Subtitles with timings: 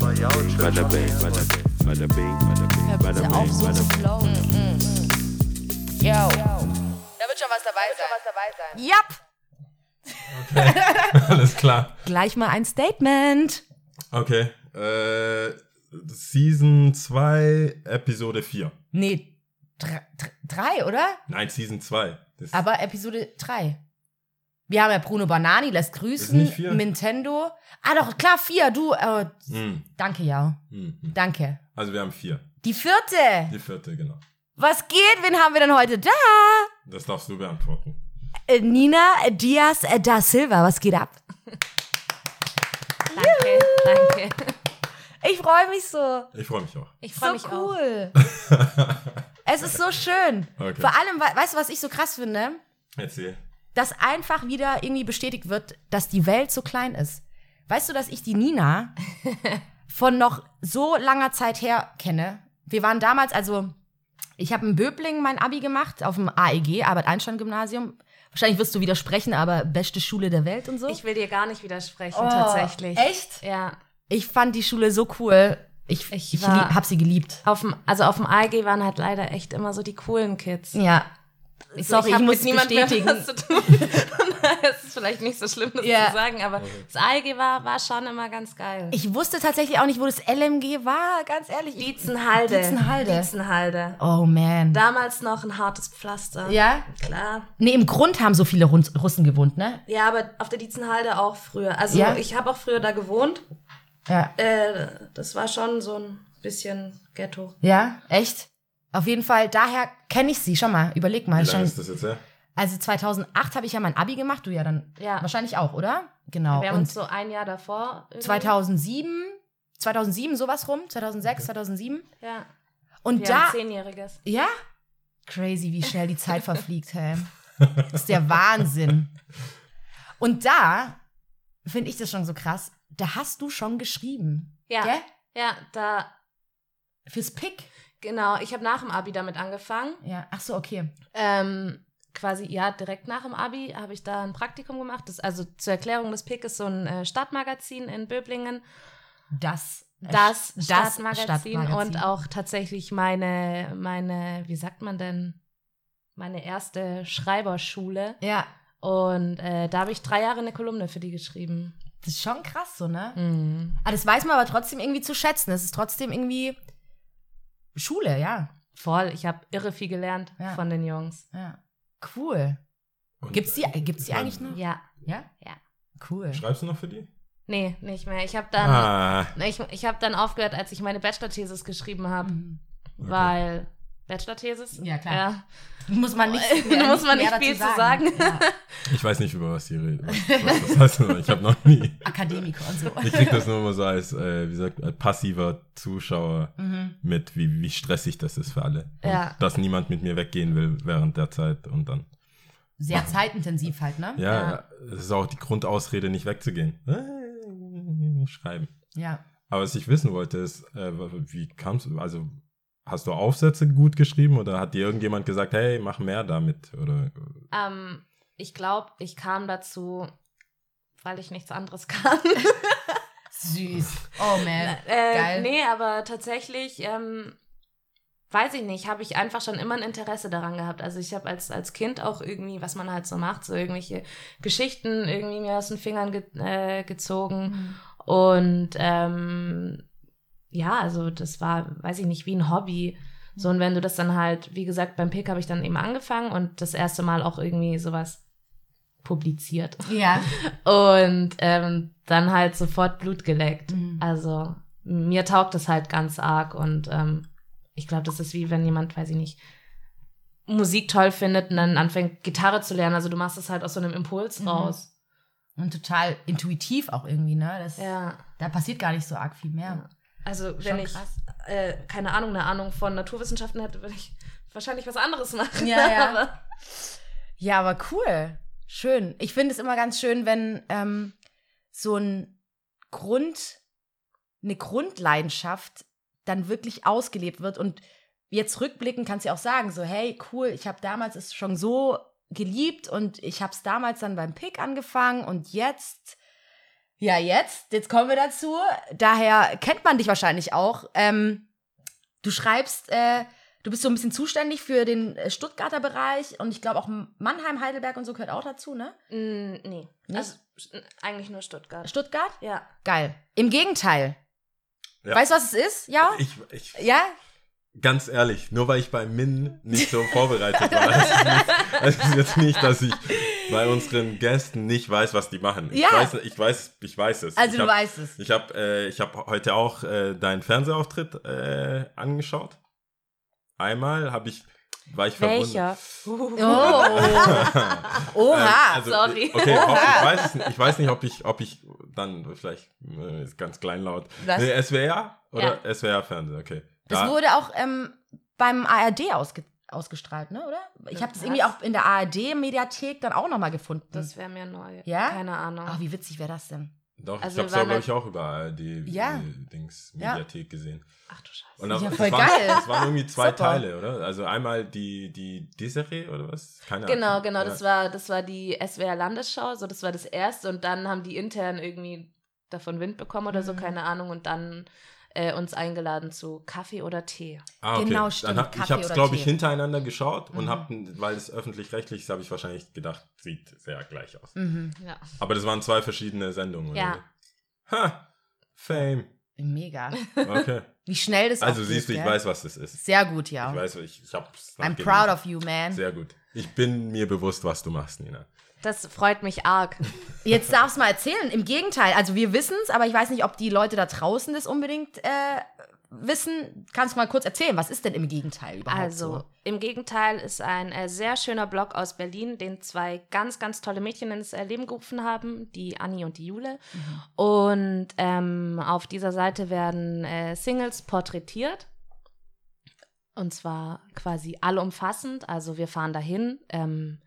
[0.00, 1.12] Bada bing, bada bing,
[1.84, 3.90] bada bing, bada bing, bada bing, zu bing.
[3.98, 4.34] flowen.
[6.02, 6.12] Yo.
[6.12, 8.76] Da wird schon was dabei sein.
[8.84, 9.10] Japp.
[11.30, 11.96] Alles klar.
[12.04, 13.62] Gleich mal ein Statement.
[14.12, 14.50] Okay.
[14.74, 15.54] Äh,
[16.06, 18.70] Season 2, Episode 4.
[18.92, 19.34] Nee,
[19.78, 21.16] dr dr drei, oder?
[21.28, 22.18] Nein, Season 2.
[22.38, 23.78] Das Aber Episode 3.
[24.68, 26.36] Wir haben ja Bruno Banani, lässt grüßen.
[26.36, 26.72] nicht vier?
[26.74, 27.50] Nintendo.
[27.82, 28.70] Ah, doch, klar, vier.
[28.72, 30.56] Du, äh, Hm, danke, ja.
[30.70, 30.98] hm.
[31.02, 31.60] Danke.
[31.76, 32.40] Also wir haben vier.
[32.64, 33.48] Die vierte.
[33.52, 34.18] Die vierte, genau.
[34.56, 34.98] Was geht?
[35.22, 36.10] Wen haben wir denn heute da?
[36.86, 37.94] Das darfst du beantworten.
[38.48, 38.98] Äh, Nina
[39.30, 40.62] Diaz äh, da Silva.
[40.64, 41.10] Was geht ab?
[43.14, 44.28] Danke, danke.
[45.30, 46.24] Ich freue mich so.
[46.34, 46.86] Ich freue mich auch.
[47.00, 47.52] Ich freue so mich auch.
[47.52, 48.12] cool.
[49.44, 50.46] es ist so schön.
[50.58, 50.80] Okay.
[50.80, 52.50] Vor allem, we- weißt du, was ich so krass finde?
[52.96, 53.36] Erzähl.
[53.76, 57.22] Dass einfach wieder irgendwie bestätigt wird, dass die Welt so klein ist.
[57.68, 58.92] Weißt du, dass ich die Nina
[59.86, 62.38] von noch so langer Zeit her kenne?
[62.64, 63.68] Wir waren damals, also
[64.36, 67.98] ich habe in Böblingen mein Abi gemacht, auf dem AEG, Albert-Einstein-Gymnasium.
[68.30, 70.88] Wahrscheinlich wirst du widersprechen, aber beste Schule der Welt und so.
[70.88, 72.98] Ich will dir gar nicht widersprechen, Oh, tatsächlich.
[72.98, 73.42] Echt?
[73.42, 73.72] Ja.
[74.08, 75.56] Ich fand die Schule so cool.
[75.88, 77.40] Ich, Ich ich, war- lieb, hab sie geliebt.
[77.44, 80.74] Auf dem, also auf dem AG waren halt leider echt immer so die coolen Kids.
[80.74, 81.04] Ja.
[81.78, 83.16] Sorry, ich, hab muss mit niemandem mehr bestätigen.
[83.18, 83.62] was zu tun.
[84.42, 86.06] Daher ist es vielleicht nicht so schlimm, das Ja.
[86.06, 88.88] zu sagen, aber das AG war, war schon immer ganz geil.
[88.92, 91.76] Ich wusste tatsächlich auch nicht, wo das LMG war, ganz ehrlich.
[91.76, 92.56] Ich- Dietzenhalde.
[92.56, 93.12] Dietzenhalde.
[93.12, 93.94] Dietzenhalde.
[94.00, 94.72] Oh man.
[94.72, 96.48] Damals noch ein hartes Pflaster.
[96.50, 96.82] ja?
[97.04, 97.42] Klar.
[97.58, 99.80] Nee, im Grund haben so viele Russen gewohnt, ne?
[99.86, 101.78] Ja, aber auf der Dietzenhalde auch früher.
[101.78, 102.16] Also Ja?
[102.16, 103.42] ich habe auch früher da gewohnt.
[104.08, 104.30] Ja.
[104.36, 107.52] Äh, das war schon so ein bisschen Ghetto.
[107.60, 108.48] Ja, echt?
[108.96, 110.56] Auf jeden Fall, daher kenne ich sie.
[110.56, 111.42] Schau mal, überleg mal.
[111.42, 112.16] Wie lange Schon, ist das jetzt her?
[112.54, 115.20] also 2008 habe ich ja mein Abi gemacht, du ja dann Ja.
[115.22, 116.04] wahrscheinlich auch, oder?
[116.28, 116.60] Genau.
[116.62, 118.06] Wir haben Und uns so ein Jahr davor.
[118.10, 119.24] irgendwie- 2007,
[119.78, 122.02] 2007 sowas rum, 2006, 2007.
[122.20, 122.46] Ja.
[123.02, 124.20] Und Wir da, haben Zehnjähriges.
[124.24, 124.46] ja,
[125.26, 127.16] crazy, wie schnell die Zeit verfliegt, hä?
[127.58, 129.08] Das ist der Wahnsinn.
[130.18, 130.98] Und da
[131.66, 132.72] finde ich das schon so krass.
[132.90, 134.58] Da hast du schon geschrieben.
[134.68, 134.82] Ja.
[134.82, 135.00] Gell?
[135.36, 136.06] Ja, da,
[137.08, 137.64] Fürs Pick.
[138.00, 138.36] Genau.
[138.40, 139.94] Ich habe nach dem Abi damit angefangen.
[140.04, 140.90] Ja, ach so, okay.
[141.14, 141.84] Ähm,
[142.14, 145.04] quasi, ja, direkt nach dem Abi habe ich da ein Praktikum gemacht.
[145.08, 148.62] Das, also zur Erklärung, das PIK ist so ein äh, Stadtmagazin in Böblingen.
[149.30, 151.76] Das, äh, Das, das Stadtmagazin, Stadtmagazin.
[151.96, 155.40] und auch tatsächlich meine, meine, wie sagt man denn,
[156.14, 158.14] meine erste Schreiberschule.
[158.20, 158.46] Ja,
[158.80, 161.74] Und äh, da habe ich drei Jahre eine Kolumne für die geschrieben.
[162.00, 163.12] das ist schon krass so, ne?
[163.16, 163.76] Mhm.
[163.84, 165.50] Aber das weiß man aber trotzdem irgendwie zu schätzen.
[165.50, 166.56] Es ist trotzdem irgendwie
[167.76, 168.48] Schule, ja.
[168.74, 170.54] Voll, ich habe irre viel gelernt Ja.
[170.54, 171.28] von den Jungs.
[171.32, 171.58] Ja.
[172.16, 172.58] Cool.
[173.20, 174.56] Und, Gibt's die, äh, gibt's die mein, eigentlich noch?
[174.56, 174.80] Ja.
[175.00, 175.24] Ja?
[175.44, 175.52] Ja.
[176.10, 176.32] Cool.
[176.34, 177.08] Schreibst du noch für die?
[177.46, 178.24] Nee, nicht mehr.
[178.24, 182.32] Ich habe dann, Ah, ich, ich habe dann aufgehört, als ich meine Bachelor-Thesis geschrieben habe,
[182.32, 182.58] Mhm.
[182.96, 183.66] weil
[184.08, 184.80] Bachelor-Thesis?
[184.82, 185.14] Ja, klar.
[185.14, 185.44] Ja.
[185.88, 188.06] Muss man nicht, Da muss man mehr nicht viel zu sagen.
[188.18, 188.38] Ja.
[188.94, 190.06] ich weiß nicht, über was die reden.
[190.06, 190.16] Was,
[190.78, 191.90] was das heißt, ich habe noch nie.
[192.04, 192.90] Akademiker und so.
[193.04, 196.94] Ich krieg das nur mal so als, äh, wie sagt, als passiver Zuschauer Mhm.
[197.02, 198.84] mit, wie, wie stressig das ist für alle.
[199.02, 199.36] Und Ja.
[199.38, 202.04] Dass niemand mit mir weggehen will während der Zeit und dann.
[202.78, 204.14] Sehr zeitintensiv halt, ne?
[204.18, 204.50] Ja, Ja.
[204.50, 204.64] ja.
[204.92, 206.78] es ist auch die Grundausrede, nicht wegzugehen.
[206.86, 208.68] Äh, Schreiben.
[208.94, 209.24] Ja.
[209.48, 210.92] Aber was ich wissen wollte, ist, äh,
[211.32, 212.28] wie kamst du, also
[212.86, 216.72] hast du Aufsätze gut geschrieben oder hat dir irgendjemand gesagt, hey, mach mehr damit?
[216.80, 217.10] Oder
[217.52, 218.02] Ähm,
[218.36, 220.06] ich glaube, ich kam dazu,
[221.02, 222.18] weil ich nichts anderes kann.
[223.30, 223.86] Süß.
[224.20, 224.76] Oh man.
[224.86, 225.42] äh, Geil.
[225.42, 227.34] Nee, aber tatsächlich, ähm,
[228.30, 230.80] weiß ich nicht, habe ich einfach schon immer ein Interesse daran gehabt.
[230.82, 234.04] Also ich habe als, als Kind auch irgendwie, was man halt so macht, so irgendwelche
[234.40, 237.50] Geschichten irgendwie mir aus den Fingern ge äh, gezogen.
[237.50, 237.74] Mhm.
[238.04, 239.82] Und ähm,
[240.56, 242.96] ja, also das war, weiß ich nicht, wie ein Hobby.
[243.34, 245.76] So, und wenn du das dann halt, wie gesagt, beim Pick habe ich dann eben
[245.76, 248.24] angefangen und das erste Mal auch irgendwie sowas
[249.04, 249.76] publiziert.
[249.90, 250.20] Ja.
[250.64, 253.72] Und ähm, dann halt sofort Blut geleckt.
[253.72, 253.98] Mhm.
[254.00, 257.28] Also mir taugt das halt ganz arg und ähm,
[257.74, 259.38] ich glaube, das ist wie wenn jemand, weiß ich nicht,
[260.46, 262.94] Musik toll findet und dann anfängt Gitarre zu lernen.
[262.94, 264.48] Also du machst es halt aus so einem Impuls Mhm.
[264.48, 264.92] raus.
[265.56, 267.58] Und total intuitiv auch irgendwie, ne?
[267.60, 268.18] Das, Ja.
[268.38, 269.88] Da passiert gar nicht so arg viel mehr.
[270.26, 270.92] Also Schon wenn ich,
[271.46, 274.12] äh, keine Ahnung, eine Ahnung von Naturwissenschaften hätte, würde ich
[274.52, 275.68] wahrscheinlich was anderes machen.
[275.68, 276.10] Ja, ja.
[276.10, 276.42] Aber,
[277.36, 278.36] Ja, aber cool.
[278.66, 279.14] Schön.
[279.20, 281.12] Ich finde es immer ganz schön, wenn ähm,
[281.70, 282.42] so ein
[282.90, 283.60] Grund,
[284.42, 285.84] eine Grundleidenschaft
[286.24, 287.56] dann wirklich ausgelebt wird.
[287.56, 287.80] Und
[288.28, 291.56] jetzt rückblickend kannst du ja auch sagen, so, hey, cool, ich habe damals es schon
[291.56, 291.98] so
[292.30, 296.16] geliebt und ich habe es damals dann beim Pick angefangen und jetzt
[296.98, 298.56] Ja, jetzt, jetzt kommen wir dazu.
[298.92, 300.84] Daher kennt man dich wahrscheinlich auch.
[300.94, 301.48] Ähm,
[302.22, 303.24] du schreibst, äh,
[303.62, 306.88] du bist so ein bisschen zuständig für den äh, Stuttgarter Bereich und ich glaube auch
[307.18, 308.94] Mannheim, Heidelberg und so gehört auch dazu, ne?
[309.10, 309.88] Mm, nee.
[310.06, 310.16] Nicht?
[310.16, 310.36] Also
[311.02, 311.88] eigentlich nur Stuttgart.
[311.88, 312.32] Stuttgart?
[312.40, 312.66] ja.
[312.84, 313.14] Geil.
[313.34, 314.16] Im Gegenteil.
[315.04, 315.14] Ja.
[315.14, 315.88] Weißt du, was es ist?
[315.88, 316.10] Ja?
[316.18, 317.02] Ich, ich, Ja?
[317.80, 322.14] Ganz ehrlich, nur weil ich bei Min nicht so vorbereitet war, es nicht- heißt es
[322.16, 322.92] jetzt nicht, dass ich
[323.50, 325.70] bei unseren Gästen nicht weiß, was die machen.
[325.72, 325.88] Ja.
[325.88, 327.36] Ich weiß, ich weiß, ich weiß es.
[327.36, 328.18] Also ich du hab, weißt es.
[328.18, 332.58] Ich habe äh, ich hab heute auch äh, deinen Fernsehauftritt äh, angeschaut.
[333.58, 334.44] Einmal habe ich,
[334.94, 335.76] war ich Welcher?
[335.76, 336.40] verwundert.
[338.14, 338.14] Oh.
[338.32, 338.74] Oha.
[338.74, 339.30] Also, Sorry.
[339.32, 341.62] Okay, hoff, ich, weiß ich weiß nicht, ob ich, ob ich
[341.94, 344.08] dann vielleicht äh, ist ganz kleinlaut.
[344.26, 344.40] Was?
[344.40, 346.62] Nee, SWR oder SWR Fernsehen, okay.
[346.88, 347.92] Das Da- wurde auch ähm,
[348.38, 350.60] beim ARD ausge ausgestrahlt, ne, oder?
[350.90, 353.88] Ich habe das irgendwie auch in der ARD-Mediathek dann auch nochmal gefunden.
[353.90, 354.80] Das wäre mir neu.
[354.84, 355.10] Ja?
[355.10, 355.66] Keine Ahnung.
[355.68, 356.70] Ach, wie witzig wäre das denn?
[356.98, 359.20] Doch, Also ich habe es waren glaube ich auch über die Ja.
[359.52, 360.12] Dings Ja.
[360.14, 360.84] Mediathek gesehen.
[361.08, 361.62] Ach du Scheiße.
[361.62, 362.46] Und Ja, das, voll das waren, geil.
[362.48, 363.36] Das waren irgendwie zwei Super.
[363.36, 364.00] Teile, oder?
[364.04, 366.60] Also einmal die die Desiree oder was?
[366.66, 366.94] Keine Ahnung.
[366.96, 367.44] Genau, genau, Ja.
[367.44, 371.02] das war, das war die SWR Landesschau, so das war das erste und dann haben
[371.02, 372.10] die intern irgendwie
[372.50, 373.56] davon Wind bekommen oder so, Mhm.
[373.58, 374.64] keine Ahnung, und dann
[375.16, 377.40] äh, uns eingeladen zu Kaffee oder Tee.
[377.60, 377.86] Ah, okay.
[377.88, 378.30] Genau, stimmt.
[378.30, 379.30] Dann hab, ich Kaffee habe es, oder glaube ich, Tee.
[379.30, 380.48] hintereinander geschaut und Mhm.
[380.50, 384.34] habe, weil es öffentlich-rechtlich ist, habe ich wahrscheinlich gedacht, sieht sehr gleich aus.
[384.34, 384.70] Mhm.
[384.84, 384.96] Ja.
[385.18, 386.70] Aber das waren zwei verschiedene Sendungen.
[386.72, 386.94] oder Ja.
[387.70, 387.76] wie?
[387.76, 388.08] Ha!
[388.54, 389.04] Fame.
[389.38, 389.90] Mega.
[390.16, 390.62] Okay.
[390.86, 392.06] Wie schnell das Also auch siehst du, ich gell?
[392.06, 392.84] weiß, was das ist.
[392.84, 393.50] Sehr gut, ja.
[393.50, 395.72] Ich weiß, ich, ich hab's I'm proud of you, man.
[395.72, 396.14] Sehr gut.
[396.32, 398.24] Ich bin mir bewusst, was du machst, Nina.
[398.62, 399.76] Das freut mich arg.
[400.24, 401.30] Jetzt darfst du mal erzählen.
[401.30, 404.34] Im Gegenteil, also wir wissen es, aber ich weiß nicht, ob die Leute da draußen
[404.34, 405.40] das unbedingt äh,
[405.90, 406.66] wissen.
[406.72, 409.24] Kannst du mal kurz erzählen, was ist denn im Gegenteil überhaupt Also, so?
[409.44, 413.80] im Gegenteil ist ein äh, sehr schöner Blog aus Berlin, den zwei ganz, ganz tolle
[413.80, 416.58] Mädchen ins äh, Leben gerufen haben, die Anni und die Jule.
[417.14, 421.68] Und ähm, auf dieser Seite werden äh, Singles porträtiert.
[423.14, 425.28] Und zwar quasi allumfassend.
[425.28, 426.98] Also wir fahren dahin, ähm,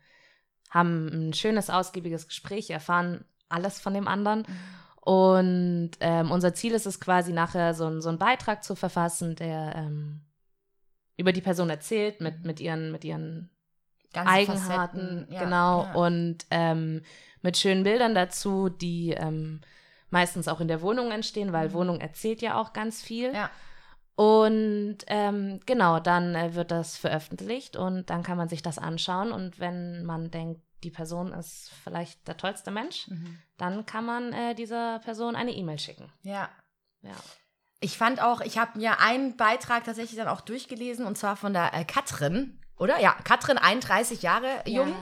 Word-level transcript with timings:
haben 0.70 1.28
ein 1.28 1.32
schönes, 1.32 1.68
ausgiebiges 1.68 2.28
Gespräch, 2.28 2.70
erfahren 2.70 3.24
alles 3.48 3.80
von 3.80 3.94
dem 3.94 4.08
anderen. 4.08 4.44
Und 5.00 5.90
ähm, 6.00 6.30
unser 6.30 6.54
Ziel 6.54 6.72
ist 6.72 6.86
es 6.86 7.00
quasi 7.00 7.32
nachher 7.32 7.74
so, 7.74 8.00
so 8.00 8.08
einen 8.08 8.18
Beitrag 8.18 8.62
zu 8.62 8.76
verfassen, 8.76 9.34
der 9.34 9.74
ähm, 9.76 10.20
über 11.16 11.32
die 11.32 11.40
Person 11.40 11.70
erzählt, 11.70 12.20
mit, 12.20 12.44
mit, 12.44 12.60
ihren, 12.60 12.92
mit 12.92 13.04
ihren 13.04 13.50
Ganze 14.12 14.32
Eigenarten, 14.32 15.26
ja, 15.30 15.44
genau, 15.44 15.84
ja. 15.84 15.92
und 15.94 16.38
ähm, 16.50 17.02
mit 17.42 17.56
schönen 17.56 17.84
Bildern 17.84 18.14
dazu, 18.14 18.68
die 18.68 19.10
ähm, 19.10 19.60
meistens 20.10 20.48
auch 20.48 20.60
in 20.60 20.68
der 20.68 20.82
Wohnung 20.82 21.12
entstehen, 21.12 21.52
weil 21.52 21.68
Mhm. 21.68 21.74
Wohnung 21.74 22.00
erzählt 22.00 22.42
ja 22.42 22.60
auch 22.60 22.72
ganz 22.72 23.02
viel. 23.02 23.32
Ja. 23.32 23.50
Und 24.24 24.98
ähm, 25.06 25.60
genau, 25.64 25.98
dann 25.98 26.34
äh, 26.34 26.54
wird 26.54 26.70
das 26.70 26.98
veröffentlicht 26.98 27.76
und 27.76 28.10
dann 28.10 28.22
kann 28.22 28.36
man 28.36 28.50
sich 28.50 28.60
das 28.60 28.76
anschauen 28.76 29.32
und 29.32 29.58
wenn 29.58 30.04
man 30.04 30.30
denkt, 30.30 30.60
die 30.84 30.90
Person 30.90 31.32
ist 31.32 31.70
vielleicht 31.84 32.28
der 32.28 32.36
tollste 32.36 32.70
Mensch, 32.70 33.08
Mhm. 33.08 33.38
dann 33.56 33.86
kann 33.86 34.04
man 34.04 34.34
äh, 34.34 34.54
dieser 34.54 34.98
Person 34.98 35.36
eine 35.36 35.52
E-Mail 35.52 35.78
schicken. 35.78 36.12
Ja. 36.22 36.50
Ja. 37.00 37.14
Ich 37.80 37.96
fand 37.96 38.20
auch, 38.22 38.42
ich 38.42 38.58
habe 38.58 38.78
mir 38.78 39.00
einen 39.00 39.38
Beitrag 39.38 39.84
tatsächlich 39.84 40.18
dann 40.18 40.28
auch 40.28 40.42
durchgelesen 40.42 41.06
und 41.06 41.16
zwar 41.16 41.36
von 41.36 41.54
der 41.54 41.72
äh, 41.72 41.86
Katrin, 41.86 42.60
oder? 42.76 43.00
Ja, 43.00 43.12
Katrin, 43.24 43.56
31 43.56 44.20
Jahre 44.20 44.48
jung. 44.66 44.94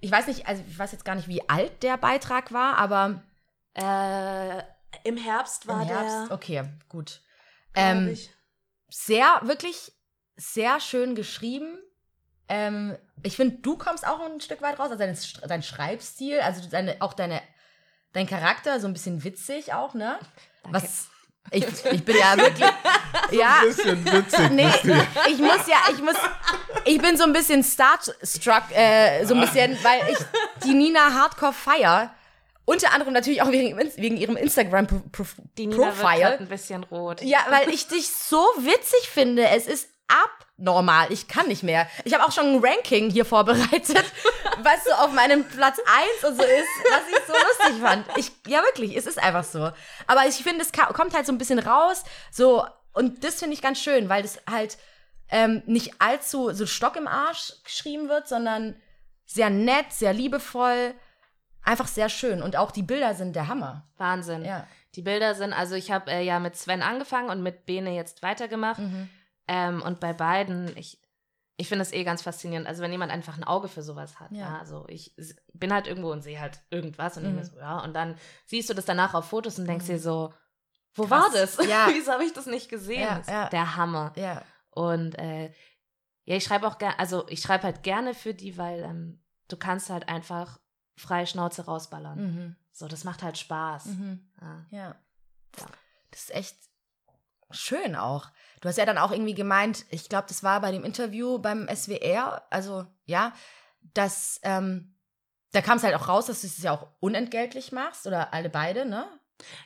Ich 0.00 0.12
weiß 0.12 0.28
nicht, 0.28 0.46
also 0.46 0.62
ich 0.68 0.78
weiß 0.78 0.92
jetzt 0.92 1.04
gar 1.04 1.16
nicht, 1.16 1.26
wie 1.26 1.48
alt 1.48 1.82
der 1.82 1.96
Beitrag 1.96 2.52
war, 2.52 2.76
aber 2.78 3.20
Äh, 3.76 4.62
Im 5.02 5.16
Herbst 5.16 5.66
war 5.66 5.82
im 5.82 5.88
Herbst. 5.88 6.28
der. 6.30 6.34
Okay, 6.36 6.64
gut. 6.88 7.20
Ähm, 7.74 8.08
ich. 8.08 8.30
Sehr, 8.94 9.40
wirklich 9.42 9.92
sehr 10.36 10.78
schön 10.80 11.14
geschrieben. 11.14 11.78
Ähm, 12.48 12.96
ich 13.22 13.36
finde, 13.36 13.56
du 13.58 13.76
kommst 13.76 14.06
auch 14.06 14.20
ein 14.20 14.40
Stück 14.40 14.62
weit 14.62 14.78
raus, 14.78 14.90
also 14.90 14.98
dein, 14.98 15.18
dein 15.48 15.62
Schreibstil, 15.62 16.40
also 16.40 16.68
deine, 16.68 16.96
auch 17.00 17.12
deine, 17.12 17.42
dein 18.12 18.26
Charakter, 18.26 18.78
so 18.78 18.86
ein 18.86 18.92
bisschen 18.92 19.24
witzig 19.24 19.72
auch, 19.72 19.94
ne? 19.94 20.18
Danke. 20.62 20.78
Was, 20.78 21.08
ich, 21.50 21.64
ich 21.90 22.04
bin 22.04 22.16
ja 22.16 22.36
wirklich, 22.36 22.70
ja, 23.32 23.62
Bisschen 23.64 24.04
witzig. 24.04 24.50
nee, 24.50 24.68
ich 25.28 25.38
muss 25.38 25.66
ja, 25.66 25.78
ich 25.90 26.00
muss, 26.00 26.16
ich 26.84 26.98
bin 26.98 27.16
so 27.16 27.24
ein 27.24 27.32
bisschen 27.32 27.64
starstruck, 27.64 28.70
äh, 28.70 29.24
so 29.24 29.34
ein 29.34 29.40
bisschen, 29.40 29.76
weil 29.82 30.08
ich 30.12 30.18
die 30.64 30.74
Nina 30.74 31.12
Hardcore 31.12 31.52
feier. 31.52 32.14
Unter 32.66 32.92
anderem 32.92 33.12
natürlich 33.12 33.42
auch 33.42 33.50
wegen, 33.50 33.76
wegen 33.76 34.16
ihrem 34.16 34.16
Die 34.16 34.20
Nina 34.26 34.28
wird 34.28 34.40
Instagram-Profile. 34.40 36.20
grad 36.20 36.40
ein 36.40 36.48
bisschen 36.48 36.84
rot. 36.84 37.22
Ja, 37.22 37.40
weil 37.50 37.68
ich 37.68 37.88
dich 37.88 38.08
so 38.10 38.38
witzig 38.58 39.08
finde. 39.10 39.46
Es 39.48 39.66
ist 39.66 39.88
abnormal. 40.08 41.12
Ich 41.12 41.28
kann 41.28 41.48
nicht 41.48 41.62
mehr. 41.62 41.86
Ich 42.04 42.14
habe 42.14 42.24
auch 42.24 42.32
schon 42.32 42.46
ein 42.46 42.64
Ranking 42.64 43.10
hier 43.10 43.24
vorbereitet, 43.24 44.04
was 44.62 44.84
so 44.84 44.92
auf 44.92 45.12
meinem 45.12 45.44
Platz 45.44 45.78
1 46.22 46.30
und 46.30 46.36
so 46.36 46.42
ist, 46.42 46.68
was 46.90 47.02
ich 47.10 47.26
so 47.26 47.32
lustig 47.32 47.82
fand. 47.82 48.06
Ich, 48.16 48.32
ja, 48.46 48.62
wirklich, 48.62 48.96
es 48.96 49.06
ist 49.06 49.22
einfach 49.22 49.44
so. 49.44 49.70
Aber 50.06 50.26
ich 50.26 50.36
finde, 50.36 50.62
es 50.62 50.72
kommt 50.72 51.14
halt 51.14 51.26
so 51.26 51.32
ein 51.32 51.38
bisschen 51.38 51.58
raus. 51.58 52.04
So, 52.30 52.64
und 52.92 53.24
das 53.24 53.36
finde 53.36 53.54
ich 53.54 53.62
ganz 53.62 53.80
schön, 53.80 54.08
weil 54.08 54.22
das 54.22 54.40
halt 54.50 54.78
ähm, 55.28 55.62
nicht 55.66 56.00
allzu 56.00 56.52
so 56.52 56.66
Stock 56.66 56.96
im 56.96 57.08
Arsch 57.08 57.52
geschrieben 57.64 58.08
wird, 58.08 58.28
sondern 58.28 58.76
sehr 59.26 59.50
nett, 59.50 59.86
sehr 59.90 60.12
liebevoll. 60.12 60.94
Einfach 61.64 61.86
sehr 61.88 62.08
schön. 62.08 62.42
Und 62.42 62.56
auch 62.56 62.70
die 62.70 62.82
Bilder 62.82 63.14
sind 63.14 63.34
der 63.34 63.48
Hammer. 63.48 63.88
Wahnsinn. 63.96 64.44
Ja. 64.44 64.66
Die 64.94 65.02
Bilder 65.02 65.34
sind, 65.34 65.52
also 65.52 65.74
ich 65.74 65.90
habe 65.90 66.10
äh, 66.10 66.22
ja 66.22 66.38
mit 66.38 66.56
Sven 66.56 66.82
angefangen 66.82 67.30
und 67.30 67.42
mit 67.42 67.66
Bene 67.66 67.94
jetzt 67.94 68.22
weitergemacht. 68.22 68.78
Mhm. 68.80 69.08
Ähm, 69.48 69.82
und 69.82 69.98
bei 70.00 70.12
beiden, 70.12 70.76
ich, 70.76 71.00
ich 71.56 71.68
finde 71.68 71.82
es 71.82 71.92
eh 71.92 72.04
ganz 72.04 72.22
faszinierend. 72.22 72.66
Also 72.66 72.82
wenn 72.82 72.92
jemand 72.92 73.10
einfach 73.12 73.36
ein 73.36 73.44
Auge 73.44 73.68
für 73.68 73.82
sowas 73.82 74.20
hat. 74.20 74.30
Ja. 74.30 74.38
Ja. 74.40 74.58
Also 74.58 74.84
ich 74.88 75.14
bin 75.52 75.72
halt 75.72 75.86
irgendwo 75.86 76.12
und 76.12 76.22
sehe 76.22 76.38
halt 76.40 76.60
irgendwas 76.70 77.16
und 77.16 77.22
Mhm. 77.24 77.26
denke 77.36 77.44
so, 77.46 77.58
ja. 77.58 77.78
Und 77.82 77.94
dann 77.94 78.16
siehst 78.44 78.68
du 78.70 78.74
das 78.74 78.84
danach 78.84 79.14
auf 79.14 79.24
Fotos 79.26 79.58
und 79.58 79.66
denkst 79.66 79.86
Mhm. 79.86 79.92
dir 79.92 79.98
so, 79.98 80.34
wo 80.94 81.06
Krass. 81.06 81.24
war 81.24 81.30
das? 81.32 81.56
Ja. 81.66 81.88
Wieso 81.92 82.12
habe 82.12 82.24
ich 82.24 82.32
das 82.32 82.46
nicht 82.46 82.68
gesehen? 82.68 83.00
Ja, 83.00 83.16
Das 83.18 83.26
ja. 83.26 83.48
Der 83.48 83.76
Hammer. 83.76 84.12
Ja. 84.16 84.42
Und 84.70 85.18
äh, 85.18 85.46
ja, 86.24 86.36
ich 86.36 86.44
schreibe 86.44 86.66
auch 86.66 86.78
gerne, 86.78 86.98
also 86.98 87.26
ich 87.28 87.40
schreibe 87.40 87.64
halt 87.64 87.82
gerne 87.82 88.14
für 88.14 88.32
die, 88.34 88.56
weil 88.58 88.80
ähm, 88.82 89.22
du 89.48 89.56
kannst 89.56 89.90
halt 89.90 90.08
einfach 90.08 90.58
freie 90.96 91.26
Schnauze 91.26 91.64
rausballern. 91.64 92.18
Mhm. 92.18 92.56
So, 92.72 92.88
das 92.88 93.04
macht 93.04 93.22
halt 93.22 93.38
Spaß. 93.38 93.86
Mhm. 93.86 94.26
Ja. 94.40 94.66
Ja. 94.70 94.96
Das 96.10 96.22
ist 96.22 96.34
echt 96.34 96.56
schön 97.50 97.94
auch. 97.96 98.30
Du 98.60 98.68
hast 98.68 98.78
ja 98.78 98.86
dann 98.86 98.98
auch 98.98 99.12
irgendwie 99.12 99.34
gemeint, 99.34 99.84
ich 99.90 100.08
glaube, 100.08 100.26
das 100.28 100.42
war 100.42 100.60
bei 100.60 100.72
dem 100.72 100.84
Interview 100.84 101.38
beim 101.38 101.68
SWR, 101.68 102.42
also 102.50 102.86
ja, 103.04 103.32
dass 103.94 104.40
ähm, 104.42 104.94
da 105.52 105.60
kam 105.60 105.76
es 105.76 105.84
halt 105.84 105.94
auch 105.94 106.08
raus, 106.08 106.26
dass 106.26 106.40
du 106.40 106.46
es 106.48 106.62
ja 106.62 106.72
auch 106.72 106.88
unentgeltlich 107.00 107.70
machst 107.70 108.06
oder 108.06 108.34
alle 108.34 108.50
beide, 108.50 108.86
ne? 108.86 109.06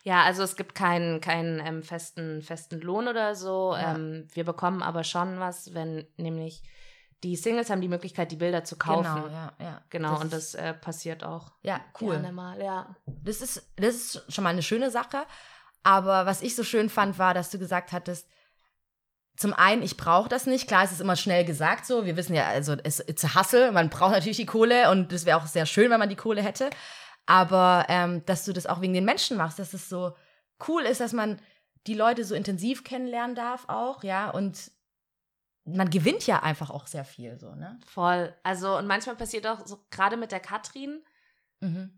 Ja, 0.02 0.23
also 0.23 0.42
es 0.42 0.56
gibt 0.56 0.75
keinen, 0.75 1.20
keinen 1.20 1.61
ähm, 1.64 1.82
festen, 1.82 2.42
festen 2.42 2.80
Lohn 2.80 3.08
oder 3.08 3.35
so. 3.35 3.75
Ja. 3.75 3.94
Ähm, 3.94 4.26
wir 4.32 4.44
bekommen 4.44 4.82
aber 4.82 5.04
schon 5.04 5.40
was, 5.40 5.75
wenn 5.75 6.06
nämlich 6.16 6.62
die 7.25 7.37
Singles 7.37 7.68
haben 7.70 7.80
die 7.80 7.88
Möglichkeit, 7.88 8.30
die 8.30 8.37
Bilder 8.37 8.64
zu 8.64 8.76
kaufen. 8.76 9.02
Genau, 9.22 9.26
ja, 9.28 9.52
ja. 9.60 9.82
Genau, 9.90 10.16
und 10.20 10.32
ist- 10.32 10.54
das 10.54 10.54
äh, 10.54 10.75
passiert 10.75 11.25
auch. 11.25 11.52
Ja, 11.62 11.80
cool. 12.00 12.14
Gerne 12.14 12.32
mal, 12.32 12.60
ja. 12.62 12.94
Das 13.06 13.40
ist, 13.40 13.68
das 13.76 13.94
ist 13.94 14.32
schon 14.32 14.44
mal 14.44 14.50
eine 14.50 14.62
schöne 14.62 14.90
Sache. 14.90 15.25
Aber 15.82 16.26
was 16.26 16.42
ich 16.42 16.54
so 16.54 16.64
schön 16.64 16.88
fand, 16.90 17.18
war, 17.18 17.34
dass 17.34 17.50
du 17.50 17.58
gesagt 17.58 17.92
hattest, 17.92 18.28
zum 19.37 19.52
einen, 19.54 19.82
ich 19.82 19.96
brauche 19.96 20.28
das 20.28 20.46
nicht. 20.46 20.66
Klar, 20.66 20.82
es 20.84 20.92
ist 20.92 21.00
immer 21.00 21.14
schnell 21.16 21.44
gesagt 21.44 21.87
so. 21.87 22.04
Wir 22.04 22.16
wissen 22.16 22.34
ja, 22.34 22.46
also 22.48 22.75
es 22.82 22.98
ist 23.00 23.34
hustle. 23.37 23.70
Man 23.72 23.88
braucht 23.88 24.10
natürlich 24.12 24.37
die 24.37 24.46
Kohle 24.46 24.90
und 24.90 25.12
es 25.12 25.25
wäre 25.26 25.38
auch 25.38 25.46
sehr 25.46 25.64
schön, 25.66 25.90
wenn 25.90 26.00
man 26.00 26.08
die 26.08 26.16
Kohle 26.16 26.42
hätte. 26.42 26.70
Aber 27.26 27.87
ähm, 27.88 28.25
dass 28.26 28.44
du 28.44 28.52
das 28.52 28.66
auch 28.66 28.80
wegen 28.80 28.94
den 28.94 29.04
Menschen 29.04 29.37
machst, 29.37 29.58
dass 29.58 29.75
es 29.75 29.88
so 29.88 30.12
cool 30.66 30.82
ist, 30.82 31.00
dass 31.00 31.12
man 31.12 31.40
die 31.87 31.94
Leute 31.94 32.25
so 32.25 32.34
intensiv 32.34 32.82
kennenlernen 32.84 33.37
darf 33.37 33.68
auch, 33.68 34.02
ja. 34.02 34.30
Und 34.30 34.72
man 35.76 35.90
gewinnt 35.90 36.26
ja 36.26 36.42
einfach 36.42 36.70
auch 36.70 36.87
sehr 36.87 37.04
viel 37.04 37.38
so, 37.38 37.54
ne? 37.54 37.78
Voll. 37.87 38.34
Also, 38.42 38.76
und 38.76 38.87
manchmal 38.87 39.16
passiert 39.16 39.46
auch 39.46 39.66
so, 39.66 39.84
gerade 39.90 40.16
mit 40.16 40.32
der 40.32 40.40
Katrin, 40.40 41.02
Mhm. 41.60 41.92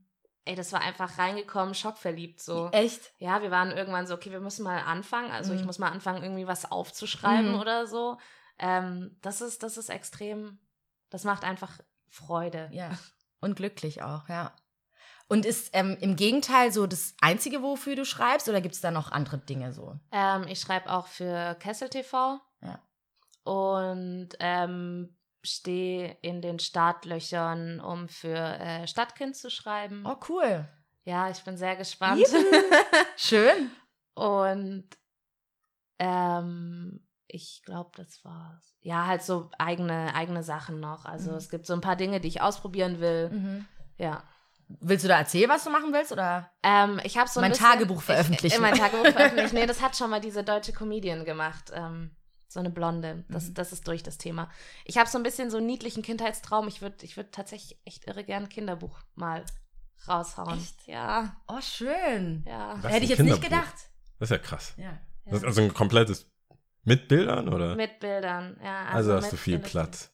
ey, 0.46 0.54
das 0.54 0.72
war 0.72 0.80
einfach 0.80 1.18
reingekommen, 1.18 1.74
schockverliebt 1.74 2.40
so. 2.40 2.68
Echt? 2.72 3.12
Ja, 3.18 3.42
wir 3.42 3.50
waren 3.50 3.70
irgendwann 3.72 4.06
so, 4.06 4.14
okay, 4.14 4.30
wir 4.30 4.40
müssen 4.40 4.62
mal 4.64 4.80
anfangen. 4.80 5.30
Also 5.30 5.52
ich 5.52 5.60
Mhm. 5.60 5.66
muss 5.66 5.78
mal 5.78 5.90
anfangen, 5.90 6.22
irgendwie 6.22 6.46
was 6.46 6.70
aufzuschreiben 6.70 7.52
Mhm. 7.52 7.60
oder 7.60 7.86
so. 7.86 8.16
Ähm, 8.58 9.16
das 9.20 9.40
ist, 9.42 9.62
das 9.62 9.76
ist 9.76 9.90
extrem, 9.90 10.58
das 11.10 11.24
macht 11.24 11.44
einfach 11.44 11.78
Freude. 12.08 12.68
Ja. 12.72 12.90
Und 13.40 13.54
glücklich 13.56 14.02
auch, 14.02 14.28
ja. 14.28 14.52
Und 15.28 15.46
ist 15.46 15.70
ähm, 15.74 15.96
im 16.00 16.16
Gegenteil 16.16 16.72
so 16.72 16.86
das 16.88 17.14
Einzige, 17.20 17.62
wofür 17.62 17.94
du 17.94 18.04
schreibst, 18.04 18.48
oder 18.48 18.60
gibt 18.60 18.74
es 18.74 18.80
da 18.80 18.90
noch 18.90 19.12
andere 19.12 19.38
Dinge 19.38 19.72
so? 19.72 19.96
Ähm, 20.10 20.44
ich 20.48 20.58
schreibe 20.60 20.90
auch 20.90 21.06
für 21.06 21.54
Kessel 21.60 21.88
TV. 21.88 22.40
Ja. 22.62 22.80
Und 23.44 24.28
ähm, 24.40 25.16
stehe 25.42 26.16
in 26.22 26.42
den 26.42 26.58
Startlöchern, 26.58 27.80
um 27.80 28.08
für 28.08 28.36
äh, 28.36 28.86
Stadtkind 28.86 29.36
zu 29.36 29.50
schreiben. 29.50 30.04
Oh, 30.06 30.16
cool. 30.28 30.68
Ja, 31.04 31.30
ich 31.30 31.42
bin 31.44 31.56
sehr 31.56 31.76
gespannt. 31.76 32.26
Schön. 33.16 33.70
Und 34.14 34.84
ähm, 35.98 37.06
ich 37.26 37.62
glaube, 37.64 37.90
das 37.96 38.24
war's. 38.24 38.74
Ja, 38.80 39.06
halt 39.06 39.22
so 39.22 39.50
eigene, 39.58 40.14
eigene 40.14 40.42
Sachen 40.42 40.80
noch. 40.80 41.04
Also 41.04 41.30
Mhm. 41.30 41.36
es 41.36 41.48
gibt 41.48 41.66
so 41.66 41.72
ein 41.74 41.80
paar 41.80 41.96
Dinge, 41.96 42.20
die 42.20 42.28
ich 42.28 42.40
ausprobieren 42.42 43.00
will. 43.00 43.30
Mhm. 43.30 43.66
Ja. 43.98 44.24
Willst 44.80 45.04
du 45.04 45.08
da 45.08 45.18
erzählen, 45.18 45.50
was 45.50 45.64
du 45.64 45.70
machen 45.70 45.92
willst? 45.92 46.12
Oder? 46.12 46.50
Ähm, 46.62 47.00
ich 47.02 47.18
habe 47.18 47.28
so 47.28 47.40
ein 47.40 47.42
Mein 47.42 47.50
bisschen, 47.52 47.66
Tagebuch 47.66 48.02
veröffentlichen. 48.02 48.46
Ich, 48.46 48.54
äh, 48.54 48.60
mein 48.60 48.74
Tagebuch 48.74 49.10
veröffentlichen. 49.10 49.54
Nee, 49.54 49.66
das 49.66 49.82
hat 49.82 49.96
schon 49.96 50.10
mal 50.10 50.20
diese 50.20 50.44
deutsche 50.44 50.72
Comedian 50.72 51.24
gemacht. 51.24 51.70
Ähm, 51.74 52.14
so 52.50 52.60
eine 52.60 52.70
Blonde. 52.70 53.24
Das, 53.28 53.48
Mhm. 53.48 53.54
das 53.54 53.72
ist 53.72 53.86
durch 53.86 54.02
das 54.02 54.18
Thema. 54.18 54.50
Ich 54.84 54.98
habe 54.98 55.08
so 55.08 55.18
ein 55.18 55.22
bisschen 55.22 55.50
so 55.50 55.58
einen 55.58 55.66
niedlichen 55.66 56.02
Kindheitstraum. 56.02 56.66
Ich 56.68 56.82
würde 56.82 57.04
ich 57.04 57.16
würd 57.16 57.32
tatsächlich 57.32 57.78
echt 57.84 58.06
irre 58.06 58.24
gern 58.24 58.44
ein 58.44 58.48
Kinderbuch 58.48 58.98
mal 59.14 59.44
raushauen. 60.08 60.58
Echt? 60.58 60.86
Ja, 60.86 61.36
Oh, 61.46 61.60
schön. 61.60 62.44
ja. 62.46 62.78
Was, 62.82 62.92
Hätte 62.92 63.04
ich 63.04 63.10
jetzt 63.10 63.20
nicht 63.20 63.40
Kinderbuch? 63.42 63.64
gedacht. 63.64 63.74
Das 64.18 64.30
ist 64.30 64.30
ja 64.30 64.38
krass. 64.38 64.74
Ja. 64.76 64.98
Das 65.26 65.38
ist 65.38 65.44
also 65.44 65.62
ein 65.62 65.72
komplettes 65.74 66.26
mit 66.82 67.08
Bildern 67.08 67.48
oder? 67.48 67.76
Mit 67.76 68.00
Bildern, 68.00 68.58
ja. 68.62 68.86
also 68.86 69.14
hast 69.14 69.24
mit 69.24 69.32
du 69.32 69.36
viel. 69.36 69.58
Platz. 69.58 70.10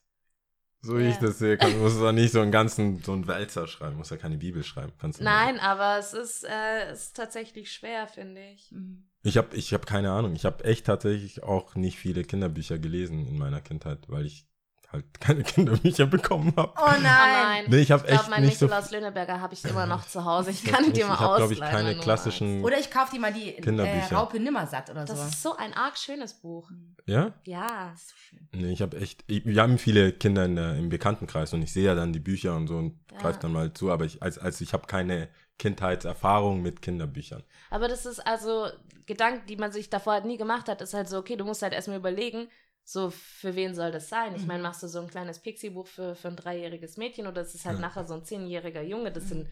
So 0.83 0.99
wie 0.99 1.05
ich 1.09 1.15
Ja. 1.17 1.23
das 1.23 1.39
sehe, 1.39 1.57
kann, 1.57 1.79
musst 1.81 1.97
du 1.97 2.03
da 2.03 2.13
nicht 2.13 2.33
so 2.33 2.41
einen 2.41 2.53
ganzen, 2.53 3.03
so 3.03 3.13
einen 3.13 3.27
Wälzer 3.27 3.67
schreiben, 3.67 3.97
musst 3.97 4.11
ja 4.11 4.17
keine 4.17 4.37
Bibel 4.37 4.63
schreiben. 4.63 4.93
Kannst 4.99 5.21
du 5.21 5.25
Nein, 5.25 5.59
aber 5.59 5.99
es 5.99 6.13
ist, 6.13 6.45
äh, 6.45 6.91
es 6.91 7.05
ist 7.07 7.17
tatsächlich 7.17 7.73
schwer, 7.73 8.07
finde 8.09 8.43
ich. 8.51 8.71
Mhm. 8.73 9.09
Ich 9.27 9.37
habe 9.37 9.57
ich 9.57 9.75
hab 9.75 9.87
keine 9.87 10.13
Ahnung. 10.13 10.35
Ich 10.35 10.45
habe 10.45 10.65
echt 10.65 10.87
tatsächlich 10.87 11.43
auch 11.43 11.75
nicht 11.75 11.99
viele 11.99 12.23
Kinderbücher 12.23 12.79
gelesen 12.79 13.27
in 13.27 13.39
meiner 13.39 13.61
Kindheit, 13.61 13.99
weil 14.09 14.25
ich 14.25 14.47
halt 14.93 15.05
keine 15.21 15.43
Kinderbücher 15.43 16.07
bekommen 16.07 16.53
habe. 16.57 16.73
Oh 16.77 16.87
nein. 16.87 16.97
Oh 16.99 17.03
nein. 17.03 17.65
Nee, 17.69 17.79
ich 17.79 17.91
habe 17.91 18.05
Ich 18.05 18.09
glaube, 18.09 18.23
echt 18.23 18.31
mein 18.31 18.45
nicht 18.45 18.59
so. 18.59 18.67
Nikolaus 18.67 18.93
Lüneberger 18.93 19.41
habe 19.41 19.53
ich 19.55 19.65
immer 19.69 19.87
noch 19.87 20.07
zu 20.07 20.25
Hause. 20.25 20.51
Ich 20.53 20.63
kann 20.63 20.87
hab 20.87 20.95
dir 20.95 21.07
mal 21.07 21.15
Ich 21.15 21.21
habe, 21.21 21.37
glaube 21.39 21.53
ich, 21.55 21.63
ausleihen, 21.63 21.87
keine 21.87 21.99
klassischen. 21.99 22.63
Oder 22.63 22.79
ich 22.79 22.89
kaufe 22.91 23.13
dir 23.15 23.21
mal 23.21 23.33
die 23.33 23.57
äh, 23.57 23.61
Kinderbücher. 23.61 24.15
Raupe 24.17 24.39
Nimmersatt 24.39 24.91
oder 24.91 25.01
magst. 25.01 25.13
Das 25.13 25.21
so. 25.21 25.27
ist 25.27 25.43
so 25.43 25.57
ein 25.57 25.75
arg 25.75 25.99
schönes 25.99 26.35
Buch. 26.35 26.71
Ja? 27.07 27.33
Ja. 27.45 27.91
Das 27.91 28.03
ist 28.03 28.09
so 28.11 28.17
schön. 28.17 28.49
Nee, 28.53 28.73
ich 28.73 28.81
habe 28.81 28.97
echt. 28.99 29.25
Ich, 29.27 29.45
wir 29.45 29.61
haben 29.61 29.79
viele 29.79 30.13
Kinder 30.13 30.45
in 30.45 30.55
der, 30.55 30.77
im 30.77 30.89
Bekanntenkreis 30.89 31.53
und 31.53 31.63
ich 31.63 31.73
sehe 31.73 31.87
ja 31.87 31.97
dann 31.97 32.13
die 32.13 32.21
Bücher 32.21 32.55
und 32.57 32.69
so 32.69 32.77
und 32.79 33.01
Ja. 33.13 33.19
greife 33.19 33.41
dann 33.41 33.53
mal 33.53 33.73
zu, 33.73 33.91
aber 33.91 34.05
ich, 34.05 34.23
als, 34.23 34.39
als 34.39 34.61
ich 34.61 34.73
habe 34.73 34.87
keine 34.87 35.29
Kindheitserfahrung 35.59 36.63
mit 36.63 36.83
Kinderbüchern. 36.83 37.43
Aber 37.71 37.89
das 37.89 38.07
ist 38.07 38.21
also 38.27 38.69
Gedanken, 39.07 39.47
die 39.47 39.57
man 39.57 39.73
sich 39.73 39.89
davor 39.91 40.15
halt 40.15 40.25
nie 40.25 40.37
gemacht 40.37 40.69
hat, 40.69 40.81
ist 40.83 40.95
halt 40.95 41.09
so, 41.09 41.19
okay, 41.19 41.37
du 41.37 41.45
musst 41.45 41.63
halt 41.63 41.73
erstmal 41.73 41.99
überlegen, 41.99 42.49
so 42.85 43.11
für 43.11 43.57
wen 43.57 43.75
soll 43.75 43.91
das 43.91 44.09
sein? 44.09 44.35
Ich 44.37 44.43
Mhm. 44.43 44.49
meine, 44.49 44.63
machst 44.63 44.83
du 44.83 44.89
so 44.89 45.01
ein 45.01 45.09
kleines 45.09 45.41
Pixie-Buch 45.41 45.87
für, 45.87 46.15
für 46.15 46.29
ein 46.29 46.37
dreijähriges 46.37 46.97
Mädchen 46.97 47.27
oder 47.27 47.43
ist 47.43 47.55
es 47.55 47.65
halt 47.65 47.77
Ja. 47.77 47.81
nachher 47.83 48.05
so 48.07 48.15
ein 48.15 48.25
zehnjähriger 48.25 48.83
Junge? 48.83 49.11
Das 49.13 49.29
sind 49.29 49.49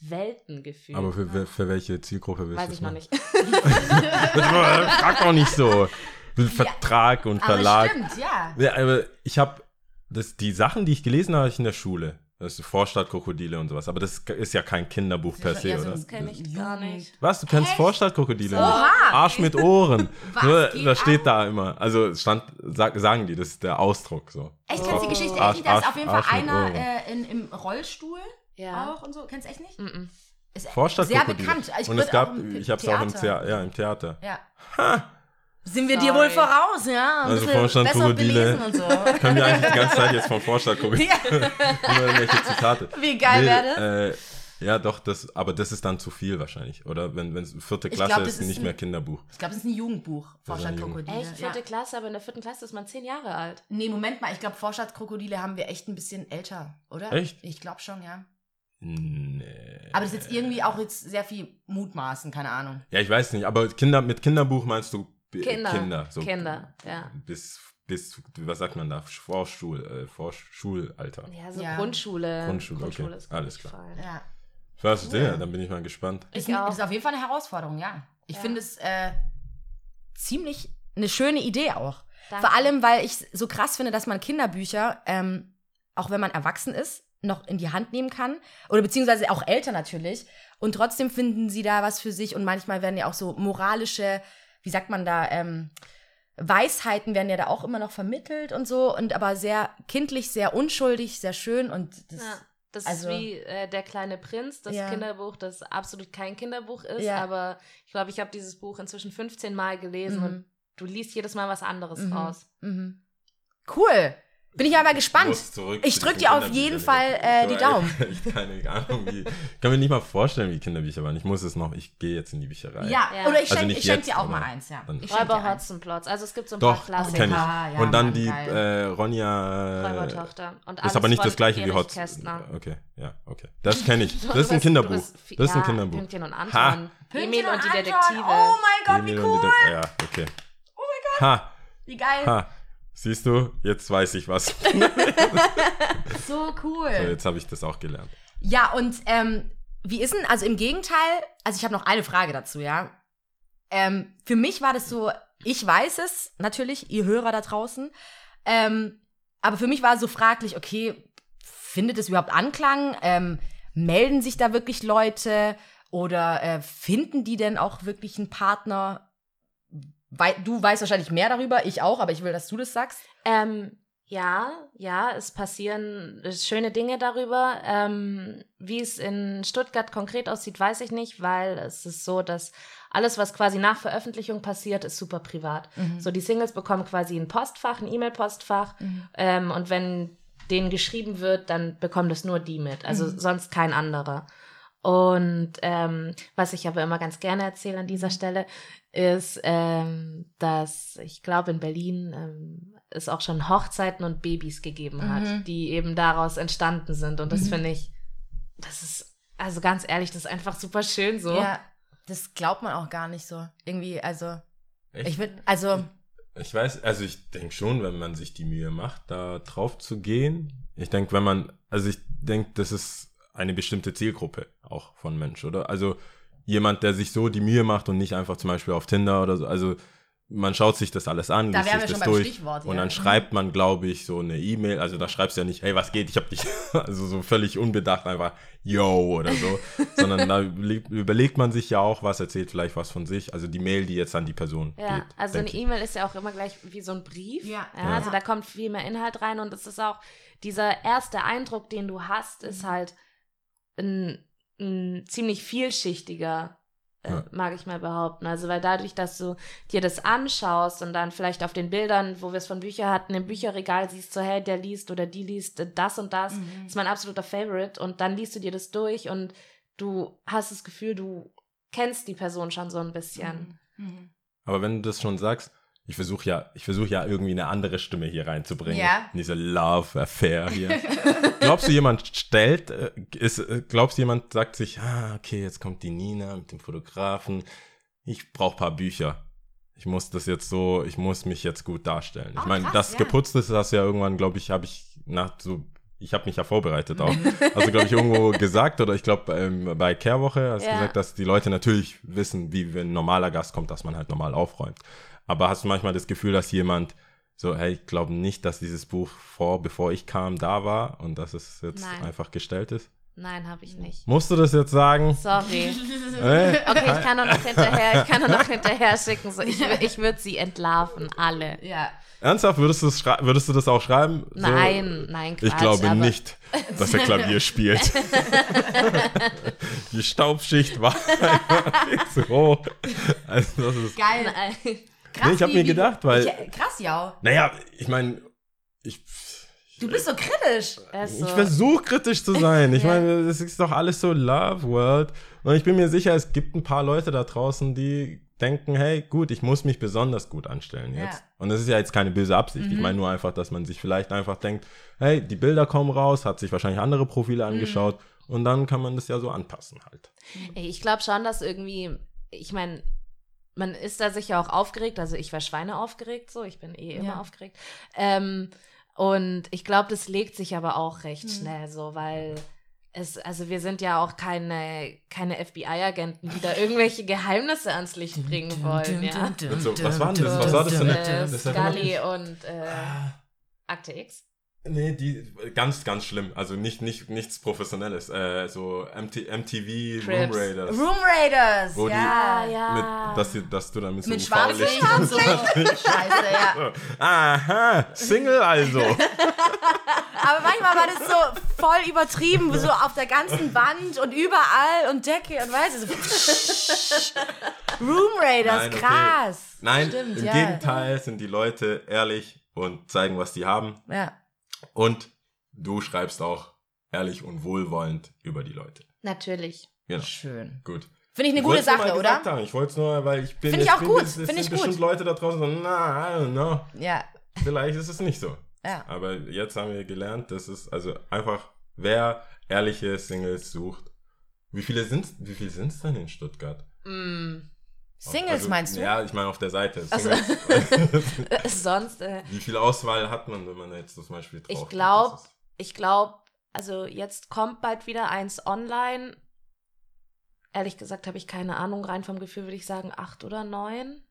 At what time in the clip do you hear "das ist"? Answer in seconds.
12.42-12.66, 14.00-14.52, 23.36-23.62, 45.52-45.84, 49.54-49.68, 60.04-60.24, 134.28-134.52, 135.36-135.56, 208.58-209.16, 210.10-210.30, 222.54-223.14, 266.12-266.76, 333.62-333.96, 351.48-351.68, 445.12-445.30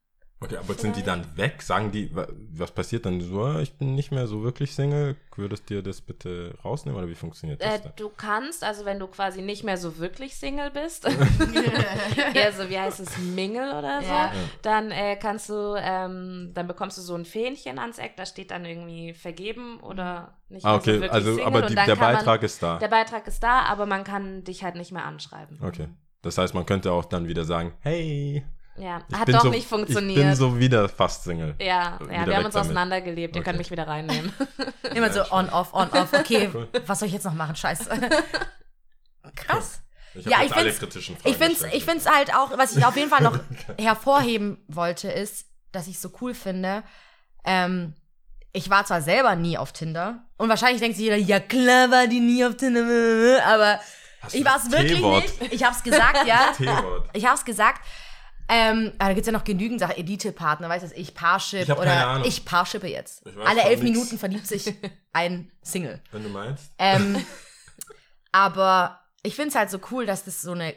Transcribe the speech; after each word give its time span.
Okay, 0.43 0.58
aber 0.58 0.73
sind 0.73 0.95
die 0.95 1.04
dann 1.04 1.23
weg? 1.38 1.62
Sagen 1.62 1.91
die, 1.91 2.13
wa- 2.15 2.27
was 2.54 2.71
passiert 2.71 3.06
dann 3.06 3.21
so? 3.21 3.43
"Ah, 3.43 3.60
Ich 3.62 3.73
bin 3.73 3.93
nicht 3.93 4.12
mehr 4.12 4.25
so 4.25 4.41
wirklich 4.43 4.73
Single. 4.73 5.15
Würdest 5.36 5.69
dir 5.69 5.84
das 5.84 6.01
bitte 6.01 6.58
rausnehmen 6.65 6.97
oder 6.99 7.08
wie 7.08 7.13
funktioniert 7.15 7.62
das 7.62 7.75
Äh, 7.75 7.80
dann? 7.84 7.93
du 7.95 8.10
kannst, 8.10 8.63
also 8.63 8.84
wenn 8.84 8.97
du 8.97 9.06
quasi 9.08 9.43
nicht 9.43 9.63
mehr 9.63 9.77
so 9.77 9.99
wirklich 9.99 10.36
Single 10.36 10.71
bist, 10.71 11.06
eher 12.34 12.51
so, 12.54 12.69
wie 12.69 12.80
heißt 12.80 12.99
es, 13.01 13.17
Mingle 13.19 13.69
oder 13.77 14.01
so, 14.01 14.08
Ja. 14.08 14.32
dann 14.63 14.89
äh, 14.91 15.15
kannst 15.17 15.49
du, 15.49 15.75
ähm, 15.77 16.51
dann 16.54 16.67
bekommst 16.67 16.97
du 16.97 17.01
so 17.01 17.15
ein 17.15 17.25
Fähnchen 17.25 17.77
ans 17.80 17.97
Eck, 17.99 18.17
da 18.17 18.25
steht 18.25 18.49
dann 18.51 18.65
irgendwie 18.65 19.13
vergeben 19.13 19.80
oder 19.82 20.38
nicht 20.49 20.65
Ah, 20.65 20.71
mehr 20.73 20.82
so 20.82 20.89
okay, 20.89 20.93
wirklich 21.01 21.12
also 21.12 21.36
Single 21.36 21.45
aber 21.45 21.62
die, 21.67 21.75
der 21.75 21.95
Beitrag 21.95 22.43
ist 22.43 22.63
da. 22.63 22.71
Man, 22.71 22.80
der 22.80 22.88
Beitrag 22.88 23.27
ist 23.27 23.43
da, 23.43 23.62
aber 23.63 23.86
man 23.86 24.04
kann 24.04 24.43
dich 24.43 24.63
halt 24.63 24.75
nicht 24.75 24.91
mehr 24.91 25.06
anschreiben. 25.06 25.60
Okay. 25.62 25.88
Das 26.23 26.38
heißt, 26.38 26.54
man 26.54 26.65
könnte 26.65 26.91
auch 26.91 27.06
dann 27.06 27.27
wieder 27.27 27.45
sagen, 27.45 27.73
hey, 27.82 28.43
Ja, 28.77 29.01
ich 29.10 29.15
hat 29.17 29.27
doch 29.29 29.41
so, 29.43 29.49
nicht 29.49 29.67
funktioniert. 29.67 30.17
Ich 30.17 30.25
bin 30.25 30.36
so 30.36 30.57
wieder 30.57 30.88
fast 30.89 31.23
Single. 31.23 31.55
ja, 31.60 31.99
ja, 32.10 32.25
wir 32.25 32.36
haben 32.38 32.45
uns 32.45 32.53
damit. 32.53 32.55
auseinandergelebt, 32.69 33.36
ihr 33.36 33.39
Okay. 33.41 33.45
könnt 33.49 33.57
mich 33.60 33.69
wieder 33.69 33.88
reinnehmen. 33.88 34.31
Immer 34.95 35.12
so 35.12 35.21
on, 35.31 35.49
off, 35.49 35.73
on, 35.73 35.89
off. 35.89 36.13
Okay, 36.13 36.49
Cool. 36.53 36.67
was 36.88 36.99
soll 36.99 37.07
ich 37.07 37.13
jetzt 37.13 37.25
noch 37.25 37.34
machen? 37.34 37.55
Scheiße. 37.55 37.89
Krass. 39.36 39.81
Ich 40.13 40.25
Ja, 40.25 40.38
habe 40.38 40.45
ich 40.45 40.49
jetzt 40.49 40.57
alle 40.57 40.65
find's- 40.71 40.79
kritischen 40.79 41.15
Fragen 41.17 41.29
Ich 41.29 41.38
finde 41.38 41.53
es 41.53 41.60
gestellt. 41.60 41.75
ich 41.81 41.86
find's 41.86 42.10
halt 42.10 42.34
auch, 42.36 42.57
was 42.57 42.75
ich 42.75 42.86
auf 42.86 42.97
jeden 42.97 43.10
Fall 43.10 43.21
noch 43.23 43.39
hervorheben 43.79 44.57
wollte, 44.67 45.10
ist, 45.10 45.45
dass 45.71 45.88
ich 45.88 45.99
so 45.99 46.12
cool 46.21 46.34
finde. 46.34 46.84
Ähm, 47.45 47.93
ich 48.51 48.69
war 48.69 48.86
zwar 48.86 49.01
selber 49.01 49.36
nie 49.36 49.57
auf 49.57 49.71
Tinder 49.71 50.25
und 50.38 50.49
wahrscheinlich 50.49 50.81
denkt 50.81 50.97
sich 50.97 51.05
jeder, 51.05 51.15
ja 51.15 51.39
klar 51.39 51.89
war 51.91 52.07
die 52.07 52.19
nie 52.19 52.43
auf 52.43 52.57
Tinder, 52.57 52.81
aber 53.45 53.79
Hast 54.21 54.36
ich 54.36 54.43
war 54.43 54.57
es 54.57 54.69
wirklich 54.69 54.99
nicht. 55.01 55.53
Ich 55.53 55.63
hab's 55.63 55.81
gesagt, 55.81 56.27
ja. 56.27 56.51
Ich 57.13 57.25
hab's 57.25 57.45
gesagt. 57.45 57.81
Ähm, 58.54 58.92
aber 59.00 59.10
da 59.10 59.14
gibt's 59.14 59.28
ja 59.28 59.32
noch 59.32 59.46
genügend 59.46 59.80
Sachen, 59.80 59.96
Elite-Partner, 59.96 60.68
weißt 60.68 60.92
du, 60.92 61.00
ich 61.00 61.16
Parship 61.16 61.62
Ich 61.62 61.72
oder 61.72 61.86
keine 61.86 62.06
Ahnung. 62.06 62.28
ich 62.28 62.44
Parshippe 62.44 62.88
jetzt. 62.88 63.26
Ich 63.26 63.34
weiß 63.38 63.48
Alle 63.48 63.62
elf 63.62 63.82
nix. 63.82 63.96
Minuten 63.96 64.18
verliebt 64.18 64.46
sich 64.46 64.74
ein 65.14 65.50
Single. 65.62 66.02
Wenn 66.12 66.24
du 66.24 66.30
meinst. 66.30 66.70
Ähm, 66.78 67.26
aber 68.34 69.00
ich 69.24 69.38
finde 69.38 69.50
es 69.50 69.56
halt 69.56 69.70
so 69.70 69.80
cool, 69.92 70.06
dass 70.06 70.26
das 70.26 70.42
so 70.42 70.52
eine 70.52 70.76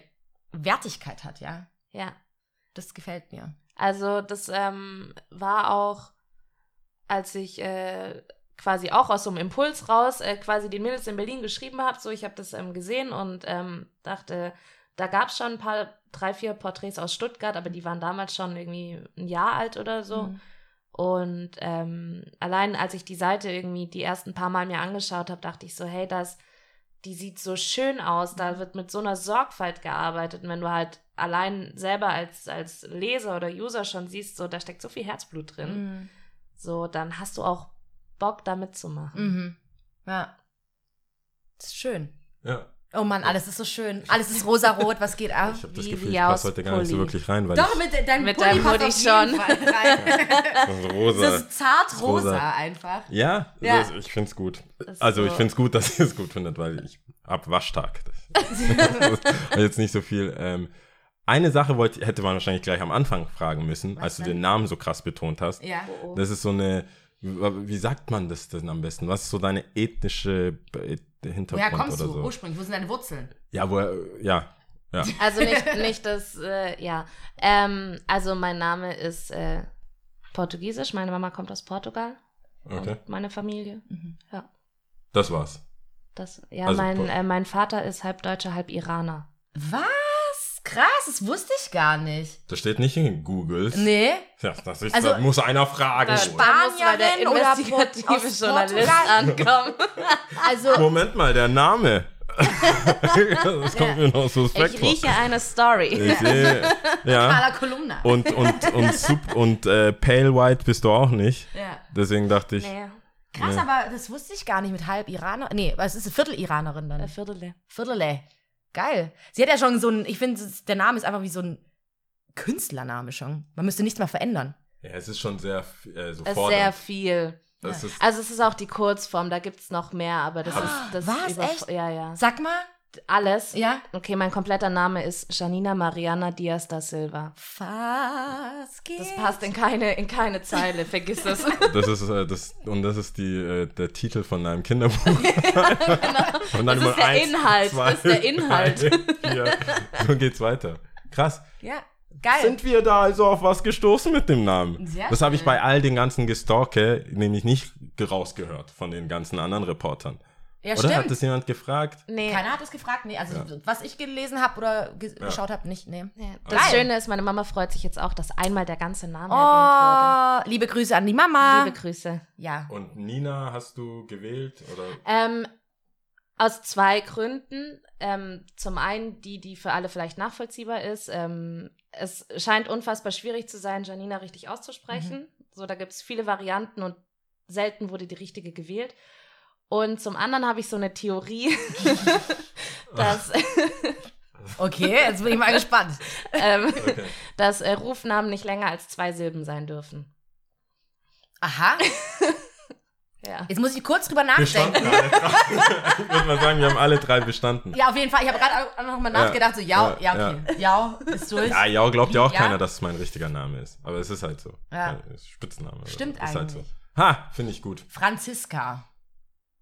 Wertigkeit 0.52 1.24
hat, 1.24 1.40
ja. 1.40 1.66
ja. 1.90 2.12
Das 2.74 2.94
gefällt 2.94 3.32
mir. 3.32 3.52
Also 3.74 4.20
das 4.20 4.48
ähm, 4.48 5.12
war 5.30 5.72
auch, 5.72 6.12
als 7.08 7.34
ich 7.34 7.60
äh, 7.60 8.22
quasi 8.56 8.92
auch 8.92 9.10
aus 9.10 9.24
so 9.24 9.30
einem 9.30 9.38
Impuls 9.38 9.88
raus 9.88 10.20
äh, 10.20 10.36
quasi 10.36 10.70
den 10.70 10.82
Mädels 10.82 11.08
in 11.08 11.16
Berlin 11.16 11.42
geschrieben 11.42 11.80
habe. 11.80 11.98
So, 11.98 12.10
ich 12.10 12.22
habe 12.22 12.36
das 12.36 12.52
ähm, 12.52 12.72
gesehen 12.72 13.10
und 13.10 13.44
ähm, 13.48 13.86
dachte, 14.04 14.52
da 14.96 15.06
gab 15.06 15.28
es 15.28 15.36
schon 15.36 15.52
ein 15.52 15.58
paar, 15.58 15.88
drei, 16.12 16.32
vier 16.32 16.54
Porträts 16.54 16.98
aus 16.98 17.12
Stuttgart, 17.12 17.56
aber 17.56 17.70
die 17.70 17.84
waren 17.84 18.00
damals 18.00 18.34
schon 18.34 18.56
irgendwie 18.56 19.02
ein 19.18 19.26
Jahr 19.28 19.54
alt 19.54 19.76
oder 19.76 20.04
so. 20.04 20.24
Mhm. 20.24 20.40
Und 20.92 21.50
ähm, 21.58 22.24
allein 22.38 22.76
als 22.76 22.94
ich 22.94 23.04
die 23.04 23.16
Seite 23.16 23.50
irgendwie 23.50 23.88
die 23.88 24.02
ersten 24.02 24.32
paar 24.32 24.48
Mal 24.50 24.66
mir 24.66 24.78
angeschaut 24.78 25.28
habe, 25.28 25.40
dachte 25.40 25.66
ich 25.66 25.74
so, 25.74 25.84
hey, 25.84 26.06
das, 26.06 26.38
die 27.04 27.14
sieht 27.14 27.40
so 27.40 27.56
schön 27.56 28.00
aus, 28.00 28.36
da 28.36 28.60
wird 28.60 28.76
mit 28.76 28.92
so 28.92 29.00
einer 29.00 29.16
Sorgfalt 29.16 29.82
gearbeitet. 29.82 30.44
Und 30.44 30.50
wenn 30.50 30.60
du 30.60 30.70
halt 30.70 31.00
allein 31.16 31.72
selber 31.74 32.10
als, 32.10 32.46
als 32.46 32.82
Leser 32.82 33.34
oder 33.36 33.48
User 33.48 33.84
schon 33.84 34.06
siehst, 34.06 34.36
so, 34.36 34.46
da 34.46 34.60
steckt 34.60 34.82
so 34.82 34.88
viel 34.88 35.04
Herzblut 35.04 35.56
drin, 35.56 35.84
Mhm. 36.02 36.08
so, 36.54 36.86
dann 36.86 37.18
hast 37.18 37.38
du 37.38 37.42
auch 37.42 37.70
Bock, 38.20 38.44
da 38.44 38.54
mitzumachen. 38.54 39.20
Mhm. 39.20 39.56
Ja. 40.06 40.36
Das 41.58 41.66
ist 41.66 41.76
schön. 41.76 42.14
Ja. 42.44 42.66
Oh 42.96 43.04
Mann, 43.04 43.24
alles 43.24 43.46
ist 43.48 43.56
so 43.56 43.64
schön. 43.64 44.02
Alles 44.08 44.30
ist 44.30 44.46
rosarot, 44.46 45.00
was 45.00 45.16
geht 45.16 45.32
ab? 45.32 45.54
Ich 45.56 45.62
habe 45.62 45.72
das 45.74 45.84
Wie- 45.84 45.90
Gefühl, 45.90 46.10
ich 46.10 46.20
aus 46.20 46.30
passe 46.42 46.48
heute 46.48 46.62
gar 46.62 46.78
nicht 46.78 46.88
so 46.88 46.96
Pulli. 46.96 47.06
wirklich 47.06 47.28
rein, 47.28 47.48
weil 47.48 47.56
Doch, 47.56 47.72
ich 47.72 47.78
mit 47.92 48.08
deinem 48.08 48.24
Mit 48.24 48.36
Pulli 48.36 48.48
deinem 48.50 48.62
passt 48.62 48.82
auf 48.82 49.02
schon. 49.02 49.40
Rein. 49.40 49.58
so 50.82 50.88
Das 50.88 50.92
rosa. 50.94 51.36
ist 51.36 51.52
zart 51.58 52.00
rosa, 52.02 52.28
Rosa. 52.30 52.50
einfach. 52.56 53.02
Ja, 53.10 53.54
Ja. 53.60 53.78
Das, 53.78 53.90
ich 53.92 54.12
finde 54.12 54.28
es 54.28 54.36
gut. 54.36 54.62
Das 54.78 54.88
ist 54.94 55.02
Also 55.02 55.24
ich 55.24 55.30
so- 55.30 55.36
finde 55.36 55.50
es 55.50 55.56
gut, 55.56 55.74
dass 55.74 55.98
ihr 55.98 56.06
es 56.06 56.14
gut 56.16 56.32
findet, 56.32 56.56
weil 56.58 56.84
ich 56.84 56.98
ab 57.24 57.48
Waschtag. 57.50 58.00
Das, 58.32 58.44
jetzt 59.56 59.78
nicht 59.78 59.92
so 59.92 60.00
viel. 60.00 60.34
Ähm, 60.38 60.68
eine 61.26 61.50
Sache 61.50 61.76
wollte, 61.78 62.04
hätte 62.04 62.20
man 62.22 62.34
wahrscheinlich 62.34 62.62
gleich 62.62 62.80
am 62.82 62.90
Anfang 62.90 63.26
fragen 63.28 63.64
müssen, 63.64 63.96
Was 63.96 64.02
als 64.02 64.16
du 64.18 64.22
denn? 64.24 64.32
den 64.34 64.40
Namen 64.40 64.66
so 64.66 64.76
krass 64.76 65.02
betont 65.02 65.40
hast. 65.40 65.62
Ja. 65.64 65.78
Oh, 66.02 66.08
oh. 66.08 66.14
Das 66.16 66.28
ist 66.30 66.42
so 66.42 66.50
eine, 66.50 66.84
wie 67.24 67.76
sagt 67.78 68.10
man 68.10 68.28
das 68.28 68.48
denn 68.48 68.68
am 68.68 68.82
besten? 68.82 69.08
Was 69.08 69.22
ist 69.22 69.30
so 69.30 69.38
deine 69.38 69.64
ethnische 69.74 70.58
äh, 70.76 70.96
Hintergrund 71.22 71.52
Woher 71.52 71.70
kommst 71.70 72.00
oder 72.00 72.08
du 72.08 72.18
so? 72.18 72.22
ursprünglich? 72.24 72.58
Wo 72.58 72.62
sind 72.62 72.72
deine 72.72 72.88
Wurzeln? 72.88 73.28
Ja, 73.50 73.68
wo, 73.70 73.80
ja, 74.20 74.54
ja. 74.92 75.04
Also 75.20 75.40
nicht, 75.40 75.76
nicht 75.78 76.04
das, 76.04 76.36
äh, 76.36 76.82
ja. 76.84 77.06
Ähm, 77.38 77.98
also 78.06 78.34
mein 78.34 78.58
Name 78.58 78.94
ist 78.94 79.30
äh, 79.30 79.62
Portugiesisch, 80.34 80.92
meine 80.92 81.10
Mama 81.10 81.30
kommt 81.30 81.50
aus 81.50 81.64
Portugal. 81.64 82.16
Okay. 82.64 82.90
Und 82.90 83.08
meine 83.08 83.30
Familie. 83.30 83.82
Ja. 84.32 84.50
Das 85.12 85.30
war's. 85.30 85.60
Das, 86.14 86.42
ja, 86.50 86.66
Also, 86.66 86.82
mein, 86.82 87.08
äh, 87.08 87.22
mein 87.22 87.44
Vater 87.44 87.84
ist 87.84 88.04
halb 88.04 88.22
Deutscher, 88.22 88.54
halb 88.54 88.70
Iraner. 88.70 89.28
Was? 89.54 89.82
Krass, 90.64 90.84
das 91.06 91.26
wusste 91.26 91.52
ich 91.62 91.70
gar 91.70 91.98
nicht. 91.98 92.50
Das 92.50 92.58
steht 92.58 92.78
nicht 92.78 92.96
in 92.96 93.22
Google. 93.22 93.70
Nee. 93.76 94.12
Ja, 94.40 94.54
das 94.64 94.80
ist, 94.82 94.94
Also, 94.94 95.10
da 95.10 95.18
muss 95.18 95.38
einer 95.38 95.66
fragen. 95.66 96.16
Spanierin 96.16 97.28
oder 97.28 97.40
investigative 97.56 98.28
Journalist 98.46 98.90
ankommen. 99.08 99.74
Also, 100.48 100.78
Moment 100.80 101.14
mal, 101.14 101.32
der 101.34 101.48
Name. 101.48 102.04
das 103.44 103.76
kommt 103.76 103.96
mir 103.96 104.08
noch 104.08 104.28
suspekt 104.28 104.74
Ich 104.74 104.80
vor. 104.80 104.88
rieche 104.88 105.08
eine 105.08 105.38
Story. 105.38 105.86
Ich 105.86 106.18
sehe, 106.18 106.62
ja. 107.04 107.28
Carla 107.30 107.50
Kolumna. 107.52 108.00
Und, 108.02 108.32
und, 108.32 108.72
und, 108.74 108.92
Sup 108.94 109.34
und 109.34 109.66
äh, 109.66 109.92
Pale 109.92 110.34
White 110.34 110.64
bist 110.64 110.82
du 110.84 110.90
auch 110.90 111.10
nicht. 111.10 111.46
ja. 111.54 111.78
Deswegen 111.94 112.28
dachte 112.28 112.56
ich, 112.56 112.64
Nee, 112.64 112.86
Krass, 113.32 113.54
Nee. 113.54 113.60
aber 113.60 113.90
das 113.92 114.10
wusste 114.10 114.32
ich 114.34 114.44
gar 114.46 114.60
nicht 114.60 114.72
mit 114.72 114.86
halb 114.86 115.08
Iraner. 115.08 115.48
Nee, 115.52 115.74
es 115.78 115.94
ist 115.94 116.06
eine 116.06 116.12
Viertel-Iranerin 116.14 116.88
dann. 116.88 117.00
äh, 117.00 117.08
Viertel. 117.08 117.54
Viertel. 117.68 118.20
Geil. 118.74 119.12
Sie 119.32 119.40
hat 119.40 119.48
ja 119.48 119.56
schon 119.56 119.80
so 119.80 119.88
ein, 119.88 120.04
ich 120.04 120.18
finde, 120.18 120.42
der 120.68 120.76
Name 120.76 120.98
ist 120.98 121.04
einfach 121.04 121.22
wie 121.22 121.28
so 121.28 121.40
ein 121.40 121.58
Künstlername 122.34 123.12
schon. 123.12 123.46
Man 123.54 123.64
müsste 123.64 123.82
nichts 123.82 123.98
mehr 123.98 124.08
verändern. 124.08 124.54
ja, 124.82 124.90
es 124.90 125.08
ist 125.08 125.20
schon 125.20 125.38
sehr 125.38 125.64
äh, 125.94 126.12
so 126.12 126.24
Es 126.24 126.34
sehr 126.34 126.72
viel. 126.72 127.40
Ist, 127.62 127.86
Also 128.00 128.20
es 128.20 128.30
ist 128.30 128.40
auch 128.40 128.52
die 128.52 128.66
Kurzform, 128.66 129.30
da 129.30 129.38
gibt 129.38 129.60
es 129.60 129.70
noch 129.70 129.94
mehr, 129.94 130.16
aber 130.16 130.42
das 130.42 130.54
ist 130.54 130.72
das 130.92 131.06
Was? 131.06 131.38
Echt? 131.38 131.70
Ja, 131.70 131.88
ja. 131.88 132.14
Sag 132.14 132.40
mal. 132.40 132.60
Alles. 133.06 133.54
Ja. 133.54 133.80
Okay, 133.92 134.16
mein 134.16 134.30
kompletter 134.30 134.70
Name 134.70 135.04
ist 135.04 135.26
Janina 135.38 135.74
Mariana 135.74 136.30
Diaz 136.30 136.68
da 136.68 136.80
Silva. 136.80 137.32
Was 137.58 138.82
geht? 138.84 139.00
Das 139.00 139.16
passt 139.16 139.42
in 139.42 139.52
keine, 139.52 139.94
in 139.94 140.06
keine 140.06 140.42
Zeile, 140.42 140.84
vergiss 140.84 141.24
es. 141.24 141.44
das 141.74 141.88
ist, 141.88 142.08
äh, 142.08 142.26
das, 142.26 142.54
und 142.64 142.82
das 142.82 142.96
ist 142.96 143.18
die, 143.18 143.36
äh, 143.36 143.66
der 143.66 143.92
Titel 143.92 144.22
von 144.22 144.44
einem 144.46 144.62
Kinderbuch. 144.62 145.06
und 146.58 146.66
dann 146.66 146.80
Das 146.80 146.88
ist 146.88 146.96
der 146.96 147.06
eins, 147.06 147.28
Inhalt, 147.28 147.70
Zwei, 147.70 147.90
das 147.90 147.94
ist 147.94 148.04
der 148.04 148.24
Inhalt. 148.24 148.82
Drei, 148.82 149.30
vier. 149.30 149.52
So 150.06 150.16
geht's 150.16 150.40
weiter. 150.40 150.78
Krass. 151.10 151.42
Ja. 151.60 151.82
Geil. 152.22 152.40
Sind 152.42 152.64
wir 152.64 152.80
da 152.80 153.02
also 153.02 153.26
auf 153.26 153.42
was 153.42 153.62
gestoßen 153.62 154.10
mit 154.10 154.28
dem 154.28 154.44
Namen? 154.44 154.86
Sehr 154.86 155.10
das 155.10 155.20
habe 155.20 155.34
ich 155.34 155.44
bei 155.44 155.60
all 155.60 155.82
den 155.82 155.94
ganzen 155.94 156.26
Gestalke 156.26 157.04
nämlich 157.10 157.44
nicht 157.44 157.74
rausgehört 158.00 158.70
von 158.70 158.90
den 158.90 159.08
ganzen 159.08 159.38
anderen 159.38 159.64
Reportern. 159.64 160.18
Ja, 160.64 160.72
Oder 160.72 160.78
stimmt. 160.78 160.94
hat 160.96 161.10
das 161.10 161.20
jemand 161.20 161.46
gefragt? 161.46 162.04
Nee. 162.08 162.32
Keiner 162.32 162.52
hat 162.52 162.60
es 162.62 162.70
gefragt. 162.70 163.04
Nee, 163.04 163.16
also 163.18 163.34
was 163.64 163.82
ich 163.82 163.96
gelesen 163.98 164.40
habe 164.42 164.58
oder 164.58 164.94
ge 164.98 165.14
Ja. 165.18 165.26
geschaut 165.26 165.50
habe, 165.50 165.68
nicht. 165.68 165.86
Nee. 165.86 166.06
Ja, 166.16 166.26
Das 166.48 166.70
Geil. 166.70 166.80
Schöne 166.80 166.96
ist, 166.96 167.06
meine 167.06 167.22
Mama 167.22 167.44
freut 167.44 167.70
sich 167.72 167.82
jetzt 167.82 168.00
auch, 168.00 168.14
dass 168.14 168.36
einmal 168.36 168.64
der 168.64 168.76
ganze 168.76 169.06
Name 169.06 169.32
erwähnt 169.34 170.44
Oh, 170.46 170.50
liebe 170.50 170.66
Grüße 170.66 170.96
an 170.96 171.06
die 171.06 171.12
wurde. 171.12 171.22
Mama. 171.28 171.64
Liebe 171.64 171.76
Grüße. 171.76 172.20
ja. 172.38 172.66
Und 172.70 172.96
Nina 172.96 173.52
hast 173.52 173.76
du 173.78 174.06
gewählt? 174.06 174.62
Oder? 174.72 174.84
Ähm, 175.06 175.46
aus 176.36 176.62
zwei 176.62 177.00
Gründen. 177.00 177.80
Ähm, 178.00 178.44
zum 178.56 178.76
einen 178.78 179.20
die, 179.20 179.40
die 179.40 179.56
für 179.56 179.72
alle 179.72 179.88
vielleicht 179.88 180.18
nachvollziehbar 180.18 180.82
ist. 180.82 181.08
Ähm, 181.12 181.70
es 181.92 182.26
scheint 182.36 182.68
unfassbar 182.68 183.12
schwierig 183.12 183.48
zu 183.48 183.56
sein, 183.58 183.84
Janina 183.84 184.16
richtig 184.16 184.48
auszusprechen. 184.48 185.28
So, 185.52 185.64
da 185.66 185.74
gibt 185.76 185.92
es 185.92 186.02
viele 186.02 186.26
Varianten 186.26 186.82
und 186.82 186.96
selten 187.46 187.90
wurde 187.90 188.06
die 188.08 188.16
richtige 188.16 188.50
gewählt. 188.52 188.94
Und 189.74 190.00
zum 190.00 190.14
anderen 190.14 190.46
habe 190.46 190.60
ich 190.60 190.68
so 190.68 190.76
eine 190.76 190.94
Theorie, 190.94 191.58
dass, 192.94 193.32
Okay, 194.56 194.92
jetzt 194.92 195.24
bin 195.24 195.32
ich 195.32 195.38
mal 195.38 195.52
gespannt. 195.52 195.98
ähm, 196.32 196.66
Okay. 196.68 196.94
dass 197.36 197.60
äh, 197.60 197.72
Rufnamen 197.72 198.30
nicht 198.30 198.44
länger 198.44 198.68
als 198.68 198.86
zwei 198.86 199.10
Silben 199.10 199.44
sein 199.44 199.66
dürfen. 199.66 200.14
Aha. 201.40 201.76
Ja. 203.26 203.46
Jetzt 203.48 203.58
muss 203.58 203.74
ich 203.74 203.82
kurz 203.82 204.06
drüber 204.06 204.22
nachdenken. 204.22 204.76
ich 204.76 206.08
würde 206.10 206.26
mal 206.26 206.38
sagen, 206.38 206.58
wir 206.60 206.68
haben 206.68 206.76
alle 206.76 206.98
drei 206.98 207.20
bestanden. 207.20 207.72
Ja, 207.74 207.88
auf 207.88 207.96
jeden 207.96 208.10
Fall. 208.10 208.22
Ich 208.22 208.28
habe 208.28 208.38
gerade 208.38 208.66
auch 208.76 208.82
noch 208.82 209.00
mal 209.00 209.08
nachgedacht, 209.08 209.54
so, 209.54 209.62
ja, 209.62 209.96
ja, 209.98 210.14
ja, 210.14 210.28
okay. 210.28 210.54
Ja, 210.58 210.98
ist 211.06 211.32
durch. 211.32 211.48
Ja, 211.48 211.64
Jao 211.64 211.90
glaubt 211.90 212.12
ja 212.12 212.20
auch 212.20 212.32
Ja. 212.34 212.38
keiner, 212.40 212.58
dass 212.58 212.72
es 212.72 212.80
mein 212.82 212.96
richtiger 212.96 213.30
Name 213.30 213.60
ist. 213.60 213.78
Aber 213.82 213.96
es 213.96 214.10
ist 214.10 214.22
halt 214.22 214.42
so. 214.42 214.52
Ja. 214.70 214.98
Spitzname. 215.26 215.86
Stimmt 215.86 216.16
ist 216.16 216.34
Halt 216.34 216.50
so. 216.50 216.58
eigentlich. 216.58 216.74
Ha, 216.98 217.30
finde 217.32 217.52
ich 217.52 217.62
gut. 217.62 217.82
Franziska. 217.88 218.84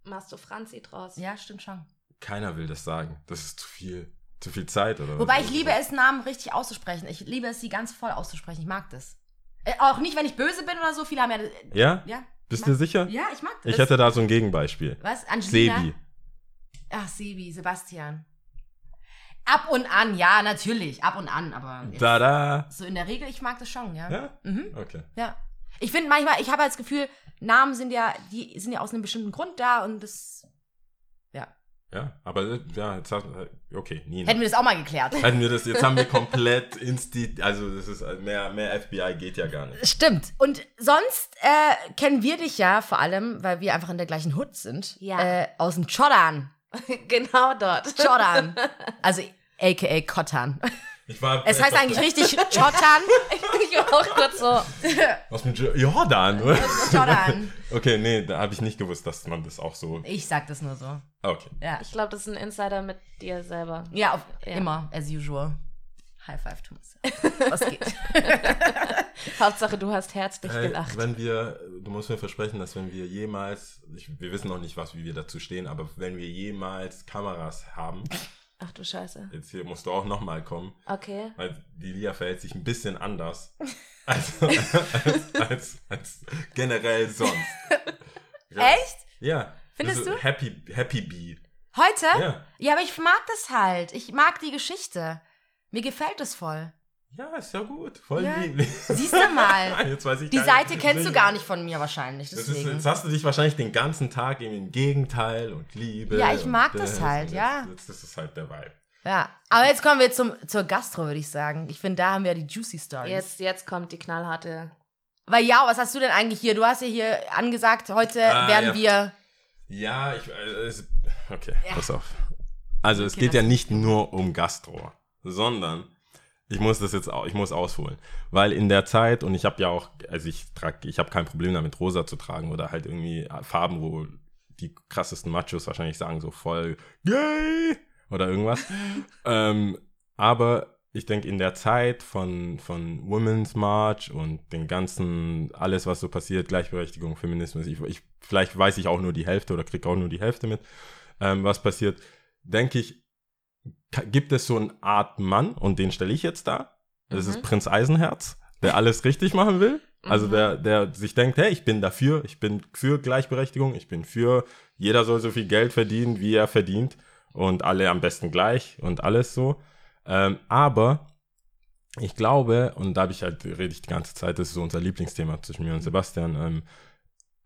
Machst 0.05 0.33
du 0.33 0.37
Franzi 0.37 0.81
draus? 0.83 1.17
Ja, 1.17 1.37
stimmt 1.37 1.63
schon. 1.63 1.85
Keiner 2.21 2.57
will 2.57 2.67
das 2.67 2.85
sagen. 2.85 3.21
Das 3.27 3.41
ist 3.41 3.61
zu 3.61 3.69
viel. 3.69 4.13
Zu 4.41 4.51
viel 4.51 4.67
Zeit, 4.67 4.99
oder? 4.99 5.21
Wobei 5.21 5.39
was? 5.39 5.45
ich 5.45 5.51
liebe 5.51 5.71
es, 5.71 5.93
Namen 5.93 6.23
richtig 6.23 6.53
auszusprechen. 6.53 7.07
Ich 7.07 7.21
liebe 7.21 7.47
es, 7.47 7.61
sie 7.61 7.69
ganz 7.69 7.93
voll 7.93 8.11
auszusprechen. 8.11 8.61
Ich 8.61 8.67
mag 8.67 8.91
das. 8.91 9.17
Äh, 9.65 9.75
auch 9.79 9.99
nicht, 9.99 10.17
wenn 10.17 10.27
ich 10.27 10.35
böse 10.35 10.65
bin 10.65 10.77
oder 10.79 10.93
so. 10.95 11.05
Viele 11.05 11.23
haben 11.23 11.31
ja. 11.31 11.39
Ja? 11.73 12.03
Ja. 12.07 12.23
Bist 12.49 12.67
du 12.67 12.75
sicher? 12.75 13.07
Ja, 13.09 13.23
ich 13.33 13.43
mag 13.43 13.55
das. 13.63 13.73
Ich 13.73 13.79
hätte 13.79 13.97
da 13.97 14.11
so 14.11 14.21
ein 14.21 14.29
Gegenbeispiel. 14.29 14.99
Was? 15.01 15.27
Angelina? 15.29 15.77
Sebi. 15.77 15.95
Ach, 16.91 17.09
Sebi, 17.09 17.53
Sebastian. 17.53 18.25
Ab 19.45 19.69
und 19.71 19.87
an, 19.87 20.17
ja, 20.17 20.43
natürlich. 20.43 21.03
Ab 21.03 21.17
und 21.17 21.29
an, 21.29 21.53
aber. 21.53 21.89
jetzt 21.91 22.03
Da, 22.03 22.19
da. 22.19 22.67
So 22.71 22.85
in 22.85 22.95
der 22.95 23.09
Regel, 23.09 23.29
ich 23.29 23.43
mag 23.43 23.59
das 23.59 23.69
schon, 23.69 23.95
ja. 23.95 24.11
Ja? 24.11 24.39
Mhm. 24.43 24.67
Okay. 24.77 25.03
Ja. 25.17 25.37
Ich 25.81 25.91
finde 25.91 26.09
manchmal, 26.09 26.41
ich 26.41 26.49
habe 26.49 26.63
halt 26.63 26.71
das 26.71 26.77
Gefühl, 26.77 27.09
Namen 27.43 27.75
sind 27.75 27.93
ja, 27.93 28.15
die 28.31 28.59
sind 28.59 28.73
ja 28.73 28.81
aus 28.81 28.93
einem 28.93 29.03
bestimmten 29.03 29.33
Grund 29.33 29.59
da 29.59 29.85
und 29.85 30.03
das. 30.03 30.47
Ja. 31.33 31.49
Ja, 31.93 32.19
aber 32.25 32.61
ja, 32.75 32.97
jetzt 32.97 33.13
hat, 33.13 33.25
okay, 33.75 34.03
Nina. 34.07 34.29
Hätten 34.29 34.41
wir 34.41 34.49
das 34.49 34.59
auch 34.59 34.63
mal 34.63 34.77
geklärt. 34.77 35.21
Hätten 35.21 35.41
wir 35.41 35.51
das, 35.51 35.67
jetzt 35.67 35.83
haben 35.83 35.97
wir 35.97 36.07
komplett 36.07 36.77
insti, 36.77 37.35
also 37.43 37.75
das 37.75 37.89
ist 37.89 38.03
mehr, 38.21 38.51
mehr 38.53 38.81
FBI 38.81 39.17
geht 39.19 39.37
ja 39.37 39.47
gar 39.47 39.67
nicht. 39.67 39.87
Stimmt. 39.87 40.33
Und 40.39 40.67
sonst 40.79 41.37
äh, 41.43 41.93
kennen 41.97 42.23
wir 42.23 42.39
dich 42.39 42.57
ja 42.59 42.81
vor 42.81 42.99
allem, 42.99 43.43
weil 43.43 43.61
wir 43.61 43.75
einfach 43.75 43.91
in 43.91 43.99
der 43.99 44.07
gleichen 44.07 44.35
Hood 44.37 44.57
sind. 44.57 44.97
Ja. 45.01 45.43
Äh, 45.43 45.49
aus 45.59 45.75
dem 45.75 45.85
Jordan. 45.85 46.51
genau 47.09 47.55
dort. 47.59 47.93
Jordan. 47.99 48.55
also 49.03 49.23
aka 49.61 50.01
Kottan. 50.03 50.61
Ich 51.07 51.21
war, 51.21 51.47
Es 51.47 51.61
heißt 51.63 51.77
eigentlich 51.77 52.01
richtig 52.01 52.33
Jordan. 52.33 53.03
ich 53.73 53.79
auch 53.79 54.09
kurz 54.15 54.39
so. 54.39 54.61
Was 55.31 55.45
mit 55.45 55.59
Jo- 55.59 55.75
Jordan, 55.75 56.41
oder? 56.43 56.59
Jordan. 56.93 57.53
Okay, 57.71 57.99
nee, 57.99 58.23
da 58.25 58.39
habe 58.39 58.53
ich 58.55 58.61
nicht 58.61 58.79
gewusst, 58.79 59.07
dass 59.07 59.27
man 59.27 59.43
das 59.45 59.59
auch 59.59 59.75
so. 59.75 60.01
Ich 60.05 60.27
sag 60.27 60.47
das 60.47 60.63
nur 60.63 60.77
so. 60.77 61.01
Okay. 61.23 61.49
Ja. 61.63 61.79
Ich 61.81 61.91
glaube, 61.93 62.11
das 62.11 62.27
ist 62.27 62.35
ein 62.35 62.43
Insider 62.43 62.83
mit 62.83 62.99
dir 63.21 63.43
selber. 63.43 63.85
Ja, 63.93 64.15
auf, 64.15 64.21
Ja. 64.45 64.53
immer, 64.55 64.89
as 64.93 65.09
usual. 65.09 65.57
High 66.27 66.41
five 66.41 66.63
to 66.63 66.75
myself. 66.75 67.51
Was 67.51 67.61
geht? 67.69 67.81
Hauptsache, 69.41 69.77
du 69.79 69.91
hast 69.93 70.15
herzlich 70.15 70.53
Hey, 70.53 70.69
gelacht. 70.69 70.97
wenn 70.97 71.17
wir, 71.17 71.59
du 71.83 71.91
musst 71.91 72.11
mir 72.11 72.19
versprechen, 72.19 72.59
dass 72.61 72.77
wenn 72.77 72.93
wir 72.93 73.07
jemals, 73.07 73.81
ich, 73.97 74.09
wir 74.21 74.31
wissen 74.33 74.49
noch 74.49 74.61
nicht, 74.61 74.77
was, 74.77 74.95
wie 74.95 75.05
wir 75.05 75.15
dazu 75.15 75.41
stehen, 75.41 75.67
aber 75.67 75.89
wenn 75.97 76.17
wir 76.17 76.29
jemals 76.29 77.07
Kameras 77.07 77.75
haben, 77.77 78.05
Ach 78.65 78.71
du 78.73 78.85
Scheiße. 78.85 79.31
jetzt 79.33 79.51
hier 79.51 79.65
musst 79.65 79.87
du 79.87 79.93
auch 79.93 80.05
nochmal 80.05 80.45
kommen, 80.45 80.73
Okay. 80.87 81.33
weil 81.37 81.65
die 81.75 81.93
Lia 81.93 82.13
verhält 82.15 82.41
sich 82.41 82.55
ein 82.55 82.63
bisschen 82.65 82.97
anders 82.97 83.57
als, 84.07 84.41
als, 84.43 85.35
als, 85.35 85.79
als 85.89 86.21
generell 86.55 87.09
sonst. 87.09 87.35
Echt? 88.51 88.97
Ja. 89.21 89.55
Findest 89.75 90.07
du? 90.07 90.17
Happy, 90.17 90.63
Happy 90.73 91.01
Bee. 91.01 91.39
Heute? 91.77 92.07
Ja. 92.21 92.47
Ja, 92.59 92.73
aber 92.75 92.83
ich 92.83 92.97
mag 92.99 93.23
das 93.27 93.51
halt. 93.51 93.93
Ich 93.93 94.13
mag 94.13 94.39
die 94.41 94.51
Geschichte. 94.51 95.21
Mir 95.71 95.81
gefällt 95.83 96.21
es 96.21 96.35
voll. 96.35 96.73
Ja, 97.17 97.27
ist 97.37 97.53
ja 97.53 97.61
gut. 97.61 97.99
Voll 97.99 98.25
Ja. 98.25 98.37
lieb. 98.41 98.61
Siehst 98.89 99.13
du 99.13 99.29
mal. 99.35 99.87
Jetzt 99.89 100.05
weiß 100.05 100.23
ich 100.23 100.31
Die 100.31 100.37
gar 100.37 100.47
Seite 100.47 100.71
nicht, 100.71 100.81
kennst 100.81 101.07
du 101.07 101.13
gar 101.13 101.31
nicht 101.33 101.45
von 101.45 101.63
mir 101.65 101.79
wahrscheinlich. 101.79 102.31
Das 102.31 102.39
ist, 102.41 102.49
Deswegen. 102.49 102.71
jetzt 102.73 102.87
hast 102.87 103.05
du 103.05 103.09
dich 103.09 103.23
wahrscheinlich 103.23 103.57
den 103.57 103.71
ganzen 103.73 104.09
Tag 104.11 104.41
im 104.41 104.71
Gegenteil 104.73 105.53
und 105.53 105.75
Liebe. 105.75 106.17
Ja, 106.19 106.33
ich 106.33 106.47
mag 106.47 106.73
das 106.73 107.01
halt, 107.01 107.29
und 107.31 107.35
ja. 107.37 107.61
Jetzt, 107.61 107.71
jetzt, 107.71 107.89
das 107.91 108.03
ist 108.05 108.17
halt 108.17 108.35
der 108.37 108.49
Vibe. 108.49 108.73
ja. 109.05 109.29
Aber 109.51 109.67
jetzt 109.67 109.83
kommen 109.83 110.01
wir 110.01 110.11
zum, 110.11 110.33
zur 110.47 110.65
Gastro, 110.65 111.05
würde 111.05 111.19
ich 111.21 111.29
sagen. 111.29 111.67
Ich 111.69 111.79
finde, 111.79 111.97
da 111.97 112.13
haben 112.13 112.25
wir 112.25 112.35
die 112.35 112.47
Juicy 112.47 112.79
Stories. 112.79 113.11
Jetzt, 113.11 113.41
jetzt 113.41 113.67
kommt 113.67 113.93
die 113.93 113.99
knallharte. 113.99 114.71
Weil 115.27 115.45
ja, 115.45 115.65
was 115.67 115.77
hast 115.79 115.95
du 115.95 116.01
denn 116.01 116.11
eigentlich 116.11 116.41
hier? 116.41 116.55
Du 116.55 116.65
hast 116.65 116.81
ja 116.81 116.89
hier 116.89 117.19
angesagt, 117.37 117.91
heute 117.91 118.25
Ah, 118.25 118.49
werden 118.49 118.69
ja. 118.69 118.75
wir. 118.75 119.13
Ja, 119.69 120.15
ich. 120.15 120.27
Äh, 120.29 120.73
okay, 121.33 121.55
pass 121.75 121.91
auf. 121.91 122.05
Also, 122.83 123.05
es 123.05 123.13
Okay, 123.13 123.21
geht 123.27 123.35
ja 123.35 123.43
das- 123.43 123.49
nicht 123.49 123.71
nur 123.71 124.13
um 124.15 124.33
Gastro, 124.33 124.91
sondern 125.23 125.85
ich 126.53 126.61
muss 126.61 126.79
das 126.79 126.93
jetzt 126.93 127.13
auch, 127.13 127.27
ich 127.27 127.35
muss 127.35 127.53
ausholen. 127.53 127.97
Weil 128.31 128.53
in 128.53 128.69
der 128.69 128.85
Zeit, 128.85 129.25
und 129.25 129.35
ich 129.35 129.45
habe 129.45 129.61
ja 129.63 129.69
auch, 129.69 129.91
also 130.09 130.29
ich 130.29 130.53
trage, 130.55 130.89
ich 130.89 130.99
habe 130.99 131.11
kein 131.11 131.25
Problem 131.25 131.55
damit, 131.55 131.81
rosa 131.81 132.07
zu 132.07 132.17
tragen 132.17 132.53
oder 132.53 132.71
halt 132.71 132.87
irgendwie 132.87 133.29
Farben, 133.43 133.81
wo 133.81 134.07
die 134.61 134.75
krassesten 134.89 135.33
Machos 135.33 135.67
wahrscheinlich 135.67 135.99
sagen, 135.99 136.21
so 136.21 136.31
voll 136.31 136.77
gay 137.05 137.77
oder 138.11 138.29
irgendwas. 138.29 138.65
ähm, 139.25 139.79
aber 140.17 140.79
ich 140.93 141.07
denke, 141.07 141.27
in 141.27 141.39
der 141.39 141.55
Zeit 141.55 142.03
von, 142.03 142.59
von 142.59 143.09
Women's 143.09 143.55
March 143.55 144.11
und 144.11 144.41
den 144.53 144.69
ganzen, 144.69 145.51
alles, 145.55 145.87
was 145.87 146.01
so 146.01 146.09
passiert, 146.09 146.49
Gleichberechtigung, 146.49 147.17
Feminismus, 147.17 147.67
ich, 147.67 147.81
ich, 147.81 148.03
vielleicht 148.21 148.57
weiß 148.57 148.77
ich 148.77 148.89
auch 148.89 149.01
nur 149.01 149.15
die 149.15 149.27
Hälfte 149.27 149.55
oder 149.55 149.65
kriege 149.65 149.89
auch 149.89 149.97
nur 149.97 150.11
die 150.11 150.21
Hälfte 150.21 150.47
mit, 150.47 150.61
ähm, 151.21 151.45
was 151.45 151.63
passiert, 151.63 152.01
denke 152.43 152.79
ich, 152.79 153.02
gibt 154.11 154.33
es 154.33 154.47
so 154.47 154.57
eine 154.57 154.73
Art 154.81 155.19
Mann, 155.19 155.53
und 155.53 155.79
den 155.79 155.93
stelle 155.93 156.13
ich 156.13 156.23
jetzt 156.23 156.47
da. 156.47 156.77
Das 157.09 157.27
Mhm. 157.27 157.31
ist 157.33 157.43
Prinz 157.43 157.67
Eisenherz, 157.69 158.39
der 158.63 158.77
alles 158.77 159.05
richtig 159.05 159.35
machen 159.35 159.61
will. 159.61 159.81
Also 160.05 160.27
Mhm. 160.27 160.31
der, 160.33 160.57
der 160.57 160.95
sich 160.95 161.15
denkt, 161.15 161.39
hey, 161.39 161.51
ich 161.53 161.65
bin 161.65 161.81
dafür, 161.81 162.25
ich 162.25 162.41
bin 162.41 162.63
für 162.73 162.99
Gleichberechtigung, 163.01 163.75
ich 163.75 163.87
bin 163.87 164.05
für, 164.05 164.45
jeder 164.77 165.05
soll 165.05 165.21
so 165.21 165.31
viel 165.31 165.47
Geld 165.47 165.73
verdienen, 165.73 166.19
wie 166.19 166.35
er 166.35 166.49
verdient 166.49 166.97
und 167.33 167.63
alle 167.65 167.89
am 167.89 168.01
besten 168.01 168.31
gleich 168.33 168.79
und 168.81 169.05
alles 169.05 169.35
so. 169.35 169.61
Ähm, 170.05 170.39
aber 170.49 171.07
ich 172.01 172.17
glaube, 172.17 172.73
und 172.77 172.95
da 172.95 173.03
habe 173.03 173.13
ich 173.13 173.23
halt, 173.23 173.45
rede 173.45 173.67
ich 173.67 173.83
die 173.83 173.91
ganze 173.91 174.15
Zeit, 174.15 174.39
das 174.39 174.49
ist 174.49 174.55
so 174.55 174.63
unser 174.63 174.81
Lieblingsthema 174.81 175.41
zwischen 175.43 175.65
mir 175.65 175.75
und 175.75 175.83
Sebastian, 175.83 176.35
ähm, 176.35 176.63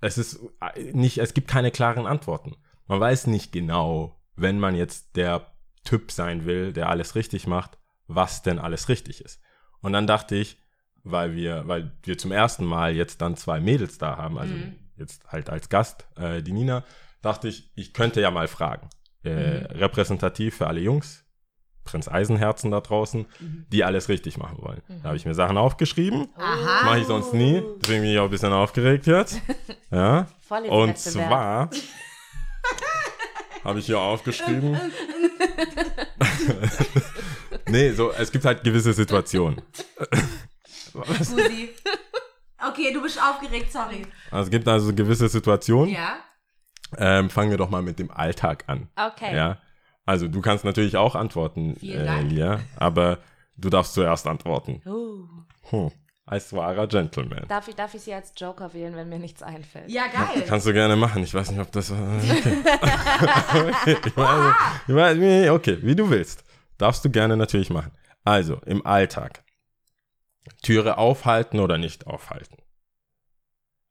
es 0.00 0.16
ist 0.16 0.40
äh, 0.74 0.92
nicht, 0.92 1.18
es 1.18 1.34
gibt 1.34 1.48
keine 1.48 1.70
klaren 1.70 2.06
Antworten. 2.06 2.56
Man 2.86 3.00
weiß 3.00 3.26
nicht 3.26 3.52
genau, 3.52 4.16
wenn 4.36 4.58
man 4.60 4.74
jetzt 4.76 5.16
der 5.16 5.46
Typ 5.86 6.12
sein 6.12 6.44
will, 6.44 6.74
der 6.74 6.90
alles 6.90 7.14
richtig 7.14 7.46
macht, 7.46 7.78
was 8.06 8.42
denn 8.42 8.58
alles 8.58 8.90
richtig 8.90 9.22
ist. 9.24 9.40
Und 9.80 9.94
dann 9.94 10.06
dachte 10.06 10.36
ich, 10.36 10.58
weil 11.02 11.34
wir, 11.34 11.66
weil 11.66 11.92
wir 12.02 12.18
zum 12.18 12.32
ersten 12.32 12.64
Mal 12.66 12.94
jetzt 12.94 13.20
dann 13.22 13.36
zwei 13.36 13.60
Mädels 13.60 13.96
da 13.96 14.18
haben, 14.18 14.36
also 14.38 14.54
Mhm. 14.54 14.76
jetzt 14.96 15.24
halt 15.28 15.48
als 15.48 15.68
Gast, 15.70 16.06
äh, 16.16 16.42
die 16.42 16.52
Nina, 16.52 16.84
dachte 17.22 17.48
ich, 17.48 17.72
ich 17.76 17.94
könnte 17.94 18.20
ja 18.20 18.30
mal 18.30 18.48
fragen. 18.48 18.90
Äh, 19.24 19.60
Mhm. 19.60 19.66
Repräsentativ 19.78 20.56
für 20.58 20.66
alle 20.66 20.80
Jungs, 20.80 21.24
Prinz 21.84 22.08
Eisenherzen 22.08 22.72
da 22.72 22.80
draußen, 22.80 23.26
Mhm. 23.38 23.66
die 23.70 23.84
alles 23.84 24.08
richtig 24.08 24.36
machen 24.38 24.58
wollen. 24.60 24.82
Da 24.88 25.04
habe 25.08 25.16
ich 25.16 25.24
mir 25.24 25.34
Sachen 25.34 25.56
aufgeschrieben. 25.56 26.28
Aha. 26.36 26.84
Mache 26.84 26.98
ich 27.00 27.06
sonst 27.06 27.32
nie. 27.32 27.62
Deswegen 27.80 28.02
bin 28.02 28.10
ich 28.12 28.18
auch 28.18 28.24
ein 28.24 28.30
bisschen 28.30 28.52
aufgeregt 28.52 29.06
jetzt. 29.06 29.40
Ja. 29.92 30.26
Und 30.68 30.98
zwar 30.98 31.70
habe 33.66 33.80
ich 33.80 33.86
hier 33.86 33.98
aufgeschrieben. 33.98 34.78
nee, 37.68 37.90
so, 37.92 38.12
es 38.12 38.30
gibt 38.30 38.44
halt 38.44 38.62
gewisse 38.62 38.92
Situationen. 38.92 39.60
Susi. 41.20 41.70
Okay, 42.68 42.92
du 42.92 43.02
bist 43.02 43.20
aufgeregt, 43.20 43.72
sorry. 43.72 44.06
Also 44.30 44.44
es 44.44 44.50
gibt 44.50 44.66
also 44.68 44.94
gewisse 44.94 45.28
Situationen. 45.28 45.92
Ja. 45.92 46.16
Ähm, 46.96 47.28
fangen 47.28 47.50
wir 47.50 47.58
doch 47.58 47.68
mal 47.68 47.82
mit 47.82 47.98
dem 47.98 48.10
Alltag 48.10 48.64
an. 48.68 48.88
Okay. 48.96 49.34
Ja. 49.34 49.58
Also 50.04 50.28
du 50.28 50.40
kannst 50.40 50.64
natürlich 50.64 50.96
auch 50.96 51.16
antworten, 51.16 51.76
Vielen 51.78 52.02
äh, 52.02 52.06
Dank. 52.06 52.30
Lia, 52.30 52.60
aber 52.76 53.18
du 53.56 53.68
darfst 53.68 53.94
zuerst 53.94 54.26
antworten. 54.26 54.80
Uh, 54.86 55.26
Hm. 55.70 55.90
Als 56.28 56.52
wahrer 56.52 56.88
Gentleman. 56.88 57.46
darf, 57.46 57.68
ich, 57.68 57.76
darf 57.76 57.94
ich 57.94 58.02
sie 58.02 58.12
als 58.12 58.32
Joker 58.36 58.74
wählen, 58.74 58.96
wenn 58.96 59.08
mir 59.08 59.20
nichts 59.20 59.44
einfällt? 59.44 59.88
Ja, 59.88 60.08
geil. 60.08 60.42
Kannst 60.48 60.66
du 60.66 60.72
gerne 60.72 60.96
machen. 60.96 61.22
Ich 61.22 61.32
weiß 61.32 61.52
nicht, 61.52 61.60
ob 61.60 61.70
das. 61.70 61.92
Okay. 61.92 62.02
okay. 63.62 63.96
Ich 64.06 64.16
weiß, 64.16 65.16
ich 65.16 65.22
weiß, 65.22 65.50
okay, 65.50 65.78
wie 65.82 65.94
du 65.94 66.10
willst. 66.10 66.42
Darfst 66.78 67.04
du 67.04 67.10
gerne 67.10 67.36
natürlich 67.36 67.70
machen. 67.70 67.92
Also, 68.24 68.56
im 68.66 68.84
Alltag. 68.84 69.44
Türe 70.62 70.98
aufhalten 70.98 71.60
oder 71.60 71.78
nicht 71.78 72.08
aufhalten. 72.08 72.56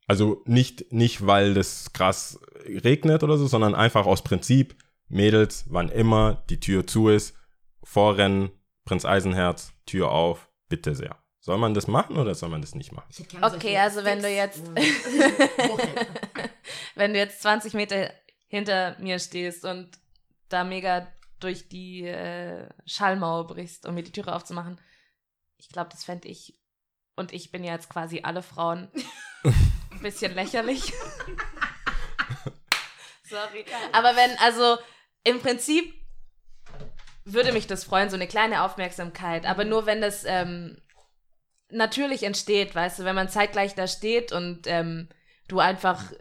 Also 0.06 0.42
nicht, 0.44 0.92
nicht, 0.92 1.26
weil 1.26 1.54
das 1.54 1.92
krass 1.92 2.38
regnet 2.66 3.22
oder 3.24 3.38
so, 3.38 3.46
sondern 3.46 3.74
einfach 3.74 4.06
aus 4.06 4.22
Prinzip, 4.22 4.76
Mädels, 5.08 5.64
wann 5.68 5.88
immer 5.88 6.44
die 6.48 6.60
Tür 6.60 6.86
zu 6.86 7.08
ist, 7.08 7.34
vorrennen, 7.82 8.50
Prinz 8.84 9.04
Eisenherz, 9.04 9.72
Tür 9.84 10.10
auf, 10.10 10.48
bitte 10.68 10.94
sehr. 10.94 11.16
Soll 11.46 11.58
man 11.58 11.74
das 11.74 11.86
machen 11.86 12.16
oder 12.16 12.34
soll 12.34 12.48
man 12.48 12.60
das 12.60 12.74
nicht 12.74 12.90
machen? 12.90 13.06
Ich 13.08 13.20
hätte 13.20 13.36
gerne 13.38 13.54
Okay, 13.54 13.78
also 13.78 14.02
wenn 14.02 14.20
du 14.20 14.28
jetzt- 14.28 14.64
Wenn 16.96 17.12
du 17.12 17.20
jetzt 17.20 17.40
20 17.42 17.72
Meter 17.74 18.12
hinter 18.48 18.96
mir 18.98 19.20
stehst 19.20 19.64
und 19.64 19.96
da 20.48 20.64
mega 20.64 21.06
durch 21.38 21.68
die 21.68 22.02
äh, 22.02 22.68
Schallmauer 22.84 23.46
brichst, 23.46 23.86
um 23.86 23.94
mir 23.94 24.02
die 24.02 24.10
Türe 24.10 24.34
aufzumachen, 24.34 24.80
ich 25.58 25.68
glaube, 25.68 25.90
das 25.92 26.02
fände 26.02 26.26
ich, 26.26 26.58
und 27.14 27.32
ich 27.32 27.52
bin 27.52 27.62
ja 27.62 27.74
jetzt 27.74 27.90
quasi 27.90 28.22
alle 28.24 28.42
Frauen, 28.42 28.90
ein 29.44 29.54
bisschen 30.02 30.34
lächerlich. 30.34 30.82
Sorry. 33.22 33.64
Aber 33.92 34.16
wenn, 34.16 34.36
also 34.38 34.78
im 35.22 35.38
Prinzip 35.40 35.94
würde 37.24 37.52
mich 37.52 37.68
das 37.68 37.84
freuen, 37.84 38.10
so 38.10 38.16
eine 38.16 38.26
kleine 38.26 38.64
Aufmerksamkeit. 38.64 39.46
Aber 39.46 39.64
nur 39.64 39.86
wenn 39.86 40.00
das 40.00 40.24
ähm, 40.26 40.78
natürlich 41.70 42.22
entsteht, 42.22 42.74
weißt 42.74 43.00
du, 43.00 43.04
wenn 43.04 43.14
man 43.14 43.28
zeitgleich 43.28 43.74
da 43.74 43.86
steht 43.86 44.32
und 44.32 44.66
ähm, 44.66 45.08
du 45.48 45.58
einfach 45.58 46.12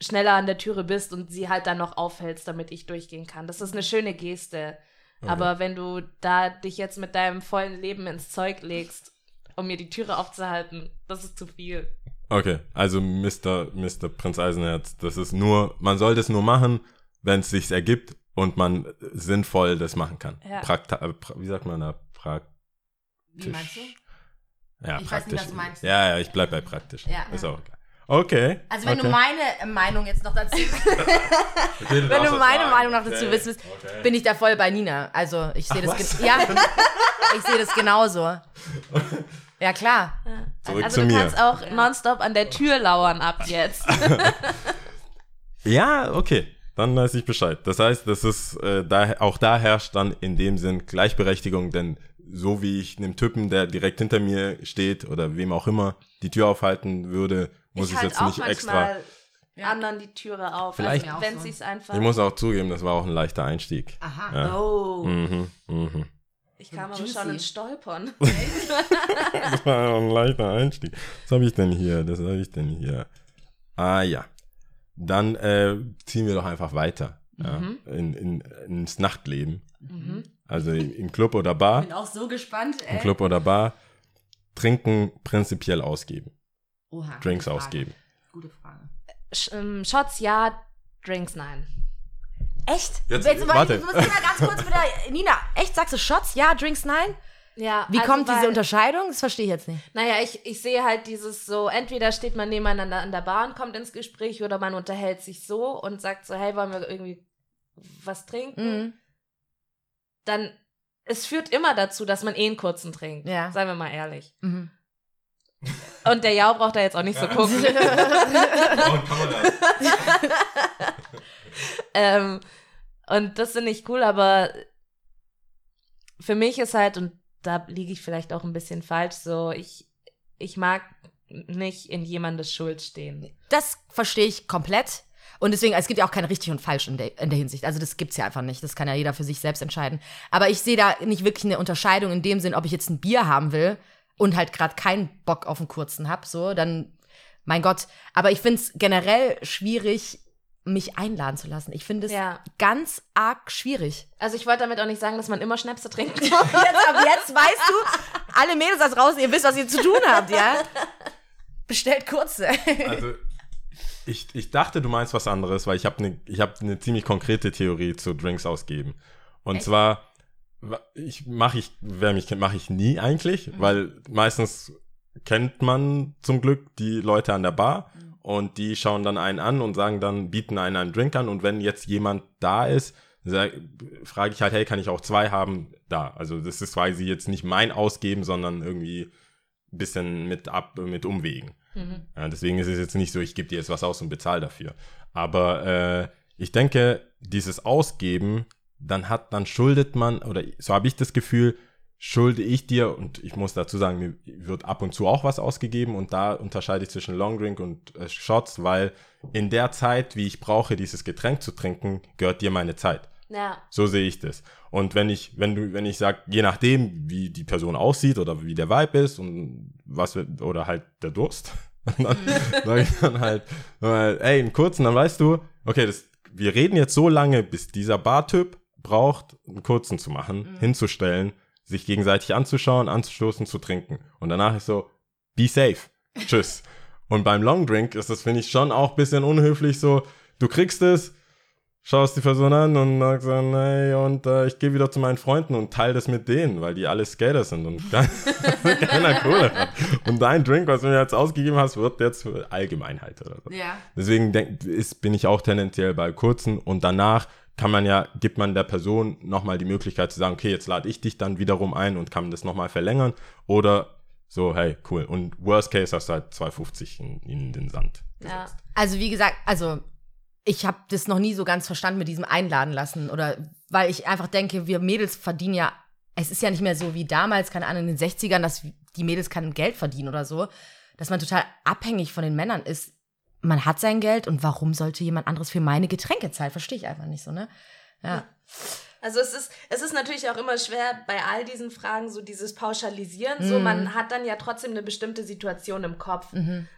schneller 0.00 0.32
an 0.32 0.46
der 0.46 0.58
Türe 0.58 0.84
bist 0.84 1.12
und 1.12 1.30
sie 1.30 1.48
halt 1.48 1.66
dann 1.66 1.78
noch 1.78 1.96
aufhältst, 1.96 2.48
damit 2.48 2.72
ich 2.72 2.86
durchgehen 2.86 3.26
kann. 3.26 3.46
Das 3.46 3.60
ist 3.60 3.72
eine 3.72 3.82
schöne 3.82 4.14
Geste. 4.14 4.78
Aber 5.22 5.58
wenn 5.58 5.76
du 5.76 6.00
da 6.20 6.48
dich 6.48 6.78
jetzt 6.78 6.98
mit 6.98 7.14
deinem 7.14 7.42
vollen 7.42 7.80
Leben 7.80 8.06
ins 8.06 8.30
Zeug 8.30 8.62
legst, 8.62 9.12
um 9.56 9.66
mir 9.66 9.76
die 9.76 9.90
Türe 9.90 10.16
aufzuhalten, 10.16 10.90
das 11.08 11.24
ist 11.24 11.38
zu 11.38 11.46
viel. 11.46 11.88
Okay, 12.30 12.60
also 12.72 13.00
Mr. 13.00 13.70
Mr. 13.74 14.08
Prinz 14.08 14.38
Eisenherz, 14.38 14.96
das 14.96 15.16
ist 15.16 15.32
nur, 15.32 15.74
man 15.78 15.98
soll 15.98 16.14
das 16.14 16.28
nur 16.28 16.42
machen, 16.42 16.80
wenn 17.22 17.40
es 17.40 17.50
sich 17.50 17.70
ergibt 17.70 18.16
und 18.34 18.56
man 18.56 18.86
sinnvoll 19.00 19.76
das 19.76 19.96
machen 19.96 20.18
kann. 20.18 20.40
Ja. 20.48 20.60
Prakta 20.60 20.96
äh, 20.96 21.12
wie 21.36 21.46
sagt 21.46 21.66
man 21.66 21.80
da? 21.80 22.00
Praktisch. 22.14 22.48
Wie 23.34 23.48
meinst 23.50 23.76
du? 23.76 23.80
Ja, 24.86 25.00
Ich 25.00 25.10
weiß 25.10 25.26
nicht, 25.26 25.36
praktisch. 25.36 25.40
was 25.40 25.48
du 25.48 25.54
meinst. 25.54 25.82
Ja, 25.82 26.08
ja, 26.08 26.18
ich 26.18 26.30
bleib 26.30 26.50
bei 26.50 26.60
praktisch. 26.60 27.06
Ja. 27.06 27.26
Ist 27.32 27.44
auch 27.44 27.58
okay. 27.58 27.72
Okay. 28.06 28.60
Also 28.68 28.86
wenn 28.88 28.98
okay. 28.98 29.06
du 29.06 29.12
meine 29.12 29.72
Meinung 29.72 30.04
jetzt 30.04 30.24
noch 30.24 30.34
dazu, 30.34 30.56
wenn 31.90 32.08
wenn 32.08 32.24
du 32.24 32.32
meine 32.32 32.66
Meinung 32.66 32.92
noch 32.92 33.04
dazu 33.04 33.30
wissen 33.30 33.54
willst, 33.54 34.02
bin 34.02 34.14
ich 34.14 34.24
da 34.24 34.34
voll 34.34 34.56
bei 34.56 34.68
Nina. 34.70 35.10
Also 35.12 35.52
ich 35.54 35.68
sehe 35.68 35.82
das, 35.82 36.20
ja, 36.20 36.38
ich 37.36 37.42
sehe 37.42 37.58
das 37.58 37.72
genauso. 37.72 38.36
Ja 39.60 39.72
klar. 39.72 40.14
Zurück 40.62 40.82
also 40.82 41.02
zu 41.02 41.06
du 41.06 41.12
mir. 41.14 41.20
kannst 41.20 41.40
auch 41.40 41.70
nonstop 41.70 42.20
an 42.20 42.34
der 42.34 42.50
Tür 42.50 42.80
lauern 42.80 43.20
ab 43.20 43.42
jetzt. 43.46 43.84
Ja, 45.64 46.12
okay. 46.14 46.46
Dann 46.76 46.96
weiß 46.96 47.14
ich 47.14 47.24
Bescheid. 47.24 47.58
Das 47.64 47.78
heißt, 47.78 48.06
das 48.06 48.24
ist, 48.24 48.54
äh, 48.62 48.84
da, 48.84 49.16
auch 49.18 49.36
da 49.36 49.58
herrscht 49.58 49.94
dann 49.94 50.16
in 50.20 50.36
dem 50.36 50.56
Sinn 50.56 50.86
Gleichberechtigung, 50.86 51.70
denn 51.70 51.98
so 52.30 52.62
wie 52.62 52.80
ich 52.80 52.98
einem 52.98 53.16
Typen, 53.16 53.48
der 53.50 53.66
direkt 53.66 53.98
hinter 54.00 54.20
mir 54.20 54.58
steht 54.64 55.08
oder 55.08 55.36
wem 55.36 55.52
auch 55.52 55.66
immer 55.66 55.96
die 56.22 56.30
Tür 56.30 56.46
aufhalten 56.48 57.10
würde, 57.10 57.50
muss 57.74 57.90
ich, 57.90 57.96
halt 57.96 58.10
jetzt 58.10 58.20
nicht 58.22 58.40
extra. 58.46 58.72
manchmal 58.72 59.02
anderen 59.62 59.98
die 59.98 60.14
Türe 60.14 60.54
auf. 60.54 60.76
Vielleicht- 60.76 61.06
also, 61.08 61.20
wenn 61.20 61.38
sie 61.40 61.50
es 61.50 61.60
einfach. 61.60 61.94
Ich 61.94 62.00
muss 62.00 62.18
auch 62.18 62.34
zugeben, 62.34 62.70
das 62.70 62.82
war 62.82 62.94
auch 62.94 63.04
ein 63.06 63.12
leichter 63.12 63.44
Einstieg. 63.44 63.96
Aha. 64.00 64.34
Ja. 64.34 64.58
oh, 64.58 65.04
Mhm, 65.04 65.50
mhm. 65.68 66.06
ich 66.56 66.70
kam 66.70 66.90
aber 66.92 67.06
schon 67.06 67.30
ins 67.30 67.46
Stolpern. 67.46 68.10
Das 69.32 69.66
war 69.66 69.90
auch 69.90 70.00
ein 70.00 70.10
leichter 70.10 70.50
Einstieg. 70.50 70.92
Was 71.24 71.32
habe 71.32 71.44
ich 71.44 71.54
denn 71.54 71.72
hier? 71.72 72.04
Das 72.04 72.18
habe 72.20 72.36
ich 72.40 72.50
denn 72.50 72.68
hier. 72.68 73.06
Ah 73.76 74.02
ja. 74.02 74.24
Dann 74.96 75.34
äh, 75.36 75.76
ziehen 76.04 76.26
wir 76.26 76.34
doch 76.34 76.44
einfach 76.44 76.72
weiter. 76.74 77.19
Ja, 77.42 77.58
Mhm. 77.58 77.78
in, 77.86 78.14
in, 78.14 78.40
ins 78.68 78.98
Nachtleben. 78.98 79.62
Mhm. 79.80 80.22
Also 80.46 80.72
im 80.72 80.92
im 80.94 81.10
Club 81.12 81.34
oder 81.34 81.54
Bar. 81.54 81.82
Bin 81.82 81.92
auch 81.92 82.06
so 82.06 82.28
gespannt. 82.28 82.82
Im 82.82 82.96
Ey. 82.96 83.00
Club 83.00 83.20
oder 83.20 83.40
Bar. 83.40 83.74
Trinken 84.54 85.12
prinzipiell 85.24 85.80
ausgeben. 85.80 86.30
Oha, 86.90 87.18
Drinks 87.22 87.44
gute 87.46 87.56
ausgeben. 87.56 87.94
Gute 88.32 88.50
Frage. 88.50 88.88
Sch 89.32 89.50
ähm, 89.52 89.84
Shots 89.84 90.18
ja, 90.18 90.60
Drinks 91.04 91.34
nein. 91.36 91.66
Echt? 92.66 93.02
Jetzt- 93.08 93.26
Jetzt, 93.26 93.46
warte. 93.48 93.78
Du 93.78 93.84
musst 93.84 93.96
mal 93.96 94.02
ganz 94.04 94.38
kurz 94.38 94.66
wieder. 94.66 94.82
Nina, 95.10 95.32
echt 95.54 95.74
sagst 95.74 95.92
du 95.94 95.98
Shots? 95.98 96.34
Ja, 96.34 96.54
Drinks 96.54 96.84
nein? 96.84 97.14
Ja, 97.56 97.86
Wie 97.90 97.98
also 97.98 98.10
kommt 98.12 98.28
diese 98.28 98.40
weil- 98.42 98.48
Unterscheidung? 98.48 99.08
Das 99.08 99.18
verstehe 99.20 99.44
ich 99.46 99.50
jetzt 99.50 99.68
nicht. 99.68 99.94
Naja, 99.94 100.14
ich, 100.22 100.44
ich 100.46 100.62
sehe 100.62 100.82
halt 100.84 101.06
dieses 101.06 101.46
so, 101.46 101.68
entweder 101.68 102.12
steht 102.12 102.36
man 102.36 102.48
nebeneinander 102.48 103.00
an 103.00 103.12
der 103.12 103.22
Bar 103.22 103.46
und 103.48 103.56
kommt 103.56 103.76
ins 103.76 103.92
Gespräch 103.92 104.42
oder 104.42 104.58
man 104.58 104.74
unterhält 104.74 105.20
sich 105.22 105.46
so 105.46 105.80
und 105.80 106.00
sagt 106.00 106.26
so, 106.26 106.34
hey, 106.34 106.54
wollen 106.54 106.70
wir 106.72 106.88
irgendwie 106.88 107.24
trinken? 108.26 108.62
Mhm. 108.62 108.92
Dann, 110.24 110.50
es 111.04 111.26
führt 111.26 111.48
immer 111.50 111.74
dazu, 111.74 112.04
dass 112.04 112.22
man 112.22 112.34
eh 112.34 112.46
einen 112.46 112.56
kurzen 112.56 112.92
trinkt. 112.92 113.28
Ja. 113.28 113.50
Seien 113.52 113.68
wir 113.68 113.74
mal 113.74 113.90
ehrlich. 113.90 114.34
Mhm. 114.40 114.70
Und 116.04 116.24
der 116.24 116.32
Jau 116.32 116.54
braucht 116.54 116.76
da 116.76 116.80
jetzt 116.80 116.96
auch 116.96 117.02
nicht 117.02 117.18
so 117.18 117.28
gucken. 117.28 117.62
ähm, 121.94 122.40
und 123.06 123.38
das 123.38 123.52
finde 123.52 123.70
ich 123.70 123.86
cool, 123.88 124.02
aber 124.02 124.54
für 126.18 126.34
mich 126.34 126.58
ist 126.58 126.74
halt, 126.74 126.96
und 126.96 127.12
da 127.42 127.66
liege 127.68 127.92
ich 127.92 128.00
vielleicht 128.00 128.32
auch 128.32 128.44
ein 128.44 128.54
bisschen 128.54 128.82
falsch, 128.82 129.16
so, 129.16 129.50
ich, 129.50 129.86
ich 130.38 130.56
mag 130.56 130.82
nicht 131.28 131.90
in 131.90 132.04
jemandes 132.04 132.52
Schuld 132.52 132.80
stehen. 132.82 133.36
Das 133.48 133.78
verstehe 133.88 134.26
ich 134.26 134.48
komplett. 134.48 135.04
Und 135.40 135.50
deswegen, 135.52 135.74
es 135.74 135.88
gibt 135.88 135.98
ja 135.98 136.06
auch 136.06 136.10
kein 136.12 136.26
richtig 136.26 136.50
und 136.52 136.60
falsch 136.60 136.86
in 136.86 136.96
der, 136.98 137.18
in 137.18 137.30
der 137.30 137.38
Hinsicht. 137.38 137.64
Also 137.64 137.78
das 137.80 137.96
gibt's 137.96 138.16
ja 138.16 138.26
einfach 138.26 138.42
nicht. 138.42 138.62
Das 138.62 138.76
kann 138.76 138.86
ja 138.86 138.94
jeder 138.94 139.12
für 139.14 139.24
sich 139.24 139.40
selbst 139.40 139.62
entscheiden. 139.62 139.98
Aber 140.30 140.48
ich 140.50 140.60
sehe 140.60 140.76
da 140.76 140.94
nicht 141.04 141.24
wirklich 141.24 141.46
eine 141.46 141.58
Unterscheidung 141.58 142.12
in 142.12 142.22
dem 142.22 142.40
Sinn, 142.40 142.54
ob 142.54 142.64
ich 142.66 142.72
jetzt 142.72 142.90
ein 142.90 143.00
Bier 143.00 143.26
haben 143.26 143.50
will 143.50 143.76
und 144.18 144.36
halt 144.36 144.52
gerade 144.52 144.74
keinen 144.76 145.08
Bock 145.24 145.46
auf 145.46 145.58
einen 145.58 145.66
kurzen 145.68 146.08
hab, 146.08 146.26
so, 146.26 146.52
dann, 146.54 146.92
mein 147.46 147.62
Gott. 147.62 147.88
Aber 148.14 148.30
ich 148.30 148.40
finde 148.40 148.60
es 148.60 148.72
generell 148.74 149.38
schwierig, 149.42 150.20
mich 150.64 150.98
einladen 150.98 151.38
zu 151.38 151.48
lassen. 151.48 151.72
Ich 151.72 151.84
finde 151.86 152.06
es 152.06 152.12
Ja. 152.12 152.38
ganz 152.58 153.00
arg 153.14 153.50
schwierig. 153.50 154.08
Also 154.18 154.36
ich 154.36 154.44
wollte 154.46 154.60
damit 154.60 154.78
auch 154.78 154.84
nicht 154.84 155.00
sagen, 155.00 155.16
dass 155.16 155.28
man 155.28 155.40
immer 155.40 155.56
Schnäpse 155.56 155.88
trinken 155.88 156.20
muss. 156.20 156.28
Jetzt, 156.30 156.52
ab 156.52 156.96
jetzt 157.02 157.34
weißt 157.34 157.62
du, 157.66 158.38
alle 158.38 158.56
Mädels 158.56 158.78
da 158.78 158.90
draußen, 158.90 159.18
ihr 159.20 159.32
wisst, 159.32 159.44
was 159.44 159.56
ihr 159.56 159.66
zu 159.66 159.82
tun 159.82 159.98
habt, 160.06 160.28
ja? 160.30 160.56
Bestellt 161.66 162.06
kurze. 162.06 162.48
Also, 162.86 163.14
ich, 164.10 164.28
ich 164.34 164.50
dachte, 164.50 164.82
du 164.82 164.88
meinst 164.88 165.14
was 165.14 165.26
anderes, 165.28 165.66
weil 165.66 165.76
ich 165.76 165.86
habe 165.86 165.98
eine 165.98 166.18
hab 166.38 166.60
ne 166.62 166.78
ziemlich 166.78 167.04
konkrete 167.04 167.50
Theorie 167.52 167.94
zu 167.96 168.14
Drinks 168.14 168.46
ausgeben. 168.46 168.94
Und 169.42 169.62
zwar, 169.62 170.02
wa- 170.60 170.80
ich 170.94 171.26
mache 171.26 171.58
ich, 171.58 171.72
wer 171.80 172.12
mich 172.12 172.26
kennt, 172.26 172.40
mache 172.40 172.56
ich 172.56 172.68
nie 172.70 172.98
eigentlich, 172.98 173.50
weil 173.58 174.00
meistens 174.08 174.72
kennt 175.24 175.62
man 175.62 176.14
zum 176.22 176.40
Glück 176.40 176.74
die 176.76 177.00
Leute 177.00 177.32
an 177.34 177.42
der 177.42 177.52
Bar 177.52 177.90
und 178.22 178.58
die 178.58 178.76
schauen 178.76 179.02
dann 179.02 179.18
einen 179.18 179.38
an 179.38 179.60
und 179.60 179.74
sagen 179.74 180.00
dann, 180.00 180.30
bieten 180.30 180.58
einen 180.58 180.76
einen 180.76 180.92
Drink 180.92 181.16
an 181.16 181.28
und 181.28 181.42
wenn 181.42 181.60
jetzt 181.60 181.86
jemand 181.86 182.22
da 182.38 182.66
ist, 182.66 182.94
frage 184.04 184.34
ich 184.34 184.40
halt, 184.42 184.52
hey, 184.52 184.64
kann 184.64 184.78
ich 184.78 184.88
auch 184.88 185.00
zwei 185.00 185.30
haben? 185.30 185.72
Da. 185.88 186.08
Also 186.16 186.40
das 186.40 186.62
ist 186.62 186.74
quasi 186.74 187.04
jetzt 187.04 187.28
nicht 187.28 187.44
mein 187.44 187.70
Ausgeben, 187.72 188.24
sondern 188.24 188.62
irgendwie 188.62 189.10
ein 189.72 189.78
bisschen 189.78 190.26
mit 190.26 190.48
ab, 190.48 190.78
mit 190.78 191.04
Umwegen. 191.04 191.50
Ja, 192.16 192.28
deswegen 192.28 192.58
ist 192.58 192.66
es 192.66 192.78
jetzt 192.78 192.94
nicht 192.94 193.12
so, 193.12 193.20
ich 193.20 193.34
gebe 193.34 193.48
dir 193.48 193.58
jetzt 193.58 193.70
was 193.70 193.84
aus 193.84 194.02
und 194.02 194.08
bezahle 194.08 194.40
dafür. 194.40 194.74
Aber 195.12 195.66
äh, 195.66 196.08
ich 196.36 196.52
denke, 196.52 197.02
dieses 197.20 197.64
Ausgeben, 197.64 198.46
dann 198.78 199.08
hat, 199.08 199.32
dann 199.32 199.46
schuldet 199.46 199.94
man, 199.94 200.20
oder 200.20 200.42
so 200.58 200.74
habe 200.74 200.88
ich 200.88 200.96
das 200.96 201.12
Gefühl, 201.12 201.58
schulde 201.98 202.42
ich 202.42 202.66
dir, 202.66 202.96
und 202.96 203.22
ich 203.22 203.36
muss 203.36 203.52
dazu 203.52 203.76
sagen, 203.76 203.98
mir 203.98 204.14
wird 204.24 204.64
ab 204.64 204.80
und 204.80 204.94
zu 204.94 205.06
auch 205.06 205.22
was 205.22 205.38
ausgegeben 205.38 205.96
und 205.96 206.14
da 206.14 206.32
unterscheide 206.32 206.84
ich 206.84 206.90
zwischen 206.90 207.14
Long 207.14 207.38
Drink 207.38 207.60
und 207.60 207.94
äh, 207.94 208.08
Shots, 208.08 208.62
weil 208.62 208.92
in 209.34 209.50
der 209.50 209.70
Zeit, 209.70 210.16
wie 210.16 210.26
ich 210.26 210.40
brauche, 210.40 210.76
dieses 210.76 211.04
Getränk 211.04 211.42
zu 211.42 211.52
trinken, 211.52 212.00
gehört 212.16 212.40
dir 212.40 212.50
meine 212.50 212.74
Zeit. 212.74 213.09
Ja. 213.30 213.58
So 213.70 213.86
sehe 213.86 214.06
ich 214.06 214.18
das. 214.18 214.42
Und 214.70 214.94
wenn 214.94 215.08
ich, 215.08 215.38
wenn 215.38 215.54
du, 215.54 215.72
wenn 215.72 215.86
ich 215.86 215.98
sage, 215.98 216.18
je 216.26 216.42
nachdem, 216.42 217.08
wie 217.08 217.30
die 217.30 217.44
Person 217.44 217.76
aussieht 217.76 218.18
oder 218.18 218.44
wie 218.44 218.54
der 218.54 218.68
Vibe 218.68 218.98
ist 218.98 219.18
und 219.18 219.72
was 219.84 220.16
oder 220.16 220.66
halt 220.66 220.82
der 221.02 221.10
Durst, 221.10 221.52
dann 221.98 222.16
sage 222.64 222.82
ich 222.82 222.90
dann 223.00 223.20
halt, 223.20 223.44
ey, 223.80 224.40
einen 224.40 224.52
kurzen, 224.52 224.84
dann 224.84 224.94
weißt 224.94 225.20
du, 225.20 225.38
okay, 225.64 225.86
das, 225.86 226.04
wir 226.32 226.54
reden 226.54 226.76
jetzt 226.76 226.94
so 226.94 227.08
lange, 227.08 227.42
bis 227.42 227.68
dieser 227.68 227.98
Bartyp 227.98 228.58
braucht, 228.82 229.36
einen 229.46 229.62
kurzen 229.62 229.98
zu 229.98 230.10
machen, 230.10 230.56
hinzustellen, 230.58 231.32
sich 231.64 231.86
gegenseitig 231.86 232.34
anzuschauen, 232.34 232.88
anzustoßen, 232.88 233.46
zu 233.46 233.58
trinken. 233.58 234.00
Und 234.18 234.28
danach 234.28 234.56
ist 234.56 234.66
so, 234.66 234.90
be 235.36 235.46
safe. 235.46 235.88
Tschüss. 236.18 236.62
Und 237.08 237.24
beim 237.24 237.42
Long 237.42 237.66
Drink 237.66 237.96
ist 237.96 238.08
das, 238.08 238.22
finde 238.22 238.40
ich, 238.40 238.50
schon 238.50 238.70
auch 238.70 238.90
ein 238.90 238.96
bisschen 238.96 239.24
unhöflich 239.24 239.80
so, 239.80 240.06
du 240.38 240.46
kriegst 240.46 240.80
es, 240.80 241.12
schaust 241.90 242.16
die 242.16 242.20
Person 242.20 242.52
an 242.52 242.76
und 242.76 243.00
sagst 243.00 243.26
dann, 243.26 243.52
hey, 243.52 243.94
und 243.94 244.24
äh, 244.24 244.46
ich 244.46 244.60
gehe 244.60 244.72
wieder 244.72 244.92
zu 244.92 245.00
meinen 245.00 245.18
Freunden 245.18 245.56
und 245.56 245.72
teile 245.72 245.92
das 245.92 246.06
mit 246.06 246.28
denen, 246.28 246.60
weil 246.60 246.72
die 246.72 246.86
alle 246.86 247.04
Skater 247.04 247.42
sind 247.42 247.66
und 247.66 247.82
keiner 248.62 249.14
Kohle 249.14 249.52
hat. 249.52 249.70
Und 250.06 250.22
dein 250.22 250.44
Drink, 250.44 250.68
was 250.68 250.82
du 250.82 250.86
mir 250.86 251.00
jetzt 251.00 251.14
ausgegeben 251.14 251.56
hast, 251.56 251.76
wird 251.76 251.98
jetzt 251.98 252.22
für 252.22 252.46
Allgemeinheit 252.52 253.20
oder 253.22 253.38
so. 253.44 253.50
Ja. 253.50 253.76
Deswegen 253.96 254.30
denk, 254.30 254.62
ist, 254.62 255.00
bin 255.00 255.14
ich 255.14 255.26
auch 255.26 255.40
tendenziell 255.40 255.92
bei 255.92 256.12
kurzen 256.12 256.58
und 256.58 256.84
danach 256.84 257.26
kann 257.56 257.72
man 257.72 257.84
ja, 257.84 258.06
gibt 258.20 258.38
man 258.38 258.54
der 258.54 258.62
Person 258.62 259.16
nochmal 259.20 259.58
die 259.58 259.64
Möglichkeit 259.64 260.12
zu 260.12 260.20
sagen, 260.20 260.34
okay, 260.34 260.50
jetzt 260.50 260.68
lade 260.68 260.88
ich 260.88 261.00
dich 261.00 261.18
dann 261.18 261.38
wiederum 261.38 261.74
ein 261.74 261.96
und 261.96 262.12
kann 262.12 262.30
das 262.30 262.44
nochmal 262.44 262.68
verlängern 262.68 263.14
oder 263.48 263.96
so, 264.28 264.54
hey, 264.54 264.76
cool. 264.92 265.02
Und 265.02 265.34
worst 265.40 265.72
case 265.72 265.96
hast 265.96 266.08
du 266.08 266.12
halt 266.12 266.32
2,50 266.32 267.00
in, 267.00 267.20
in 267.26 267.52
den 267.52 267.68
Sand. 267.68 268.04
Ja. 268.22 268.46
Also 268.74 268.96
wie 269.00 269.10
gesagt, 269.10 269.34
also 269.44 269.80
ich 270.44 270.64
habe 270.64 270.78
das 270.88 271.08
noch 271.08 271.18
nie 271.18 271.34
so 271.34 271.44
ganz 271.44 271.66
verstanden 271.66 271.98
mit 271.98 272.08
diesem 272.08 272.24
Einladen 272.24 272.72
lassen 272.72 273.10
oder 273.10 273.36
weil 273.68 273.90
ich 273.90 274.06
einfach 274.06 274.26
denke, 274.26 274.66
wir 274.66 274.78
Mädels 274.80 275.16
verdienen 275.16 275.54
ja, 275.54 275.72
es 276.14 276.30
ist 276.30 276.42
ja 276.42 276.50
nicht 276.50 276.62
mehr 276.62 276.76
so 276.76 276.94
wie 276.94 277.04
damals, 277.04 277.50
keine 277.50 277.66
Ahnung, 277.66 277.88
in 277.88 277.96
den 277.96 277.98
60ern, 277.98 278.40
dass 278.40 278.62
die 278.96 279.04
Mädels 279.04 279.30
kein 279.30 279.54
Geld 279.54 279.76
verdienen 279.76 280.08
oder 280.08 280.24
so, 280.24 280.48
dass 280.96 281.10
man 281.10 281.20
total 281.20 281.44
abhängig 281.64 282.12
von 282.12 282.24
den 282.24 282.36
Männern 282.36 282.62
ist. 282.62 282.92
man 283.42 283.64
hat 283.64 283.80
sein 283.80 284.00
Geld 284.00 284.28
und 284.28 284.42
warum 284.42 284.74
sollte 284.74 285.04
jemand 285.04 285.26
anderes 285.26 285.50
für 285.50 285.60
meine 285.60 285.88
Getränke 285.88 286.30
zahlen? 286.30 286.50
Verstehe 286.50 286.76
ich 286.76 286.86
einfach 286.86 287.06
nicht 287.06 287.22
so, 287.22 287.32
ne? 287.32 287.48
Ja. 288.02 288.24
Also 289.02 289.18
es 289.20 289.32
ist, 289.32 289.50
es 289.70 289.80
ist 289.82 289.94
natürlich 289.94 290.28
auch 290.28 290.36
immer 290.36 290.58
schwer 290.58 291.00
bei 291.06 291.16
all 291.24 291.44
diesen 291.44 291.70
Fragen 291.70 292.10
so 292.10 292.20
dieses 292.20 292.54
Pauschalisieren. 292.54 293.38
So, 293.48 293.58
man 293.58 293.94
hat 293.94 294.12
dann 294.12 294.24
ja 294.26 294.36
trotzdem 294.36 294.72
eine 294.72 294.82
bestimmte 294.82 295.24
Situation 295.24 295.84
im 295.84 295.96
Kopf. 295.98 296.26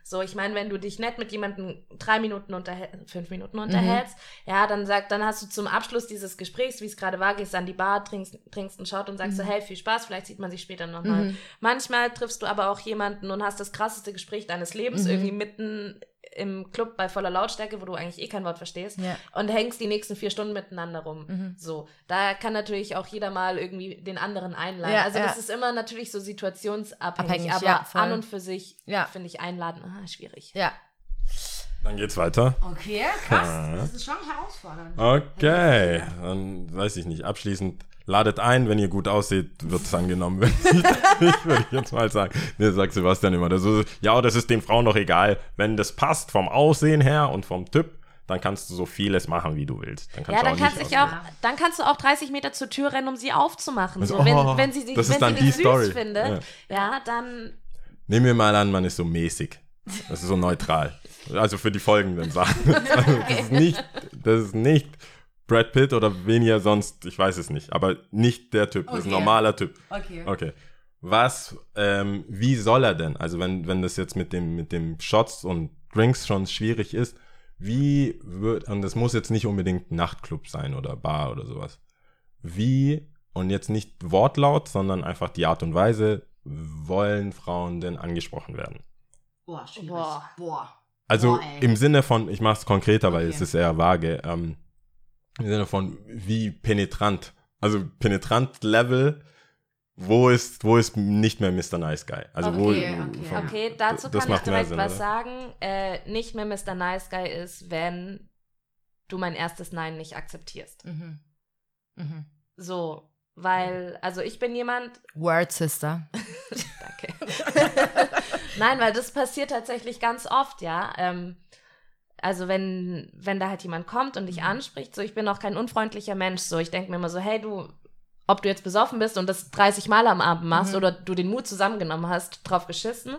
So, 0.04 0.22
ich 0.22 0.34
meine, 0.34 0.54
wenn 0.54 0.68
du 0.68 0.78
dich 0.78 0.98
nett 0.98 1.18
mit 1.18 1.32
jemandem 1.32 1.84
drei 1.98 2.20
Minuten 2.20 2.54
unterhältst, 2.54 3.10
fünf 3.10 3.30
Minuten 3.30 3.58
unterhältst, 3.58 4.16
ja, 4.46 4.66
dann 4.66 4.86
sagt, 4.86 5.10
dann 5.10 5.24
hast 5.24 5.42
du 5.42 5.48
zum 5.48 5.66
Abschluss 5.66 6.06
dieses 6.06 6.36
Gesprächs, 6.36 6.80
wie 6.80 6.86
es 6.86 6.96
gerade 6.96 7.18
war, 7.18 7.34
gehst 7.34 7.54
an 7.54 7.66
die 7.66 7.72
Bar, 7.72 8.04
trinkst, 8.04 8.38
trinkst 8.50 8.78
einen 8.78 8.86
Shot 8.86 9.08
und 9.08 9.18
sagst 9.18 9.36
so, 9.36 9.42
hey, 9.42 9.60
viel 9.60 9.76
Spaß, 9.76 10.06
vielleicht 10.06 10.26
sieht 10.26 10.38
man 10.38 10.50
sich 10.50 10.62
später 10.62 10.86
nochmal. 10.86 11.34
Manchmal 11.60 12.10
triffst 12.10 12.42
du 12.42 12.46
aber 12.46 12.70
auch 12.70 12.80
jemanden 12.80 13.30
und 13.30 13.42
hast 13.42 13.58
das 13.58 13.72
krasseste 13.72 14.12
Gespräch 14.12 14.46
deines 14.46 14.74
Lebens 14.74 15.06
irgendwie 15.06 15.32
mitten 15.32 16.00
im 16.36 16.70
Club 16.72 16.96
bei 16.96 17.08
voller 17.08 17.30
Lautstärke, 17.30 17.80
wo 17.80 17.84
du 17.84 17.94
eigentlich 17.94 18.20
eh 18.20 18.28
kein 18.28 18.44
Wort 18.44 18.58
verstehst 18.58 18.98
Ja. 18.98 19.16
und 19.34 19.48
hängst 19.48 19.80
die 19.80 19.86
nächsten 19.86 20.16
vier 20.16 20.30
Stunden 20.30 20.52
miteinander 20.52 21.00
rum. 21.00 21.26
Mhm. 21.28 21.56
So, 21.58 21.88
da 22.06 22.34
kann 22.34 22.52
natürlich 22.52 22.96
auch 22.96 23.06
jeder 23.06 23.30
mal 23.30 23.58
irgendwie 23.58 23.96
den 23.96 24.18
anderen 24.18 24.54
einladen. 24.54 24.94
Ja, 24.94 25.02
also 25.02 25.18
ja. 25.18 25.26
das 25.26 25.38
ist 25.38 25.50
immer 25.50 25.72
natürlich 25.72 26.10
so 26.10 26.20
situationsabhängig, 26.20 27.52
Abhängig, 27.52 27.52
aber 27.52 27.86
an 27.94 28.12
und 28.12 28.24
für 28.24 28.40
sich 28.40 28.76
Ja. 28.86 29.06
finde 29.06 29.26
ich 29.28 29.40
einladen 29.40 29.82
ah, 29.84 30.06
schwierig. 30.06 30.52
Ja. 30.54 30.72
Dann 31.84 31.96
geht's 31.96 32.16
weiter. 32.16 32.54
Okay, 32.70 33.04
krass. 33.26 33.48
Das 33.74 33.92
ist 33.92 34.04
schon 34.04 34.14
herausfordernd. 34.24 34.96
Okay, 34.98 36.02
dann 36.22 36.72
weiß 36.74 36.96
ich 36.96 37.06
nicht. 37.06 37.24
Abschließend 37.24 37.84
ladet 38.06 38.40
ein, 38.40 38.68
wenn 38.68 38.78
ihr 38.78 38.88
gut 38.88 39.08
aussieht, 39.08 39.50
wird 39.62 39.82
es 39.82 39.94
angenommen. 39.94 40.42
Ich 41.20 41.44
würde 41.44 41.64
jetzt 41.70 41.92
mal 41.92 42.10
sagen. 42.10 42.32
Ne, 42.58 42.72
sagt 42.72 42.92
Sebastian 42.94 43.34
immer. 43.34 43.48
Das 43.48 43.62
ist, 43.64 43.88
ja, 44.00 44.20
das 44.20 44.34
ist 44.34 44.50
den 44.50 44.60
Frauen 44.60 44.84
doch 44.86 44.96
egal. 44.96 45.38
Wenn 45.56 45.76
das 45.76 45.92
passt 45.92 46.32
vom 46.32 46.48
Aussehen 46.48 47.00
her 47.00 47.30
und 47.30 47.46
vom 47.46 47.70
Typ, 47.70 47.90
dann 48.26 48.40
kannst 48.40 48.68
du 48.70 48.74
so 48.74 48.86
vieles 48.86 49.28
machen, 49.28 49.54
wie 49.54 49.66
du 49.66 49.80
willst. 49.80 50.10
Dann 50.16 50.24
kannst 50.24 50.30
Ja, 50.30 50.38
du 50.38 50.44
dann 50.44 50.54
auch 50.54 50.74
kannst, 50.76 50.90
ich 50.92 50.98
auch, 50.98 51.08
dann 51.42 51.56
kannst 51.56 51.78
du 51.78 51.84
auch 51.84 51.96
30 51.96 52.30
Meter 52.32 52.52
zur 52.52 52.70
Tür 52.70 52.92
rennen, 52.92 53.06
um 53.08 53.16
sie 53.16 53.32
aufzumachen. 53.32 54.04
So, 54.04 54.16
Also, 54.16 54.26
wenn, 54.26 54.36
oh, 54.36 54.56
wenn 54.56 54.72
sie, 54.72 54.80
sich- 54.82 54.94
das 54.96 55.08
ist 55.08 55.14
wenn 55.14 55.20
dann 55.20 55.36
sie 55.36 55.44
die 55.44 55.50
süß 55.52 55.60
Story. 55.60 55.90
findet, 55.92 56.42
ja. 56.68 57.00
dann 57.04 57.52
Nehmen 58.08 58.26
wir 58.26 58.34
mal 58.34 58.54
an, 58.56 58.70
man 58.72 58.84
ist 58.84 58.96
so 58.96 59.04
mäßig. 59.04 59.58
Das 60.08 60.22
ist 60.22 60.28
so 60.28 60.36
neutral. 60.36 60.98
Also 61.34 61.56
für 61.58 61.70
die 61.70 61.78
folgenden 61.78 62.30
Sachen. 62.30 62.54
Das 63.28 63.40
ist 63.40 63.52
nicht, 63.52 63.84
das 64.24 64.40
ist 64.46 64.54
nicht 64.54 64.88
Brad 65.52 65.72
Pitt 65.72 65.92
oder 65.92 66.26
weniger 66.26 66.60
sonst, 66.60 67.04
ich 67.04 67.18
weiß 67.18 67.36
es 67.36 67.50
nicht, 67.50 67.72
aber 67.72 67.96
nicht 68.10 68.54
der 68.54 68.70
Typ. 68.70 68.86
Das 68.86 69.00
ist 69.00 69.04
ein 69.04 69.12
Okay. 69.12 69.20
normaler 69.20 69.54
Typ. 69.54 69.74
Okay. 69.90 70.22
Okay. 70.26 70.52
Was, 71.02 71.56
ähm, 71.74 72.24
wie 72.28 72.54
soll 72.56 72.84
er 72.84 72.94
denn? 72.94 73.16
Also 73.16 73.38
wenn, 73.38 73.66
wenn 73.66 73.82
das 73.82 73.96
jetzt 73.96 74.16
mit 74.16 74.32
dem, 74.32 74.56
mit 74.56 74.72
dem 74.72 74.98
Shots 75.00 75.44
und 75.44 75.70
Drinks 75.92 76.26
schon 76.26 76.46
schwierig 76.46 76.94
ist, 76.94 77.16
wie 77.58 78.18
wird, 78.24 78.68
und 78.68 78.82
das 78.82 78.94
muss 78.94 79.12
jetzt 79.12 79.30
nicht 79.30 79.46
unbedingt 79.46 79.90
Nachtclub 79.92 80.48
sein 80.48 80.74
oder 80.74 80.96
Bar 80.96 81.32
oder 81.32 81.44
sowas. 81.44 81.80
Wie, 82.40 83.08
und 83.34 83.50
jetzt 83.50 83.68
nicht 83.68 84.10
Wortlaut, 84.10 84.68
sondern 84.68 85.04
einfach 85.04 85.28
die 85.30 85.46
Art 85.46 85.62
und 85.62 85.74
Weise, 85.74 86.26
wollen 86.44 87.32
Frauen 87.32 87.80
denn 87.80 87.96
angesprochen 87.98 88.56
werden? 88.56 88.80
Boah, 89.44 89.66
schwierig. 89.66 89.90
Boah. 89.90 90.30
Boah. 90.36 90.72
Also 91.08 91.34
Boah, 91.36 91.42
im 91.60 91.76
Sinne 91.76 92.02
von, 92.02 92.28
ich 92.28 92.40
mache 92.40 92.58
es 92.60 92.64
konkreter, 92.64 93.12
weil 93.12 93.26
Okay. 93.26 93.34
es 93.34 93.40
ist 93.40 93.54
eher 93.54 93.76
vage, 93.76 94.22
ähm, 94.24 94.56
im 95.38 95.46
Sinne 95.46 95.66
von 95.66 95.98
wie 96.06 96.50
penetrant. 96.50 97.32
Also 97.60 97.84
penetrant 98.00 98.62
Level, 98.64 99.24
wo 99.94 100.30
ist, 100.30 100.64
wo 100.64 100.76
ist 100.78 100.96
nicht 100.96 101.40
mehr 101.40 101.52
Mr. 101.52 101.78
Nice 101.78 102.06
Guy? 102.06 102.24
Also 102.32 102.50
Okay, 102.50 102.58
wo, 102.58 102.68
okay. 102.70 103.24
vom- 103.24 103.46
Okay, 103.46 103.74
dazu 103.78 104.08
das 104.08 104.24
kann 104.26 104.34
ich 104.34 104.40
direkt 104.42 104.68
Sinn, 104.68 104.78
was 104.78 104.92
oder? 104.92 104.98
sagen. 104.98 105.52
Äh, 105.60 106.10
nicht 106.10 106.34
mehr 106.34 106.44
Mr. 106.46 106.74
Nice 106.74 107.08
Guy 107.10 107.28
ist, 107.30 107.70
wenn 107.70 108.28
du 109.08 109.18
mein 109.18 109.34
erstes 109.34 109.72
Nein 109.72 109.96
nicht 109.96 110.16
akzeptierst. 110.16 110.84
Mhm. 110.86 111.20
Mhm. 111.96 112.24
So, 112.56 113.10
weil, 113.34 113.98
also 114.02 114.20
ich 114.22 114.38
bin 114.38 114.54
jemand, 114.56 115.00
Word 115.14 115.52
Sister. 115.52 116.08
danke. 116.80 117.14
Nein, 118.58 118.80
weil 118.80 118.92
das 118.92 119.10
passiert 119.12 119.50
tatsächlich 119.50 120.00
ganz 120.00 120.26
oft, 120.26 120.62
ja. 120.62 120.92
Ähm, 120.98 121.36
also 122.22 122.48
wenn, 122.48 123.10
wenn 123.14 123.38
da 123.40 123.48
halt 123.48 123.62
jemand 123.62 123.86
kommt 123.86 124.16
und 124.16 124.22
Mhm. 124.22 124.26
dich 124.28 124.42
anspricht, 124.42 124.94
so 124.94 125.02
ich 125.02 125.14
bin 125.14 125.28
auch 125.28 125.38
kein 125.40 125.56
unfreundlicher 125.56 126.14
Mensch, 126.14 126.40
so 126.40 126.58
ich 126.58 126.70
denke 126.70 126.90
mir 126.90 126.96
immer 126.96 127.10
so, 127.10 127.18
hey 127.18 127.40
du, 127.40 127.68
ob 128.26 128.40
du 128.42 128.48
jetzt 128.48 128.64
besoffen 128.64 128.98
bist 128.98 129.18
und 129.18 129.28
das 129.28 129.50
30 129.50 129.88
Mal 129.88 130.06
am 130.06 130.20
Abend 130.20 130.44
machst 130.48 130.72
Mhm. 130.72 130.76
oder 130.78 130.92
du 130.92 131.14
den 131.14 131.28
Mut 131.28 131.46
zusammengenommen 131.46 132.08
hast, 132.08 132.40
drauf 132.48 132.66
geschissen, 132.66 133.16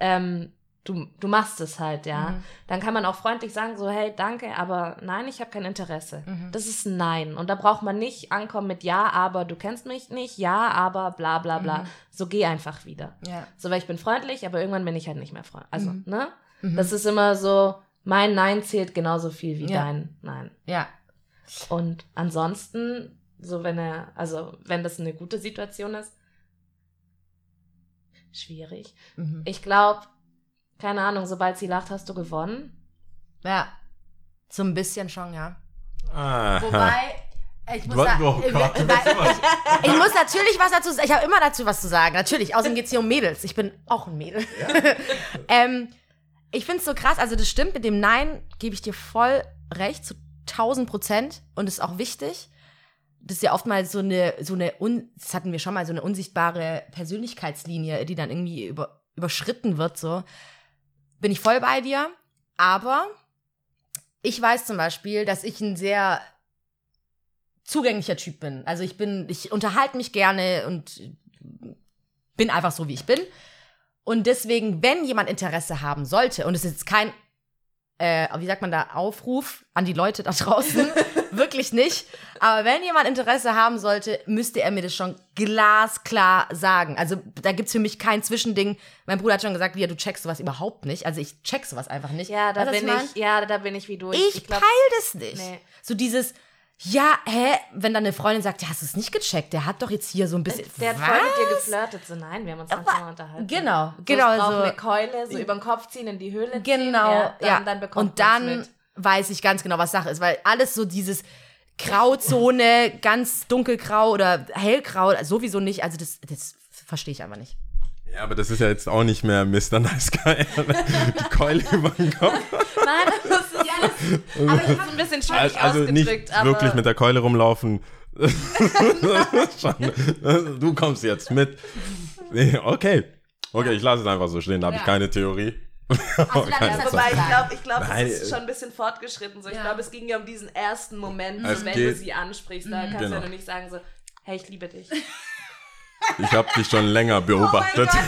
ähm, 0.00 0.52
du, 0.84 1.06
du 1.20 1.28
machst 1.28 1.60
es 1.60 1.78
halt, 1.78 2.06
ja. 2.06 2.30
Mhm. 2.30 2.44
Dann 2.66 2.80
kann 2.80 2.94
man 2.94 3.04
auch 3.04 3.16
freundlich 3.16 3.52
sagen, 3.52 3.76
so, 3.76 3.90
hey, 3.90 4.14
danke, 4.16 4.56
aber 4.56 4.96
nein, 5.02 5.28
ich 5.28 5.40
habe 5.40 5.50
kein 5.50 5.66
Interesse. 5.66 6.22
Mhm. 6.24 6.50
Das 6.52 6.66
ist 6.66 6.86
ein 6.86 6.96
Nein. 6.96 7.36
Und 7.36 7.50
da 7.50 7.54
braucht 7.56 7.82
man 7.82 7.98
nicht 7.98 8.32
ankommen 8.32 8.68
mit 8.68 8.82
Ja, 8.84 9.10
aber 9.12 9.44
du 9.44 9.54
kennst 9.56 9.84
mich 9.84 10.08
nicht, 10.08 10.38
ja, 10.38 10.70
aber 10.70 11.10
bla 11.10 11.38
bla 11.40 11.58
bla. 11.58 11.78
Mhm. 11.80 11.86
So 12.10 12.26
geh 12.26 12.46
einfach 12.46 12.86
wieder. 12.86 13.16
Ja. 13.26 13.46
So, 13.58 13.68
weil 13.68 13.78
ich 13.78 13.86
bin 13.86 13.98
freundlich, 13.98 14.46
aber 14.46 14.60
irgendwann 14.60 14.84
bin 14.86 14.96
ich 14.96 15.06
halt 15.08 15.18
nicht 15.18 15.34
mehr 15.34 15.44
freundlich. 15.44 15.72
Also, 15.72 15.90
Mhm. 15.90 16.04
ne? 16.06 16.28
Mhm. 16.62 16.76
Das 16.76 16.92
ist 16.92 17.04
immer 17.04 17.34
so, 17.36 17.74
mein 18.08 18.34
Nein 18.34 18.62
zählt 18.62 18.94
genauso 18.94 19.30
viel 19.30 19.58
wie 19.58 19.70
Ja. 19.70 19.84
dein 19.84 20.16
Nein. 20.22 20.50
Ja. 20.64 20.88
Und 21.68 22.06
ansonsten, 22.14 23.20
so 23.38 23.62
wenn 23.62 23.76
er, 23.78 24.12
also 24.14 24.56
wenn 24.64 24.82
das 24.82 24.98
eine 24.98 25.12
gute 25.12 25.38
Situation 25.38 25.94
ist, 25.94 26.10
schwierig. 28.32 28.94
Mhm. 29.16 29.42
Ich 29.44 29.60
glaube, 29.62 30.06
keine 30.78 31.02
Ahnung, 31.02 31.26
sobald 31.26 31.58
sie 31.58 31.66
lacht, 31.66 31.90
hast 31.90 32.08
du 32.08 32.14
gewonnen. 32.14 32.82
Ja. 33.44 33.68
So 34.48 34.62
ein 34.62 34.72
bisschen 34.72 35.10
schon, 35.10 35.34
ja. 35.34 35.56
Aha. 36.10 36.62
Wobei, 36.62 37.76
ich 37.76 37.86
muss, 37.88 37.96
da, 38.06 38.18
Oh 38.22 38.40
Gott, 38.40 38.78
ich 38.78 38.84
natürlich 38.86 40.58
was 40.58 40.70
dazu 40.70 40.92
sagen. 40.92 41.04
Ich 41.06 41.12
habe 41.12 41.26
immer 41.26 41.40
dazu 41.40 41.66
was 41.66 41.82
zu 41.82 41.88
sagen. 41.88 42.14
Natürlich. 42.14 42.54
Außerdem 42.54 42.74
geht 42.74 42.86
es 42.86 42.90
hier 42.90 43.00
um 43.00 43.08
Mädels. 43.08 43.44
Ich 43.44 43.54
bin 43.54 43.70
auch 43.84 44.06
ein 44.06 44.16
Mädel. 44.16 44.46
ähm, 45.48 45.90
ich 46.50 46.64
finde 46.64 46.78
es 46.78 46.84
so 46.84 46.94
krass. 46.94 47.18
Also, 47.18 47.36
das 47.36 47.48
stimmt. 47.48 47.74
Mit 47.74 47.84
dem 47.84 48.00
Nein 48.00 48.42
gebe 48.58 48.74
ich 48.74 48.82
dir 48.82 48.94
voll 48.94 49.42
recht. 49.74 50.04
Zu 50.04 50.14
1000 50.50 50.88
Prozent. 50.88 51.42
Und 51.54 51.66
ist 51.66 51.82
auch 51.82 51.98
wichtig. 51.98 52.48
Das 53.20 53.38
ist 53.38 53.42
ja 53.42 53.52
oftmals 53.52 53.92
so 53.92 53.98
eine, 53.98 54.34
so 54.40 54.54
eine, 54.54 54.74
un, 54.80 55.10
das 55.16 55.34
hatten 55.34 55.52
wir 55.52 55.58
schon 55.58 55.74
mal, 55.74 55.84
so 55.84 55.92
eine 55.92 56.02
unsichtbare 56.02 56.84
Persönlichkeitslinie, 56.92 58.04
die 58.06 58.14
dann 58.14 58.30
irgendwie 58.30 58.66
über, 58.66 59.02
überschritten 59.16 59.76
wird, 59.76 59.98
so. 59.98 60.22
Bin 61.20 61.32
ich 61.32 61.40
voll 61.40 61.60
bei 61.60 61.80
dir. 61.80 62.10
Aber 62.56 63.06
ich 64.22 64.40
weiß 64.40 64.66
zum 64.66 64.76
Beispiel, 64.76 65.24
dass 65.24 65.44
ich 65.44 65.60
ein 65.60 65.76
sehr 65.76 66.20
zugänglicher 67.64 68.16
Typ 68.16 68.40
bin. 68.40 68.66
Also 68.66 68.82
ich 68.82 68.96
bin, 68.96 69.26
ich 69.28 69.52
unterhalte 69.52 69.96
mich 69.96 70.12
gerne 70.12 70.66
und 70.66 71.00
bin 72.36 72.50
einfach 72.50 72.72
so, 72.72 72.88
wie 72.88 72.94
ich 72.94 73.04
bin. 73.04 73.20
Und 74.08 74.26
deswegen, 74.26 74.82
wenn 74.82 75.04
jemand 75.04 75.28
Interesse 75.28 75.82
haben 75.82 76.06
sollte, 76.06 76.46
und 76.46 76.54
es 76.54 76.64
ist 76.64 76.70
jetzt 76.72 76.86
kein, 76.86 77.12
äh, 77.98 78.26
wie 78.38 78.46
sagt 78.46 78.62
man 78.62 78.70
da, 78.70 78.88
Aufruf 78.94 79.66
an 79.74 79.84
die 79.84 79.92
Leute 79.92 80.22
da 80.22 80.30
draußen, 80.30 80.88
wirklich 81.30 81.74
nicht. 81.74 82.06
Aber 82.40 82.64
wenn 82.64 82.82
jemand 82.82 83.06
Interesse 83.06 83.54
haben 83.54 83.78
sollte, 83.78 84.18
müsste 84.24 84.62
er 84.62 84.70
mir 84.70 84.80
das 84.80 84.94
schon 84.94 85.14
glasklar 85.34 86.48
sagen. 86.54 86.96
Also 86.96 87.16
da 87.42 87.52
gibt's 87.52 87.72
für 87.72 87.80
mich 87.80 87.98
kein 87.98 88.22
Zwischending. 88.22 88.78
Mein 89.04 89.18
Bruder 89.18 89.34
hat 89.34 89.42
schon 89.42 89.52
gesagt, 89.52 89.76
Lia, 89.76 89.86
du 89.86 89.94
checkst 89.94 90.22
sowas 90.22 90.40
überhaupt 90.40 90.86
nicht. 90.86 91.04
Also 91.04 91.20
ich 91.20 91.42
check 91.42 91.66
sowas 91.66 91.86
einfach 91.86 92.12
nicht. 92.12 92.30
Ja, 92.30 92.54
da 92.54 92.64
Weißt 92.64 92.80
bin 92.80 92.88
ich, 92.88 93.14
ja, 93.14 93.44
da 93.44 93.58
bin 93.58 93.74
ich 93.74 93.88
wie 93.88 93.98
du. 93.98 94.10
Ich, 94.12 94.46
glaub- 94.46 94.60
peil 94.60 94.88
das 94.96 95.12
nicht. 95.20 95.36
Nee. 95.36 95.60
So 95.82 95.92
dieses, 95.92 96.32
ja, 96.80 97.18
hä, 97.26 97.54
wenn 97.72 97.92
dann 97.92 98.04
eine 98.04 98.12
Freundin 98.12 98.40
sagt, 98.42 98.62
ja, 98.62 98.68
hast 98.68 98.82
du 98.82 98.86
es 98.86 98.96
nicht 98.96 99.10
gecheckt, 99.10 99.52
der 99.52 99.66
hat 99.66 99.82
doch 99.82 99.90
jetzt 99.90 100.10
hier 100.10 100.28
so 100.28 100.36
ein 100.36 100.44
bisschen. 100.44 100.64
Der 100.80 100.90
hat 100.90 101.00
Was? 101.00 101.06
voll 101.08 101.16
mit 101.22 101.36
dir 101.50 101.54
geflirtet. 101.56 102.06
So, 102.06 102.14
nein, 102.14 102.44
wir 102.46 102.52
haben 102.52 102.60
uns 102.60 102.70
ganz 102.70 102.86
normal 102.86 103.10
unterhalten. 103.10 103.46
Genau, 103.48 103.94
So, 103.96 104.02
genau 104.04 104.36
so. 104.36 104.56
eine 104.62 104.72
Keule, 104.74 105.26
so 105.28 105.38
über 105.38 105.54
den 105.54 105.60
Kopf 105.60 105.88
ziehen, 105.88 106.06
in 106.06 106.18
die 106.20 106.30
Höhle 106.30 106.52
ziehen. 106.52 106.62
Genau, 106.62 107.10
ja. 107.12 107.36
ja. 107.40 107.56
Dann, 107.56 107.64
dann 107.64 107.80
bekommt 107.80 108.10
Und 108.10 108.20
dann 108.20 108.58
mit. 108.60 108.70
weiß 108.94 109.30
ich 109.30 109.42
ganz 109.42 109.62
genau, 109.64 109.76
was 109.78 109.90
Sache 109.90 110.08
ist, 110.10 110.20
weil 110.20 110.38
alles 110.44 110.74
so 110.74 110.84
dieses 110.84 111.24
Grauzone, 111.78 112.92
ganz 113.02 113.46
dunkelgrau 113.48 114.10
oder 114.10 114.46
hellgrau, 114.52 115.12
sowieso 115.24 115.60
nicht. 115.60 115.82
Also 115.82 115.96
das, 115.96 116.20
das 116.28 116.54
verstehe 116.70 117.12
ich 117.12 117.22
einfach 117.22 117.36
nicht. 117.38 117.56
Ja, 118.14 118.24
aber 118.24 118.34
das 118.34 118.50
ist 118.50 118.58
ja 118.60 118.68
jetzt 118.68 118.88
auch 118.88 119.04
nicht 119.04 119.22
mehr 119.24 119.44
Mr. 119.44 119.78
Nice 119.80 120.10
Guy. 120.10 120.44
Die 120.56 121.28
Keule 121.36 121.62
über 121.72 121.90
den 121.90 122.12
Kopf. 122.12 122.32
Nein, 122.84 123.12
das 123.28 123.40
ist 123.46 123.66
ja, 123.66 123.72
aber 124.42 124.54
ich 124.62 124.68
habe 124.78 124.90
ein 124.90 124.96
bisschen 124.96 125.22
schwierig 125.22 125.56
Also 125.60 125.78
nicht 125.80 126.08
ausgedrückt. 126.08 126.32
aber 126.34 126.50
wirklich 126.50 126.74
mit 126.74 126.84
der 126.86 126.94
Keule 126.94 127.20
rumlaufen. 127.20 127.80
Du 130.60 130.74
kommst 130.74 131.04
jetzt 131.04 131.30
mit. 131.30 131.58
Nee, 132.32 132.58
okay. 132.62 133.04
Okay, 133.52 133.72
ich 133.72 133.82
lasse 133.82 134.02
es 134.02 134.08
einfach 134.08 134.28
so 134.28 134.40
stehen, 134.40 134.60
da 134.60 134.66
habe 134.68 134.76
ich 134.76 134.84
keine 134.84 135.08
Theorie. 135.10 135.54
Also, 136.18 136.50
das. 136.50 136.92
Wobei 136.92 137.06
ich 137.12 137.26
glaube, 137.28 137.54
ich 137.54 137.62
glaub, 137.62 137.80
Nein, 137.80 138.06
es 138.08 138.22
ist 138.22 138.30
schon 138.30 138.40
ein 138.40 138.46
bisschen 138.46 138.70
fortgeschritten. 138.70 139.40
So. 139.42 139.48
Ich 139.48 139.54
Ja. 139.54 139.62
glaube, 139.62 139.80
es 139.80 139.90
ging 139.90 140.06
ja 140.08 140.18
um 140.18 140.26
diesen 140.26 140.54
ersten 140.54 140.98
Moment, 140.98 141.40
so, 141.48 141.64
wenn 141.64 141.72
geht- 141.74 141.88
du 141.88 141.94
sie 141.94 142.12
ansprichst. 142.12 142.70
Da 142.70 142.80
kannst 142.82 142.94
du 142.96 142.98
Genau. 143.04 143.14
ja 143.16 143.20
nur 143.20 143.30
nicht 143.30 143.46
sagen 143.46 143.70
so, 143.70 143.78
hey, 144.24 144.36
ich 144.36 144.46
liebe 144.50 144.68
dich. 144.68 144.90
Ich 146.18 146.32
habe 146.32 146.48
dich 146.56 146.68
schon 146.68 146.86
länger 146.86 147.20
beobachtet. 147.20 147.90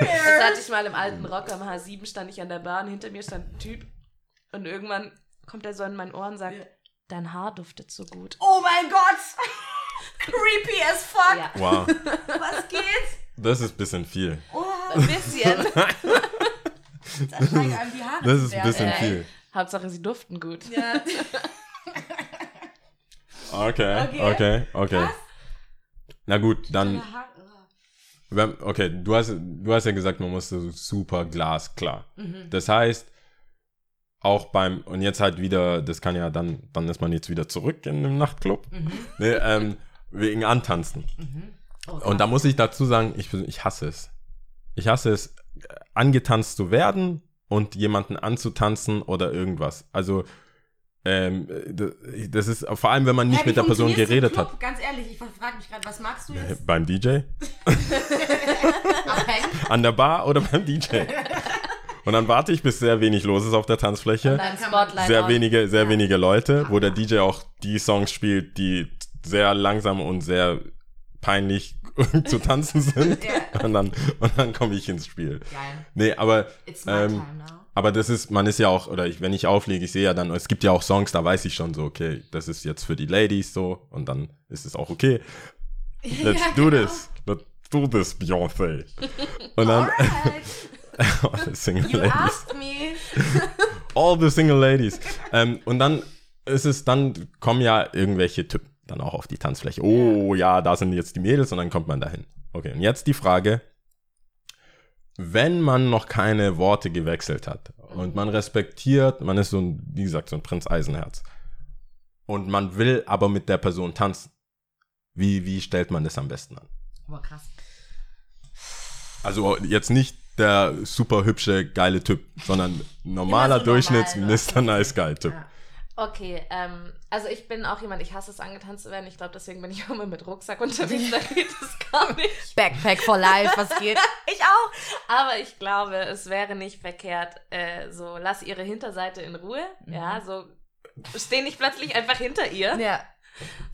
Das 0.00 0.48
hatte 0.48 0.60
ich 0.60 0.68
mal 0.68 0.86
im 0.86 0.94
alten 0.94 1.24
Rock 1.26 1.50
am 1.52 1.62
H7 1.62 2.06
stand 2.06 2.30
ich 2.30 2.40
an 2.40 2.48
der 2.48 2.58
Bahn, 2.60 2.88
hinter 2.88 3.10
mir 3.10 3.22
stand 3.22 3.52
ein 3.52 3.58
Typ 3.58 3.86
und 4.52 4.64
irgendwann 4.66 5.12
kommt 5.46 5.64
er 5.66 5.74
so 5.74 5.84
in 5.84 5.96
mein 5.96 6.14
Ohr 6.14 6.26
und 6.26 6.38
sagt, 6.38 6.56
dein 7.08 7.32
Haar 7.32 7.54
duftet 7.54 7.90
so 7.90 8.04
gut. 8.06 8.36
Oh 8.40 8.60
mein 8.62 8.90
Gott! 8.90 9.18
Creepy 10.18 10.82
as 10.90 11.04
fuck! 11.04 11.36
Ja, 11.36 11.50
Wow, 11.56 11.86
Was 12.26 12.68
geht? 12.68 12.80
das 13.36 13.60
ist 13.60 13.72
ein 13.72 13.76
bisschen 13.76 14.06
viel. 14.06 14.38
ein 14.94 15.06
bisschen. 15.06 15.66
Da 15.74 17.36
steigen 17.46 17.74
einem 17.74 17.92
die 17.92 18.02
Haare 18.04 18.24
Das 18.24 18.38
zu 18.38 18.44
ist 18.46 18.54
ein 18.54 18.62
bisschen 18.62 18.88
ey. 18.88 18.98
viel. 18.98 19.26
Hauptsache, 19.54 19.90
sie 19.90 20.00
duften 20.02 20.40
gut. 20.40 20.64
Ja. 20.70 20.94
Okay, 23.52 24.08
Okay. 24.08 24.20
okay, 24.32 24.62
okay. 24.72 25.08
Na 26.26 26.38
gut, 26.38 26.68
dann, 26.70 27.02
okay, 28.60 28.90
du 29.02 29.14
hast, 29.16 29.32
du 29.36 29.72
hast 29.74 29.86
ja 29.86 29.92
gesagt, 29.92 30.20
man 30.20 30.30
muss 30.30 30.48
so 30.48 30.70
super 30.70 31.24
glasklar. 31.24 32.04
Das 32.50 32.68
heißt, 32.68 33.10
auch 34.20 34.46
beim, 34.52 34.82
und 34.82 35.02
jetzt 35.02 35.20
halt 35.20 35.38
wieder, 35.40 35.82
das 35.82 36.00
kann 36.00 36.14
ja 36.14 36.30
dann, 36.30 36.62
dann 36.72 36.88
ist 36.88 37.00
man 37.00 37.12
jetzt 37.12 37.30
wieder 37.30 37.48
zurück 37.48 37.86
in 37.86 37.96
einem 38.04 38.18
Nachtclub. 38.18 38.66
Nee, 39.18 39.32
ähm, 39.32 39.76
wegen 40.10 40.44
Antanzen. 40.44 41.04
Oh, 41.88 42.08
Und 42.10 42.20
da 42.20 42.26
muss 42.26 42.44
ich 42.44 42.54
dazu 42.56 42.84
sagen, 42.84 43.14
ich, 43.16 43.32
ich 43.32 43.64
hasse 43.64 43.86
es. 43.88 44.10
Ich 44.74 44.88
hasse 44.88 45.10
es, 45.10 45.34
angetanzt 45.94 46.56
zu 46.56 46.70
werden 46.70 47.22
und 47.48 47.74
jemanden 47.74 48.16
anzutanzen 48.16 49.02
oder 49.02 49.32
irgendwas. 49.32 49.88
Also, 49.92 50.24
ähm, 51.04 51.48
das- 52.28 52.48
ist 52.48 52.66
vor 52.74 52.90
allem, 52.90 53.06
wenn 53.06 53.16
man 53.16 53.28
nicht 53.28 53.44
wie 53.44 53.48
mit 53.48 53.56
der 53.56 53.62
Person 53.62 53.94
geredet 53.94 54.34
Club? 54.34 54.52
hat. 54.52 54.60
Ganz 54.60 54.78
ehrlich, 54.80 55.12
ich 55.12 55.18
frage 55.18 55.56
mich 55.56 55.68
gerade, 55.68 55.84
was 55.84 56.00
magst 56.00 56.28
du 56.28 56.34
jetzt? 56.34 56.66
Beim 56.66 56.86
DJ, 56.86 57.20
an 59.68 59.82
der 59.82 59.92
Bar 59.92 60.26
oder 60.26 60.40
beim 60.40 60.64
DJ. 60.64 61.00
Und 62.04 62.14
dann 62.14 62.28
warte 62.28 62.52
ich, 62.52 62.62
bis 62.62 62.78
sehr 62.78 63.00
wenig 63.00 63.24
los 63.24 63.44
ist 63.44 63.52
auf 63.52 63.66
der 63.66 63.76
Tanzfläche. 63.76 64.40
Sehr 65.06 65.28
wenige, 65.28 65.68
sehr 65.68 65.88
wenige 65.88 66.16
Leute, 66.16 66.66
wo 66.70 66.80
der 66.80 66.90
DJ 66.90 67.18
auch 67.18 67.42
die 67.62 67.78
Songs 67.78 68.10
spielt, 68.10 68.56
die 68.56 68.90
sehr 69.24 69.52
langsam 69.54 70.00
und 70.00 70.22
sehr 70.22 70.60
peinlich 71.20 71.76
zu 72.24 72.38
tanzen 72.38 72.80
sind. 72.80 73.22
Ja. 73.22 73.62
Und 73.62 73.74
dann, 73.74 73.92
und 74.18 74.32
dann 74.36 74.52
komme 74.54 74.74
ich 74.74 74.88
ins 74.88 75.06
Spiel. 75.06 75.40
Geil. 75.40 75.86
Nee, 75.94 76.14
aber, 76.14 76.46
It's 76.64 76.86
my 76.86 76.92
ähm, 76.92 77.08
time 77.08 77.22
now. 77.38 77.59
Aber 77.80 77.92
das 77.92 78.10
ist, 78.10 78.30
man 78.30 78.46
ist 78.46 78.58
ja 78.58 78.68
auch, 78.68 78.88
oder 78.88 79.06
ich, 79.06 79.22
wenn 79.22 79.32
ich 79.32 79.46
auflege, 79.46 79.86
ich 79.86 79.92
sehe 79.92 80.04
ja 80.04 80.12
dann, 80.12 80.30
es 80.32 80.48
gibt 80.48 80.62
ja 80.64 80.70
auch 80.70 80.82
Songs, 80.82 81.12
da 81.12 81.24
weiß 81.24 81.46
ich 81.46 81.54
schon 81.54 81.72
so, 81.72 81.84
okay, 81.84 82.22
das 82.30 82.46
ist 82.46 82.62
jetzt 82.62 82.84
für 82.84 82.94
die 82.94 83.06
Ladies 83.06 83.54
so 83.54 83.86
und 83.88 84.06
dann 84.06 84.28
ist 84.50 84.66
es 84.66 84.76
auch 84.76 84.90
okay. 84.90 85.20
Let's 86.22 86.40
Ja, 86.40 86.46
do 86.56 86.68
genau. 86.70 86.82
this. 86.86 87.08
Let's 87.26 87.44
do 87.70 87.86
this, 87.86 88.20
Beyoncé. 88.20 88.84
Und 89.56 89.66
dann, 89.66 89.88
all 91.22 91.40
the 91.46 91.54
single 91.54 91.90
you 91.90 91.98
ladies. 91.98 92.12
asked 92.14 92.54
me. 92.54 92.94
All 93.94 94.18
the 94.20 94.28
single 94.30 94.58
ladies. 94.58 95.00
ähm, 95.32 95.60
und 95.64 95.78
dann 95.78 96.02
ist 96.44 96.66
es, 96.66 96.84
dann 96.84 97.28
kommen 97.40 97.62
ja 97.62 97.88
irgendwelche 97.94 98.46
Typen 98.46 98.68
dann 98.86 99.00
auch 99.00 99.14
auf 99.14 99.26
die 99.26 99.38
Tanzfläche. 99.38 99.82
Oh 99.82 100.34
ja, 100.34 100.60
da 100.60 100.76
sind 100.76 100.92
jetzt 100.92 101.16
die 101.16 101.20
Mädels 101.20 101.50
und 101.52 101.58
dann 101.58 101.70
kommt 101.70 101.88
man 101.88 102.00
dahin. 102.00 102.26
Okay, 102.52 102.72
und 102.72 102.80
jetzt 102.80 103.06
die 103.06 103.14
Frage, 103.14 103.62
wenn 105.16 105.60
man 105.60 105.90
noch 105.90 106.06
keine 106.06 106.56
Worte 106.56 106.90
gewechselt 106.90 107.46
hat 107.46 107.72
und 107.94 108.14
man 108.14 108.28
respektiert, 108.28 109.20
man 109.20 109.38
ist 109.38 109.50
so 109.50 109.60
ein, 109.60 109.82
wie 109.92 110.04
gesagt, 110.04 110.28
so 110.28 110.36
ein 110.36 110.42
Prinz 110.42 110.66
Eisenherz 110.66 111.22
und 112.26 112.48
man 112.48 112.76
will 112.76 113.02
aber 113.06 113.28
mit 113.28 113.48
der 113.48 113.58
Person 113.58 113.94
tanzen, 113.94 114.30
wie, 115.14 115.44
wie 115.44 115.60
stellt 115.60 115.90
man 115.90 116.04
das 116.04 116.16
am 116.16 116.28
besten 116.28 116.56
an? 116.56 116.68
Boah, 117.06 117.20
krass. 117.20 117.42
Also 119.22 119.58
jetzt 119.58 119.90
nicht 119.90 120.16
der 120.38 120.74
super 120.84 121.24
hübsche, 121.24 121.68
geile 121.68 122.02
Typ, 122.02 122.24
sondern 122.44 122.80
normaler 123.04 123.58
so 123.58 123.66
Durchschnitts 123.66 124.16
normal, 124.16 124.38
Mr. 124.38 124.62
Nice 124.62 124.94
Guy 124.94 125.14
Typ. 125.14 125.32
Ja. 125.32 125.49
Okay, 125.96 126.40
ähm, 126.50 126.92
also 127.10 127.28
ich 127.28 127.46
bin 127.48 127.66
auch 127.66 127.80
jemand, 127.82 128.00
ich 128.00 128.14
hasse 128.14 128.30
es, 128.30 128.40
angetanzt 128.40 128.84
zu 128.84 128.90
werden. 128.90 129.06
Ich 129.06 129.16
glaube, 129.16 129.32
deswegen 129.34 129.60
bin 129.60 129.70
ich 129.70 129.84
auch 129.86 129.90
immer 129.90 130.06
mit 130.06 130.26
Rucksack 130.26 130.60
unterwegs. 130.60 131.10
Da 131.10 131.18
geht 131.18 131.48
es 131.48 131.78
gar 131.92 132.14
nicht. 132.14 132.54
Backpack 132.56 133.02
for 133.02 133.18
life, 133.18 133.52
was 133.56 133.68
geht? 133.78 133.98
ich 134.26 134.40
auch. 134.42 134.72
Aber 135.08 135.38
ich 135.38 135.58
glaube, 135.58 135.96
es 135.96 136.28
wäre 136.30 136.54
nicht 136.54 136.80
verkehrt, 136.80 137.34
äh, 137.50 137.90
so 137.90 138.16
lass 138.18 138.42
ihre 138.42 138.62
Hinterseite 138.62 139.20
in 139.22 139.34
Ruhe. 139.34 139.64
Ja, 139.86 140.20
so 140.24 140.44
steh 141.16 141.42
nicht 141.42 141.58
plötzlich 141.58 141.94
einfach 141.96 142.16
hinter 142.16 142.50
ihr, 142.50 142.76
Ja. 142.78 143.02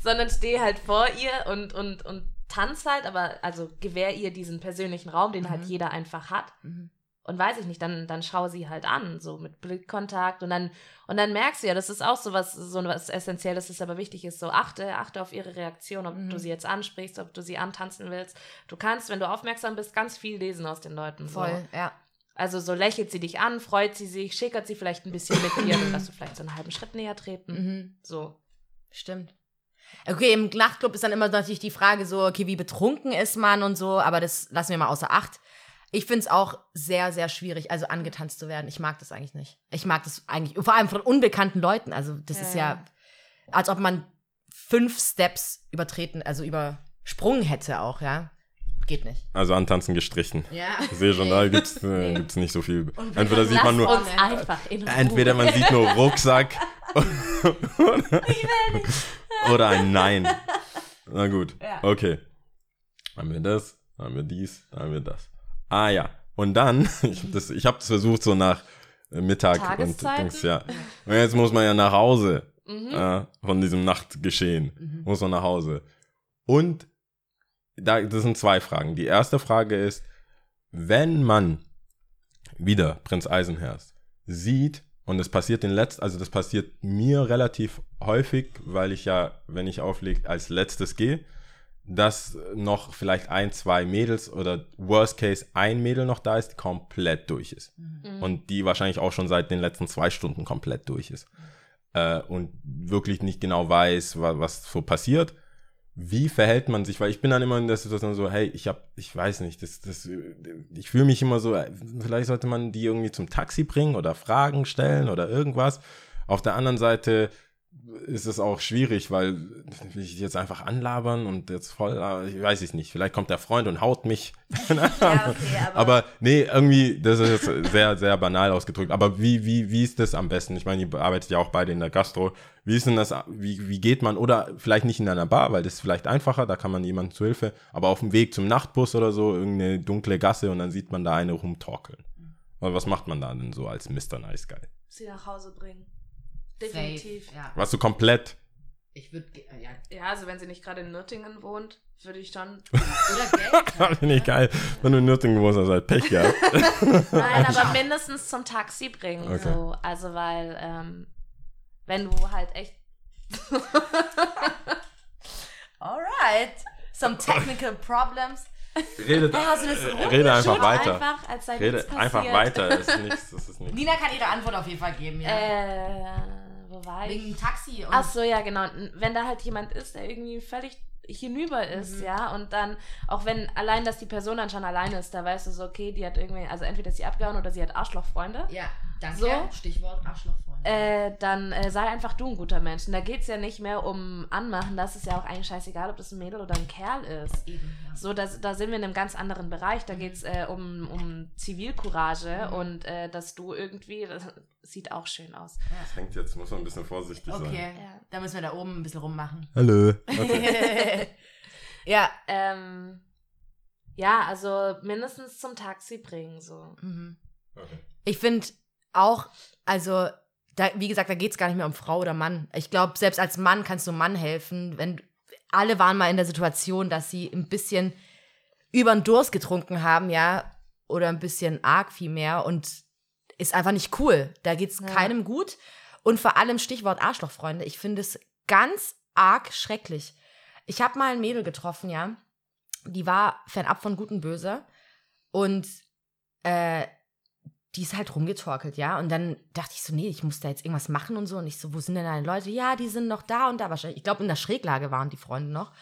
sondern 0.01 0.31
steh 0.31 0.61
halt 0.61 0.79
vor 0.79 1.07
ihr 1.19 1.51
und, 1.51 1.73
und, 1.75 2.05
und 2.05 2.29
tanz 2.49 2.87
halt, 2.87 3.05
aber 3.07 3.35
also 3.43 3.71
gewähr 3.81 4.15
ihr 4.15 4.33
diesen 4.33 4.61
persönlichen 4.61 5.09
Raum, 5.11 5.33
den 5.33 5.51
halt 5.51 5.63
Mhm. 5.63 5.67
jeder 5.69 5.91
einfach 5.91 6.31
hat. 6.31 6.47
Mhm. 6.63 6.91
Und 7.25 7.39
weiß 7.39 7.59
ich 7.59 7.67
nicht, 7.67 7.83
dann, 7.83 8.07
dann 8.07 8.23
schau 8.23 8.47
sie 8.49 8.69
halt 8.69 8.87
an, 8.87 9.19
so 9.21 9.39
mit 9.39 9.61
Blickkontakt 9.61 10.45
und 10.45 10.51
dann, 10.51 10.71
und 11.07 11.17
dann 11.17 11.33
merkst 11.33 11.63
du 11.63 11.67
ja, 11.69 11.75
das 11.75 11.89
ist 11.91 12.03
auch 12.03 12.17
so 12.17 12.33
was, 12.33 12.53
so 12.53 12.83
was 12.85 13.09
Essentielles, 13.09 13.69
das 13.69 13.81
aber 13.83 13.97
wichtig 13.97 14.25
ist, 14.25 14.39
so 14.41 14.49
achte, 14.51 14.95
achte 14.97 15.23
auf 15.23 15.33
ihre 15.33 15.55
Reaktion, 15.57 16.07
ob 16.07 16.15
Mhm. 16.17 16.31
du 16.31 16.39
sie 16.39 16.49
jetzt 16.49 16.67
ansprichst, 16.67 17.19
ob 17.19 17.33
du 17.35 17.43
sie 17.43 17.59
antanzen 17.59 18.11
willst. 18.11 18.37
Du 18.69 18.77
kannst, 18.77 19.09
wenn 19.09 19.21
du 19.21 19.29
aufmerksam 19.29 19.77
bist, 19.77 19.95
ganz 19.95 20.19
viel 20.19 20.39
lesen 20.39 20.67
aus 20.67 20.81
den 20.81 20.93
Leuten. 20.93 21.29
So. 21.29 21.41
Voll, 21.41 21.69
ja. 21.73 21.93
Also 22.35 22.61
so 22.61 22.75
lächelt 22.75 23.11
sie 23.11 23.21
dich 23.21 23.41
an, 23.41 23.61
freut 23.61 23.95
sie 23.97 24.07
sich, 24.07 24.35
schickert 24.35 24.67
sie 24.67 24.75
vielleicht 24.75 25.07
ein 25.07 25.13
bisschen 25.13 25.41
mit 25.43 25.57
dir, 25.57 25.73
dann 25.79 25.93
darfst 25.93 26.09
du 26.09 26.13
vielleicht 26.13 26.37
so 26.37 26.43
einen 26.43 26.55
halben 26.55 26.71
Schritt 26.71 26.95
näher 26.95 27.17
treten. 27.17 27.53
Mhm. 27.53 27.97
So. 28.03 28.37
Stimmt. 28.91 29.35
Okay, 30.09 30.33
im 30.33 30.51
Nachtclub 30.51 30.95
ist 30.95 31.05
dann 31.05 31.13
immer 31.13 31.29
natürlich 31.29 31.61
die 31.61 31.71
Frage 31.71 32.07
so, 32.07 32.27
okay, 32.27 32.47
wie 32.47 32.57
betrunken 32.57 33.13
ist 33.13 33.37
man 33.37 33.63
und 33.63 33.77
so, 33.77 34.01
aber 34.01 34.21
das 34.21 34.49
lassen 34.51 34.71
wir 34.71 34.79
mal 34.79 34.89
außer 34.89 35.11
Acht. 35.11 35.41
Ich 35.93 36.05
finde 36.07 36.21
es 36.21 36.29
auch 36.29 36.59
sehr, 36.75 37.13
sehr 37.13 37.29
schwierig, 37.29 37.71
also 37.71 37.87
angetanzt 37.87 38.39
zu 38.39 38.49
werden. 38.49 38.67
Ich 38.69 38.81
mag 38.81 38.99
das 38.99 39.13
eigentlich 39.13 39.35
nicht. 39.35 39.59
Ich 39.71 39.87
mag 39.87 40.03
das 40.05 40.25
eigentlich, 40.27 40.63
vor 40.65 40.75
allem 40.75 40.89
von 40.89 41.01
unbekannten 41.01 41.61
Leuten. 41.61 41.93
Also, 41.93 42.15
das 42.15 42.39
Ja, 42.39 42.43
ist 42.43 42.55
ja. 42.55 42.61
ja, 42.61 42.85
als 43.53 43.69
ob 43.69 43.79
man 43.79 44.05
fünf 44.53 44.99
Steps 45.01 45.67
übertreten, 45.71 46.23
also 46.23 46.43
übersprungen 46.45 47.43
hätte 47.43 47.81
auch, 47.81 48.01
ja. 48.01 48.31
Geht 48.89 49.05
nicht. 49.05 49.27
Also 49.33 49.55
antanzen 49.55 49.95
gestrichen. 49.95 50.45
Ja. 50.53 50.67
Ich 50.81 50.97
sehe 50.99 51.13
schon, 51.13 51.29
da 51.31 51.49
gibt's, 51.49 51.83
äh, 51.83 52.15
gibt's 52.15 52.37
nicht 52.37 52.53
so 52.53 52.63
viel. 52.63 52.93
Entweder 53.15 53.45
sieht 53.45 53.63
man 53.65 53.77
nur, 53.77 53.89
uns 53.89 54.07
einfach 54.17 54.59
in 54.71 54.83
Ruhe. 54.83 54.91
entweder 54.97 55.35
man 55.35 55.53
sieht 55.53 55.71
nur 55.73 55.89
Rucksack 55.95 56.55
oder, 56.95 57.07
oder 59.53 59.69
ein 59.69 59.93
Nein. 59.93 60.29
Na 61.07 61.27
gut, 61.29 61.57
Ja. 61.63 61.79
okay. 61.83 62.19
Haben 63.17 63.33
wir 63.33 63.41
das, 63.41 63.77
haben 63.99 64.15
wir 64.15 64.23
dies, 64.23 64.63
haben 64.75 64.93
wir 64.93 65.01
das. 65.01 65.29
Ah 65.69 65.89
ja, 65.91 66.11
und 66.35 66.55
dann, 66.55 66.89
ich 67.03 67.23
habe 67.23 67.33
das, 67.33 67.51
ich 67.51 67.67
hab 67.67 67.79
das 67.79 67.89
versucht 67.89 68.23
so 68.23 68.35
nach 68.35 68.63
äh, 69.11 69.21
Mittag 69.21 69.79
und? 69.79 70.01
Dings, 70.03 70.43
ja. 70.43 70.65
Und 71.05 71.13
jetzt 71.15 71.35
muss 71.35 71.53
man 71.53 71.65
ja 71.65 71.75
nach 71.75 71.93
Hause 71.93 72.43
Mhm. 72.67 72.89
äh, 72.93 73.27
von 73.45 73.61
diesem 73.61 73.85
Nachtgeschehen. 73.85 74.73
Mhm. 74.79 75.03
Muss 75.05 75.21
man 75.21 75.31
nach 75.31 75.43
Hause. 75.43 75.83
Und 76.47 76.89
da, 77.77 78.01
das 78.01 78.23
sind 78.23 78.37
zwei 78.37 78.61
Fragen. 78.61 78.97
Die 78.97 79.05
erste 79.05 79.39
Frage 79.39 79.77
ist, 79.77 80.03
wenn 80.71 81.23
man 81.23 81.59
wieder 82.59 83.01
Prinz 83.05 83.27
Eisenherz 83.27 83.95
sieht, 84.27 84.83
und 85.05 85.19
das 85.19 85.29
passiert 85.29 85.63
den 85.63 85.71
letzten, 85.71 86.03
also 86.03 86.19
das 86.19 86.31
passiert 86.31 86.83
mir 86.83 87.29
relativ 87.29 87.81
häufig, 88.03 88.55
weil 88.65 88.91
ich 88.91 89.05
ja, 89.05 89.41
wenn 89.47 89.69
ich 89.69 89.81
auflege, 89.81 90.29
als 90.29 90.49
letztes 90.49 90.97
gehe, 90.97 91.25
dass 91.89 92.37
noch 92.55 92.93
vielleicht 92.93 93.29
ein, 93.29 93.53
zwei 93.53 93.85
Mädels 93.85 94.33
oder 94.33 94.67
worst 94.77 95.19
case 95.19 95.47
ein 95.55 95.83
Mädel 95.83 96.05
noch 96.05 96.19
da 96.19 96.37
ist, 96.37 96.53
die 96.53 96.57
komplett 96.57 97.31
durch 97.31 97.53
ist. 97.53 97.79
Mhm. 97.79 98.23
Und 98.23 98.51
die 98.51 98.65
wahrscheinlich 98.65 98.99
auch 98.99 99.13
schon 99.13 99.29
seit 99.29 99.51
den 99.51 99.61
letzten 99.61 99.87
zwei 99.87 100.11
Stunden 100.11 100.45
komplett 100.45 100.89
durch 100.89 101.11
ist. 101.11 101.29
Äh, 101.93 102.21
und 102.23 102.51
wirklich 102.65 103.23
nicht 103.23 103.41
genau 103.41 103.69
weiß, 103.69 104.21
wa 104.21 104.39
was 104.39 104.71
so 104.71 104.83
passiert. 104.83 105.35
Wie 105.95 106.29
verhält 106.29 106.69
man 106.69 106.85
sich? 106.85 107.01
Weil 107.01 107.11
ich 107.11 107.21
bin 107.21 107.31
dann 107.31 107.41
immer 107.41 107.57
in 107.57 107.69
der 107.69 107.77
Situation 107.77 108.15
so, 108.15 108.31
hey, 108.31 108.49
ich 108.49 108.69
hab, 108.69 108.91
ich 108.97 109.15
weiß 109.15 109.41
nicht, 109.41 109.63
das, 109.63 109.81
das, 109.81 110.11
ich 110.75 110.91
fühle 110.91 111.07
mich 111.07 111.23
immer 111.23 111.39
so, 111.39 111.55
äh, 111.55 111.71
vielleicht 112.01 112.27
sollte 112.27 112.49
man 112.49 112.73
die 112.73 112.85
irgendwie 112.85 113.13
zum 113.13 113.31
Taxi 113.31 113.65
bringen 113.65 113.95
oder 113.95 114.15
Fragen 114.15 114.65
stellen 114.67 115.09
oder 115.09 115.29
irgendwas. 115.29 115.81
Auf 116.27 116.43
der 116.43 116.57
anderen 116.57 116.79
Seite 116.79 117.31
ist 118.07 118.27
es 118.27 118.39
auch 118.39 118.61
schwierig, 118.61 119.11
weil 119.11 119.35
will 119.95 120.03
ich 120.03 120.19
jetzt 120.19 120.37
einfach 120.37 120.65
anlabern 120.65 121.27
und 121.27 121.51
jetzt 121.51 121.73
voll, 121.73 121.97
äh, 121.97 122.29
ich 122.29 122.41
weiß 122.41 122.63
es 122.63 122.75
nicht, 122.75 122.93
vielleicht 122.93 123.13
kommt 123.13 123.31
der 123.31 123.39
Freund 123.39 123.69
und 123.69 123.81
haut 123.81 124.05
mich. 124.05 124.33
Ja, 124.69 125.31
okay, 125.31 125.67
aber, 125.75 125.77
Aber 125.77 126.05
nee, 126.21 126.43
irgendwie, 126.43 127.01
das 127.01 127.21
ist 127.21 127.47
jetzt 127.47 127.73
sehr, 127.73 127.97
sehr 127.97 128.17
banal 128.17 128.51
ausgedrückt. 128.51 128.91
Aber 128.91 129.19
wie, 129.19 129.45
wie, 129.45 129.71
wie 129.71 129.83
ist 129.83 129.99
das 129.99 130.15
am 130.15 130.29
besten? 130.29 130.57
Ich 130.57 130.65
meine, 130.65 130.83
ihr 130.83 130.95
arbeitet 130.95 131.31
ja 131.31 131.39
auch 131.39 131.51
beide 131.51 131.73
in 131.73 131.81
der 131.81 131.91
Gastro. 131.91 132.33
Wie 132.65 132.77
ist 132.77 132.87
denn 132.87 132.97
das, 132.97 133.15
wie, 133.29 133.69
wie 133.69 133.81
geht 133.81 134.03
man, 134.03 134.17
oder 134.17 134.51
vielleicht 134.57 134.85
nicht 134.85 135.01
in 135.01 135.09
einer 135.09 135.27
Bar, 135.27 135.53
weil 135.53 135.63
das 135.63 135.75
ist 135.75 135.81
vielleicht 135.81 136.07
einfacher, 136.07 136.47
da 136.47 136.57
kann 136.57 136.71
man 136.71 136.85
jemandem 136.85 137.15
zu 137.15 137.25
Hilfe, 137.25 137.53
aber 137.73 137.89
auf 137.89 138.01
dem 138.01 138.13
Weg 138.13 138.35
zum 138.35 138.47
Nachtbus 138.47 138.95
oder 138.95 139.13
so, 139.13 139.35
irgendeine 139.35 139.79
dunkle 139.81 140.19
Gasse 140.19 140.51
und 140.51 140.59
dann 140.59 140.71
sieht 140.71 140.91
man 140.91 141.05
da 141.05 141.17
eine 141.17 141.33
rumtorkeln. 141.33 142.05
Aber 142.61 142.75
was 142.75 142.87
macht 142.87 143.07
man 143.07 143.21
da 143.21 143.35
denn 143.35 143.53
so 143.53 143.69
als 143.69 143.89
Mr. 143.89 144.19
Nice 144.19 144.49
Guy? 144.49 144.59
Sie 144.89 145.07
nach 145.07 145.27
Hause 145.27 145.55
bringen. 145.57 145.87
Safe, 146.61 146.73
Definitiv. 146.73 147.33
Ja. 147.35 147.53
Warst 147.55 147.73
du 147.73 147.79
komplett 147.79 148.37
Ich 148.95 149.13
würde, 149.13 149.27
ja. 149.61 149.71
Ja, 149.91 150.05
also 150.11 150.27
wenn 150.27 150.39
sie 150.39 150.47
nicht 150.47 150.65
gerade 150.65 150.81
in 150.81 150.91
Nürtingen 150.91 151.43
wohnt, 151.43 151.79
würde 152.03 152.19
ich 152.19 152.31
schon. 152.33 152.63
Oder 152.73 153.63
Geld. 153.77 153.99
Finde 153.99 154.15
ich 154.15 154.25
geil. 154.25 154.51
Wenn 154.83 154.93
du 154.93 154.99
in 154.99 155.05
Nürtingen 155.05 155.41
wohnst, 155.41 155.59
hast 155.59 155.67
du 155.67 155.73
halt 155.73 155.87
Pech 155.87 156.09
gehabt. 156.09 156.35
Nein, 157.13 157.47
aber 157.47 157.73
mindestens 157.73 158.29
zum 158.29 158.45
Taxi 158.45 158.89
bringen. 158.89 159.25
Okay. 159.25 159.39
So. 159.43 159.75
Also 159.83 160.15
weil, 160.15 160.57
ähm, 160.61 161.07
wenn 161.87 162.11
du 162.11 162.31
halt 162.31 162.55
echt. 162.55 162.75
Alright. 165.79 166.55
Some 166.93 167.19
technical 167.19 167.75
problems. 167.75 168.45
Redet, 168.99 169.35
Hey, 169.35 169.45
du 169.45 169.69
das 169.69 169.85
äh, 169.85 169.87
rumgeschickt? 169.89 170.13
rede 170.13 170.33
einfach 170.33 170.61
weiter. 170.61 170.95
Einfach, 170.95 171.29
als 171.29 171.47
sei 171.47 171.57
Rede 171.57 171.87
einfach 171.97 172.25
weiter. 172.25 172.69
Das 172.69 172.89
ist 172.89 172.99
nichts. 173.01 173.31
Das 173.31 173.49
ist 173.49 173.61
nichts. 173.61 173.75
Nina 173.75 173.97
kann 173.97 174.15
ihre 174.15 174.27
Antwort 174.27 174.55
auf 174.55 174.67
jeden 174.67 174.79
Fall 174.79 174.93
geben, 174.95 175.21
ja. 175.21 175.31
Äh, 175.31 176.46
wo 176.69 176.85
war 176.85 177.09
Wegen 177.09 177.27
ich? 177.31 177.37
dem 177.37 177.41
Taxi 177.41 177.85
und. 177.85 177.93
Ach 177.93 178.05
so, 178.05 178.23
ja, 178.23 178.41
genau. 178.43 178.67
Wenn 178.95 179.15
da 179.15 179.27
halt 179.27 179.43
jemand 179.43 179.73
ist, 179.73 179.95
der 179.95 180.09
irgendwie 180.09 180.41
völlig 180.41 180.77
hinüber 181.09 181.67
ist, 181.67 181.99
Mhm. 182.01 182.05
ja, 182.05 182.35
und 182.35 182.53
dann, 182.53 182.77
auch 183.07 183.25
wenn 183.25 183.49
allein, 183.57 183.85
dass 183.85 183.99
die 183.99 184.07
Person 184.07 184.39
dann 184.39 184.51
schon 184.51 184.65
alleine 184.65 184.99
ist, 184.99 185.15
da 185.15 185.25
weißt 185.25 185.47
du 185.47 185.51
so, 185.53 185.65
okay, 185.65 185.93
die 185.93 186.05
hat 186.05 186.19
irgendwie, 186.19 186.47
also 186.49 186.65
entweder 186.65 186.91
ist 186.91 186.97
sie 186.97 187.05
abgehauen 187.05 187.37
oder 187.37 187.51
sie 187.53 187.63
hat 187.63 187.77
Arschlochfreunde, 187.77 188.47
Ja, 188.51 188.65
danke. 189.01 189.19
So. 189.19 189.29
Stichwort 189.53 190.05
Arschlochfreund. 190.07 190.67
äh, 190.67 191.17
dann 191.19 191.53
äh, 191.53 191.71
sei 191.71 191.87
einfach 191.87 192.15
du 192.15 192.29
ein 192.29 192.37
guter 192.37 192.61
Mensch. 192.61 192.87
Und 192.87 192.93
da 192.93 193.01
geht 193.01 193.21
es 193.23 193.27
ja 193.27 193.37
nicht 193.37 193.61
mehr 193.61 193.85
um 193.85 194.27
Anmachen, 194.31 194.77
das 194.77 194.97
ist 194.97 195.07
ja 195.07 195.19
auch 195.19 195.25
eigentlich 195.25 195.47
scheißegal, 195.47 195.91
ob 195.91 195.97
das 195.97 196.13
ein 196.13 196.19
Mädel 196.19 196.41
oder 196.41 196.55
ein 196.55 196.67
Kerl 196.69 197.05
ist. 197.05 197.47
Eben, 197.49 197.77
ja. 197.89 197.97
So, 197.97 198.13
das, 198.13 198.41
da 198.41 198.55
sind 198.55 198.71
wir 198.71 198.77
in 198.79 198.85
einem 198.85 198.93
ganz 198.95 199.15
anderen 199.15 199.49
Bereich. 199.51 199.85
Da 199.85 199.95
geht 199.95 200.15
es 200.15 200.23
äh, 200.23 200.47
um, 200.49 200.89
um 200.89 201.31
Zivilcourage 201.37 202.49
Mhm. 202.51 202.53
und 202.57 202.85
äh, 202.87 203.09
dass 203.09 203.35
du 203.35 203.55
irgendwie, 203.55 204.07
das 204.07 204.27
sieht 204.63 204.91
auch 204.93 205.07
schön 205.07 205.35
aus. 205.35 205.59
Das 205.81 205.95
hängt 205.97 206.15
jetzt, 206.17 206.35
muss 206.37 206.51
man 206.51 206.61
ein 206.61 206.65
bisschen 206.65 206.85
vorsichtig 206.85 207.33
sein. 207.33 207.43
Okay, 207.47 207.73
Ja. 207.79 208.01
da 208.11 208.21
müssen 208.21 208.35
wir 208.35 208.43
da 208.43 208.53
oben 208.53 208.79
ein 208.79 208.83
bisschen 208.83 209.01
rummachen. 209.01 209.49
Hallo. 209.55 209.93
Okay. 210.09 211.07
ja. 211.87 212.11
Ähm, 212.27 213.01
ja, 213.95 214.23
also 214.27 214.75
mindestens 214.83 215.39
zum 215.39 215.55
Taxi 215.57 215.99
bringen, 215.99 216.41
so. 216.41 216.77
Mhm. 216.83 217.17
okay. 217.55 217.79
Ich 218.05 218.19
finde 218.19 218.47
auch, 218.97 219.29
also, 219.65 220.09
da, 220.55 220.71
wie 220.77 220.89
gesagt, 220.89 221.11
da 221.11 221.15
geht 221.15 221.33
es 221.33 221.39
gar 221.39 221.49
nicht 221.49 221.57
mehr 221.57 221.67
um 221.67 221.75
Frau 221.75 221.99
oder 222.01 222.15
Mann. 222.15 222.49
Ich 222.55 222.71
glaube, 222.71 222.97
selbst 222.97 223.21
als 223.21 223.37
Mann 223.37 223.65
kannst 223.65 223.87
du 223.87 223.91
einem 223.91 223.99
Mann 223.99 224.17
helfen, 224.17 224.79
wenn 224.79 225.01
alle 225.51 225.79
waren 225.79 225.97
mal 225.97 226.11
in 226.11 226.17
der 226.17 226.27
Situation, 226.27 226.91
dass 226.91 227.11
sie 227.11 227.31
ein 227.33 227.49
bisschen 227.49 227.93
über 228.73 228.93
den 228.95 229.05
Durst 229.05 229.33
getrunken 229.33 229.83
haben, 229.83 230.11
ja, 230.11 230.51
oder 230.89 231.09
ein 231.09 231.19
bisschen 231.19 231.63
arg 231.65 231.93
viel 231.93 232.11
mehr 232.11 232.45
und 232.47 232.69
ist 233.39 233.55
einfach 233.55 233.73
nicht 233.73 233.99
cool. 233.99 234.33
Da 234.43 234.55
geht 234.55 234.71
es 234.71 234.81
Ja. 234.81 234.87
keinem 234.87 235.25
gut. 235.25 235.57
Und 236.03 236.21
vor 236.21 236.37
allem 236.37 236.59
Stichwort 236.59 237.03
Arschlochfreunde. 237.03 237.65
Ich 237.65 237.79
finde 237.79 238.01
es 238.01 238.19
ganz 238.47 238.95
arg 239.15 239.53
schrecklich. 239.53 240.15
Ich 240.67 240.81
habe 240.81 240.99
mal 240.99 241.13
ein 241.13 241.21
Mädel 241.21 241.43
getroffen, 241.43 241.91
ja. 241.91 242.17
Die 242.85 243.07
war 243.07 243.43
fernab 243.49 243.83
von 243.83 243.97
Gut 243.97 244.11
und 244.11 244.21
Böse. 244.21 244.65
Und 245.33 245.67
äh, 246.45 246.87
die 247.77 247.83
ist 247.83 247.97
halt 247.97 248.15
rumgetorkelt, 248.17 248.77
ja. 248.77 248.99
Und 248.99 249.11
dann 249.11 249.37
dachte 249.53 249.75
ich 249.75 249.83
so, 249.83 249.95
nee, 249.95 250.09
ich 250.09 250.23
muss 250.23 250.41
da 250.41 250.49
jetzt 250.49 250.65
irgendwas 250.65 250.89
machen 250.89 251.17
und 251.17 251.27
so. 251.27 251.37
Und 251.39 251.47
ich 251.47 251.59
so, 251.59 251.75
wo 251.75 251.81
sind 251.81 251.95
denn 251.95 252.05
deine 252.05 252.27
Leute? 252.27 252.49
Ja, 252.49 252.75
die 252.75 252.89
sind 252.89 253.07
noch 253.07 253.23
da 253.23 253.51
und 253.51 253.61
da 253.61 253.69
wahrscheinlich. 253.69 253.99
Ich 253.99 254.05
glaube, 254.05 254.23
in 254.23 254.29
der 254.29 254.37
Schräglage 254.37 254.91
waren 254.91 255.11
die 255.11 255.19
Freunde 255.19 255.51
noch. 255.51 255.73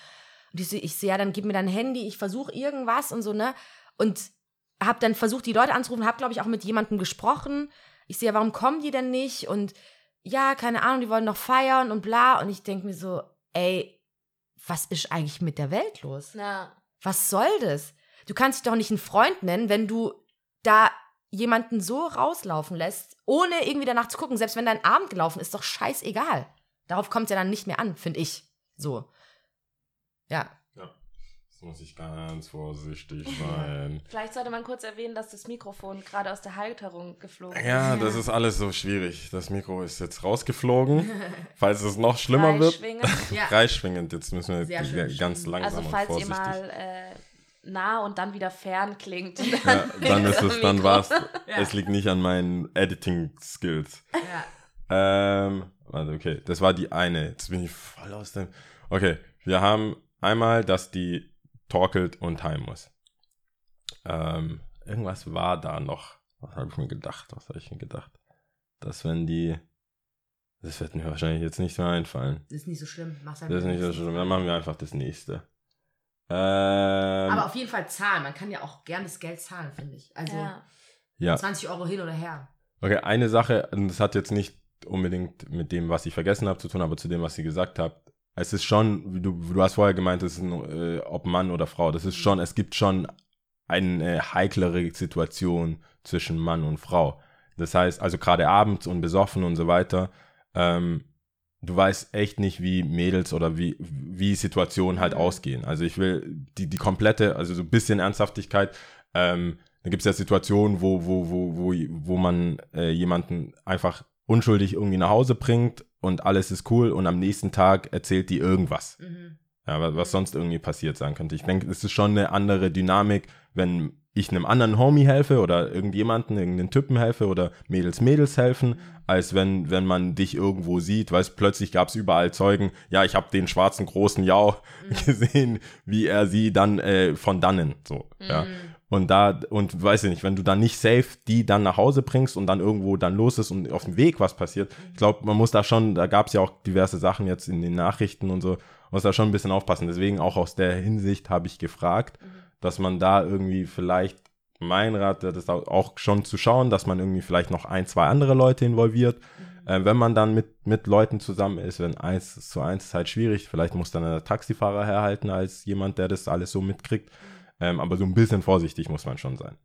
Und 0.53 0.61
ich 0.61 0.69
so, 0.69 0.77
ich 0.77 0.97
so 0.97 1.07
ja, 1.07 1.17
dann 1.17 1.33
gib 1.33 1.45
mir 1.45 1.53
dein 1.53 1.69
Handy, 1.69 2.07
ich 2.07 2.19
versuche 2.19 2.53
irgendwas 2.53 3.13
und 3.13 3.23
so, 3.23 3.33
ne? 3.33 3.55
Und 3.97 4.21
habe 4.83 4.99
dann 4.99 5.15
versucht, 5.15 5.47
die 5.47 5.53
Leute 5.53 5.73
anzurufen, 5.73 6.05
habe, 6.05 6.19
glaube 6.19 6.33
ich, 6.33 6.41
auch 6.41 6.47
mit 6.47 6.65
jemandem 6.65 6.99
gesprochen. 6.99 7.71
Ich 8.09 8.19
sehe, 8.19 8.29
ja, 8.29 8.35
warum 8.35 8.53
kommen 8.53 8.83
die 8.83 8.91
denn 8.91 9.11
nicht? 9.11 9.47
Und 9.49 9.73
ja, 10.23 10.55
keine 10.57 10.83
Ahnung, 10.83 11.01
die 11.01 11.09
wollen 11.09 11.25
noch 11.25 11.37
feiern 11.37 11.93
und 11.93 12.01
bla. 12.01 12.41
Und 12.41 12.49
ich 12.51 12.63
denke 12.63 12.87
mir 12.87 12.95
so, 12.95 13.23
ey, 13.53 14.01
was 14.67 14.87
ist 14.87 15.13
eigentlich 15.13 15.41
mit 15.41 15.59
der 15.59 15.71
Welt 15.71 16.03
los? 16.03 16.33
Na, 16.35 16.75
Was 17.03 17.31
soll 17.31 17.59
das? 17.61 17.95
Du 18.27 18.35
kannst 18.35 18.59
dich 18.59 18.71
doch 18.71 18.77
nicht 18.77 18.91
einen 18.91 18.99
Freund 18.99 19.43
nennen, 19.43 19.69
wenn 19.69 19.87
du 19.87 20.13
da 20.63 20.91
jemanden 21.35 21.80
so 21.80 22.07
rauslaufen 22.07 22.76
lässt, 22.76 23.16
ohne 23.26 23.66
irgendwie 23.66 23.87
danach 23.87 24.09
zu 24.09 24.18
gucken. 24.18 24.37
Selbst 24.37 24.57
wenn 24.57 24.66
dein 24.66 24.85
Abend 24.85 25.11
gelaufen 25.11 25.41
ist, 25.41 25.55
doch 25.55 25.62
scheißegal. 25.62 26.47
Darauf 26.87 27.11
kommt 27.11 27.24
es 27.24 27.30
ja 27.30 27.37
dann 27.37 27.51
nicht 27.51 27.66
mehr 27.66 27.78
an, 27.78 27.97
finde 27.97 28.20
ich. 28.20 28.45
So. 28.76 29.09
Ja. 30.28 30.51
Jetzt 30.76 31.62
muss 31.62 31.80
ich 31.80 31.95
ganz 31.97 32.49
vorsichtig 32.49 33.26
sein. 33.39 34.03
vielleicht 34.09 34.35
sollte 34.35 34.51
man 34.51 34.64
kurz 34.64 34.82
erwähnen, 34.85 35.14
dass 35.14 35.30
das 35.30 35.47
Mikrofon 35.47 36.03
gerade 36.05 36.32
aus 36.32 36.43
der 36.43 36.57
Halterung 36.57 37.18
geflogen 37.20 37.57
ist. 37.57 37.64
Ja, 37.64 37.97
das 37.97 38.16
ist 38.16 38.28
alles 38.28 38.59
so 38.59 38.72
schwierig. 38.72 39.30
Das 39.30 39.51
Mikro 39.51 39.82
ist 39.82 40.01
jetzt 40.01 40.24
rausgeflogen. 40.24 41.09
Falls 41.55 41.80
es 41.82 41.97
noch 41.97 42.18
schlimmer 42.18 42.59
wird. 42.59 42.74
Freischwingend. 42.74 43.09
Ja. 43.30 43.47
Freischwingend. 43.47 44.12
Jetzt 44.12 44.32
müssen 44.32 44.68
wir 44.68 45.16
ganz 45.16 45.47
langsam 45.47 45.64
Also 45.64 45.78
und 45.78 45.91
falls 45.91 46.09
ihr 46.09 46.26
vorsichtig. 46.26 46.37
mal 46.37 46.70
äh, 46.70 47.14
nah 47.67 48.05
und 48.05 48.19
dann 48.19 48.33
wieder 48.33 48.51
fern 48.51 48.99
klingt. 48.99 49.39
ja, 49.65 49.85
dann 50.03 50.25
ist 50.25 50.43
es, 50.43 50.61
dann 50.61 50.83
war's. 50.83 51.11
Ja. 51.11 51.59
Es 51.59 51.73
liegt 51.73 51.89
nicht 51.89 52.09
an 52.09 52.21
meinen 52.21 52.75
Editing-Skills. 52.75 54.05
ja. 54.12 54.45
Ähm, 54.91 55.71
also 55.93 56.12
okay, 56.12 56.43
das 56.45 56.61
war 56.61 56.75
die 56.75 56.93
eine. 56.93 57.29
Jetzt 57.29 57.49
bin 57.51 57.65
ich 57.65 57.71
voll 57.71 58.12
aus 58.12 58.33
dem. 58.33 58.49
Okay, 58.91 59.19
wir 59.45 59.61
haben 59.61 59.97
einmal, 60.21 60.65
dass 60.65 60.91
die 60.91 61.35
torkelt 61.69 62.21
und 62.21 62.43
heim 62.43 62.62
muss. 62.62 62.91
Ähm, 64.05 64.61
irgendwas 64.85 65.33
war 65.33 65.61
da 65.61 65.81
noch. 65.81 66.19
Was 66.41 66.57
habe 66.57 66.69
ich 66.71 66.77
mir 66.77 66.89
gedacht? 66.89 67.29
Was 67.35 67.49
habe 67.49 67.59
ich 67.59 67.71
mir 67.71 67.79
gedacht? 67.79 68.12
Dass 68.81 69.05
wenn 69.05 69.27
die. 69.27 69.59
Das 70.61 70.81
wird 70.81 70.95
mir 70.95 71.05
wahrscheinlich 71.05 71.43
jetzt 71.43 71.59
nicht 71.59 71.77
mehr 71.77 71.89
einfallen. 71.89 72.45
Das 72.49 72.61
ist 72.61 72.67
nicht 72.67 72.81
so 72.81 72.87
schlimm. 72.87 73.17
Mach's 73.23 73.43
halt 73.43 73.51
Das 73.51 73.59
ist 73.59 73.65
einfach 73.65 73.79
nicht 73.81 73.87
so 73.87 73.93
schlimm. 73.93 74.15
Dann 74.15 74.29
machen 74.29 74.47
wir 74.47 74.55
einfach 74.55 74.77
das 74.77 74.95
nächste. 74.95 75.47
Ähm, 76.31 76.37
Aber 77.33 77.47
auf 77.47 77.55
jeden 77.55 77.68
Fall 77.68 77.89
zahlen. 77.89 78.22
Man 78.22 78.35
kann 78.35 78.51
ja 78.51 78.62
auch 78.62 78.85
gern 78.85 79.03
das 79.03 79.20
Geld 79.20 79.41
zahlen, 79.41 79.72
finde 79.72 79.97
ich. 79.97 80.16
Also 80.16 80.37
Ja. 80.37 80.62
ja. 81.18 81.37
20 81.37 81.68
Euro 81.68 81.87
hin 81.87 82.01
oder 82.01 82.12
her. 82.12 82.49
Okay, 82.81 82.97
eine 82.99 83.29
Sache, 83.29 83.68
und 83.72 83.89
das 83.89 84.01
hat 84.01 84.14
jetzt 84.14 84.33
nicht 84.33 84.59
unbedingt 84.87 85.51
mit 85.51 85.72
dem, 85.72 85.89
was 85.89 86.07
ich 86.07 86.14
vergessen 86.14 86.49
habe, 86.49 86.59
zu 86.59 86.68
tun, 86.68 86.83
aber 86.83 86.97
zu 86.97 87.09
dem, 87.09 87.22
was 87.22 87.35
sie 87.35 87.43
gesagt 87.43 87.79
habt. 87.79 88.12
Es 88.37 88.53
ist 88.53 88.64
schon, 88.64 89.14
wie 89.14 89.20
du, 89.20 89.33
du 89.33 89.62
hast 89.62 89.75
vorher 89.75 89.95
gemeint, 89.95 90.22
es 90.22 90.35
ist 90.35 90.43
ein, 90.43 90.97
äh, 90.97 90.99
ob 91.01 91.25
Mann 91.25 91.51
oder 91.51 91.66
Frau. 91.66 91.93
Das 91.93 92.05
ist 92.05 92.16
schon, 92.16 92.41
es 92.41 92.55
gibt 92.55 92.75
schon 92.75 93.07
eine 93.68 94.35
heiklere 94.35 94.91
Situation 94.91 95.83
zwischen 96.03 96.39
Mann 96.39 96.64
und 96.64 96.79
Frau. 96.79 97.20
Das 97.57 97.75
heißt, 97.75 98.03
also 98.03 98.18
gerade 98.18 98.49
abends 98.49 98.87
und 98.87 99.01
besoffen 99.01 99.45
und 99.45 99.57
so 99.57 99.66
weiter, 99.66 100.11
ähm, 100.55 101.05
du 101.67 101.77
weißt 101.77 102.15
echt 102.15 102.41
nicht, 102.41 102.62
wie 102.62 102.83
Mädels 102.83 103.33
oder 103.33 103.57
wie, 103.59 103.77
wie 103.79 104.35
Situationen 104.35 105.01
halt 105.01 105.15
Mhm. 105.15 105.21
ausgehen. 105.21 105.65
Also 105.65 105.85
ich 105.85 105.99
will 105.99 106.37
die, 106.59 106.67
die 106.67 106.77
komplette, 106.77 107.37
also 107.37 107.55
so 107.55 107.62
ein 107.62 107.71
bisschen 107.71 108.01
Ernsthaftigkeit, 108.01 108.77
ähm, 109.15 109.59
da 109.83 109.91
gibt 109.91 110.01
es 110.01 110.07
ja 110.07 110.12
Situationen, 110.12 110.81
wo, 110.81 111.05
wo, 111.05 111.29
wo, 111.29 111.57
wo, 111.57 111.75
wo 112.07 112.17
man 112.17 112.57
äh, 112.75 112.91
jemanden 112.91 113.53
einfach 113.65 114.05
unschuldig 114.27 114.73
irgendwie 114.73 114.97
nach 114.97 115.11
Hause 115.11 115.35
bringt 115.35 115.85
und 116.01 116.25
alles 116.25 116.51
ist 116.51 116.71
cool 116.71 116.91
und 116.91 117.07
am 117.07 117.19
nächsten 117.19 117.53
Tag 117.53 117.93
erzählt 117.93 118.31
die 118.31 118.39
irgendwas. 118.39 118.97
Mhm. 118.99 119.39
Ja, 119.67 119.81
was, 119.81 119.95
was 119.95 120.11
sonst 120.11 120.35
irgendwie 120.35 120.59
passiert 120.59 120.97
sein 120.97 121.15
könnte. 121.15 121.35
Ich 121.35 121.43
denke, 121.43 121.71
es 121.71 121.85
ist 121.85 121.93
schon 121.93 122.12
eine 122.12 122.33
andere 122.33 122.71
Dynamik, 122.71 123.27
wenn 123.55 123.93
ich 124.15 124.31
einem 124.31 124.47
anderen 124.47 124.79
Homie 124.79 125.07
helfe 125.07 125.41
oder 125.41 125.73
irgendjemanden, 125.73 126.39
irgendeinen 126.39 126.71
Typen 126.71 126.97
helfe 126.97 127.27
oder 127.27 127.51
Mädels 127.69 128.01
Mädels 128.01 128.37
helfen, 128.37 128.77
als 129.07 129.35
wenn, 129.35 129.71
wenn 129.71 129.85
man 129.85 130.15
dich 130.15 130.37
irgendwo 130.37 130.79
sieht, 130.79 131.11
weißt 131.11 131.37
plötzlich 131.37 131.73
gab 131.73 131.89
es 131.89 131.97
überall 131.97 132.33
Zeugen, 132.33 132.71
ja, 132.91 133.05
ich 133.05 133.17
habe 133.17 133.27
den 133.33 133.49
schwarzen 133.49 133.87
großen 133.87 134.23
Jau 134.25 134.57
gesehen, 135.07 135.59
wie 135.85 136.07
er 136.07 136.27
sie 136.27 136.53
dann 136.53 136.79
äh, 136.79 137.17
von 137.17 137.41
dannen, 137.41 137.75
so, 137.87 138.07
ja. 138.21 138.47
Und 138.91 139.09
da, 139.09 139.41
und 139.51 139.83
weiß 139.83 140.05
ich 140.05 140.11
nicht, 140.11 140.23
wenn 140.23 140.37
du 140.37 140.45
dann 140.45 140.61
nicht 140.61 140.79
safe 140.79 141.07
die 141.27 141.45
dann 141.45 141.65
nach 141.65 141.77
Hause 141.77 142.03
bringst 142.03 142.37
und 142.37 142.47
dann 142.47 142.61
irgendwo 142.61 142.97
dann 142.97 143.17
los 143.17 143.39
ist 143.39 143.51
und 143.51 143.73
auf 143.73 143.85
dem 143.87 143.97
Weg 143.97 144.21
was 144.21 144.37
passiert, 144.37 144.73
ich 144.93 144.99
glaube, 144.99 145.27
man 145.27 145.37
muss 145.37 145.51
da 145.51 145.65
schon, 145.65 145.97
da 145.97 146.07
gab 146.07 146.29
es 146.29 146.35
ja 146.35 146.41
auch 146.41 146.62
diverse 146.65 146.99
Sachen 146.99 147.27
jetzt 147.27 147.49
in 147.49 147.61
den 147.61 147.75
Nachrichten 147.75 148.31
und 148.31 148.41
so, 148.41 148.57
muss 148.93 149.03
da 149.03 149.12
schon 149.12 149.29
ein 149.29 149.33
bisschen 149.33 149.51
aufpassen. 149.51 149.89
Deswegen 149.89 150.21
auch 150.21 150.37
aus 150.37 150.55
der 150.55 150.77
Hinsicht 150.77 151.29
habe 151.29 151.49
ich 151.49 151.59
gefragt, 151.59 152.21
dass 152.65 152.79
man 152.79 152.99
da 152.99 153.23
irgendwie 153.23 153.67
vielleicht, 153.67 154.19
mein 154.59 154.95
Rat, 154.95 155.23
das 155.23 155.37
ist 155.37 155.51
auch 155.51 155.99
schon 155.99 156.25
zu 156.25 156.39
schauen, 156.39 156.71
dass 156.71 156.87
man 156.87 156.99
irgendwie 156.99 157.21
vielleicht 157.21 157.51
noch 157.51 157.67
ein, 157.67 157.87
zwei 157.87 158.07
andere 158.07 158.33
Leute 158.33 158.65
involviert. 158.65 159.21
Äh, 159.67 159.85
wenn 159.85 159.99
man 159.99 160.15
dann 160.15 160.35
mit, 160.35 160.67
mit 160.67 160.87
Leuten 160.87 161.21
zusammen 161.21 161.59
ist, 161.59 161.79
wenn 161.81 161.99
eins 161.99 162.49
zu 162.49 162.62
eins 162.62 162.87
ist 162.87 162.95
halt 162.95 163.11
schwierig, 163.11 163.49
vielleicht 163.49 163.75
muss 163.75 163.91
dann 163.91 164.03
der 164.03 164.25
Taxifahrer 164.25 164.87
herhalten 164.87 165.29
als 165.29 165.67
jemand, 165.67 165.99
der 165.99 166.09
das 166.09 166.27
alles 166.27 166.53
so 166.53 166.62
mitkriegt. 166.62 167.11
Ähm, 167.61 167.81
aber 167.81 167.99
so 167.99 168.05
ein 168.05 168.15
bisschen 168.15 168.41
vorsichtig 168.41 168.89
muss 168.89 169.05
man 169.05 169.19
schon 169.19 169.37
sein. 169.37 169.59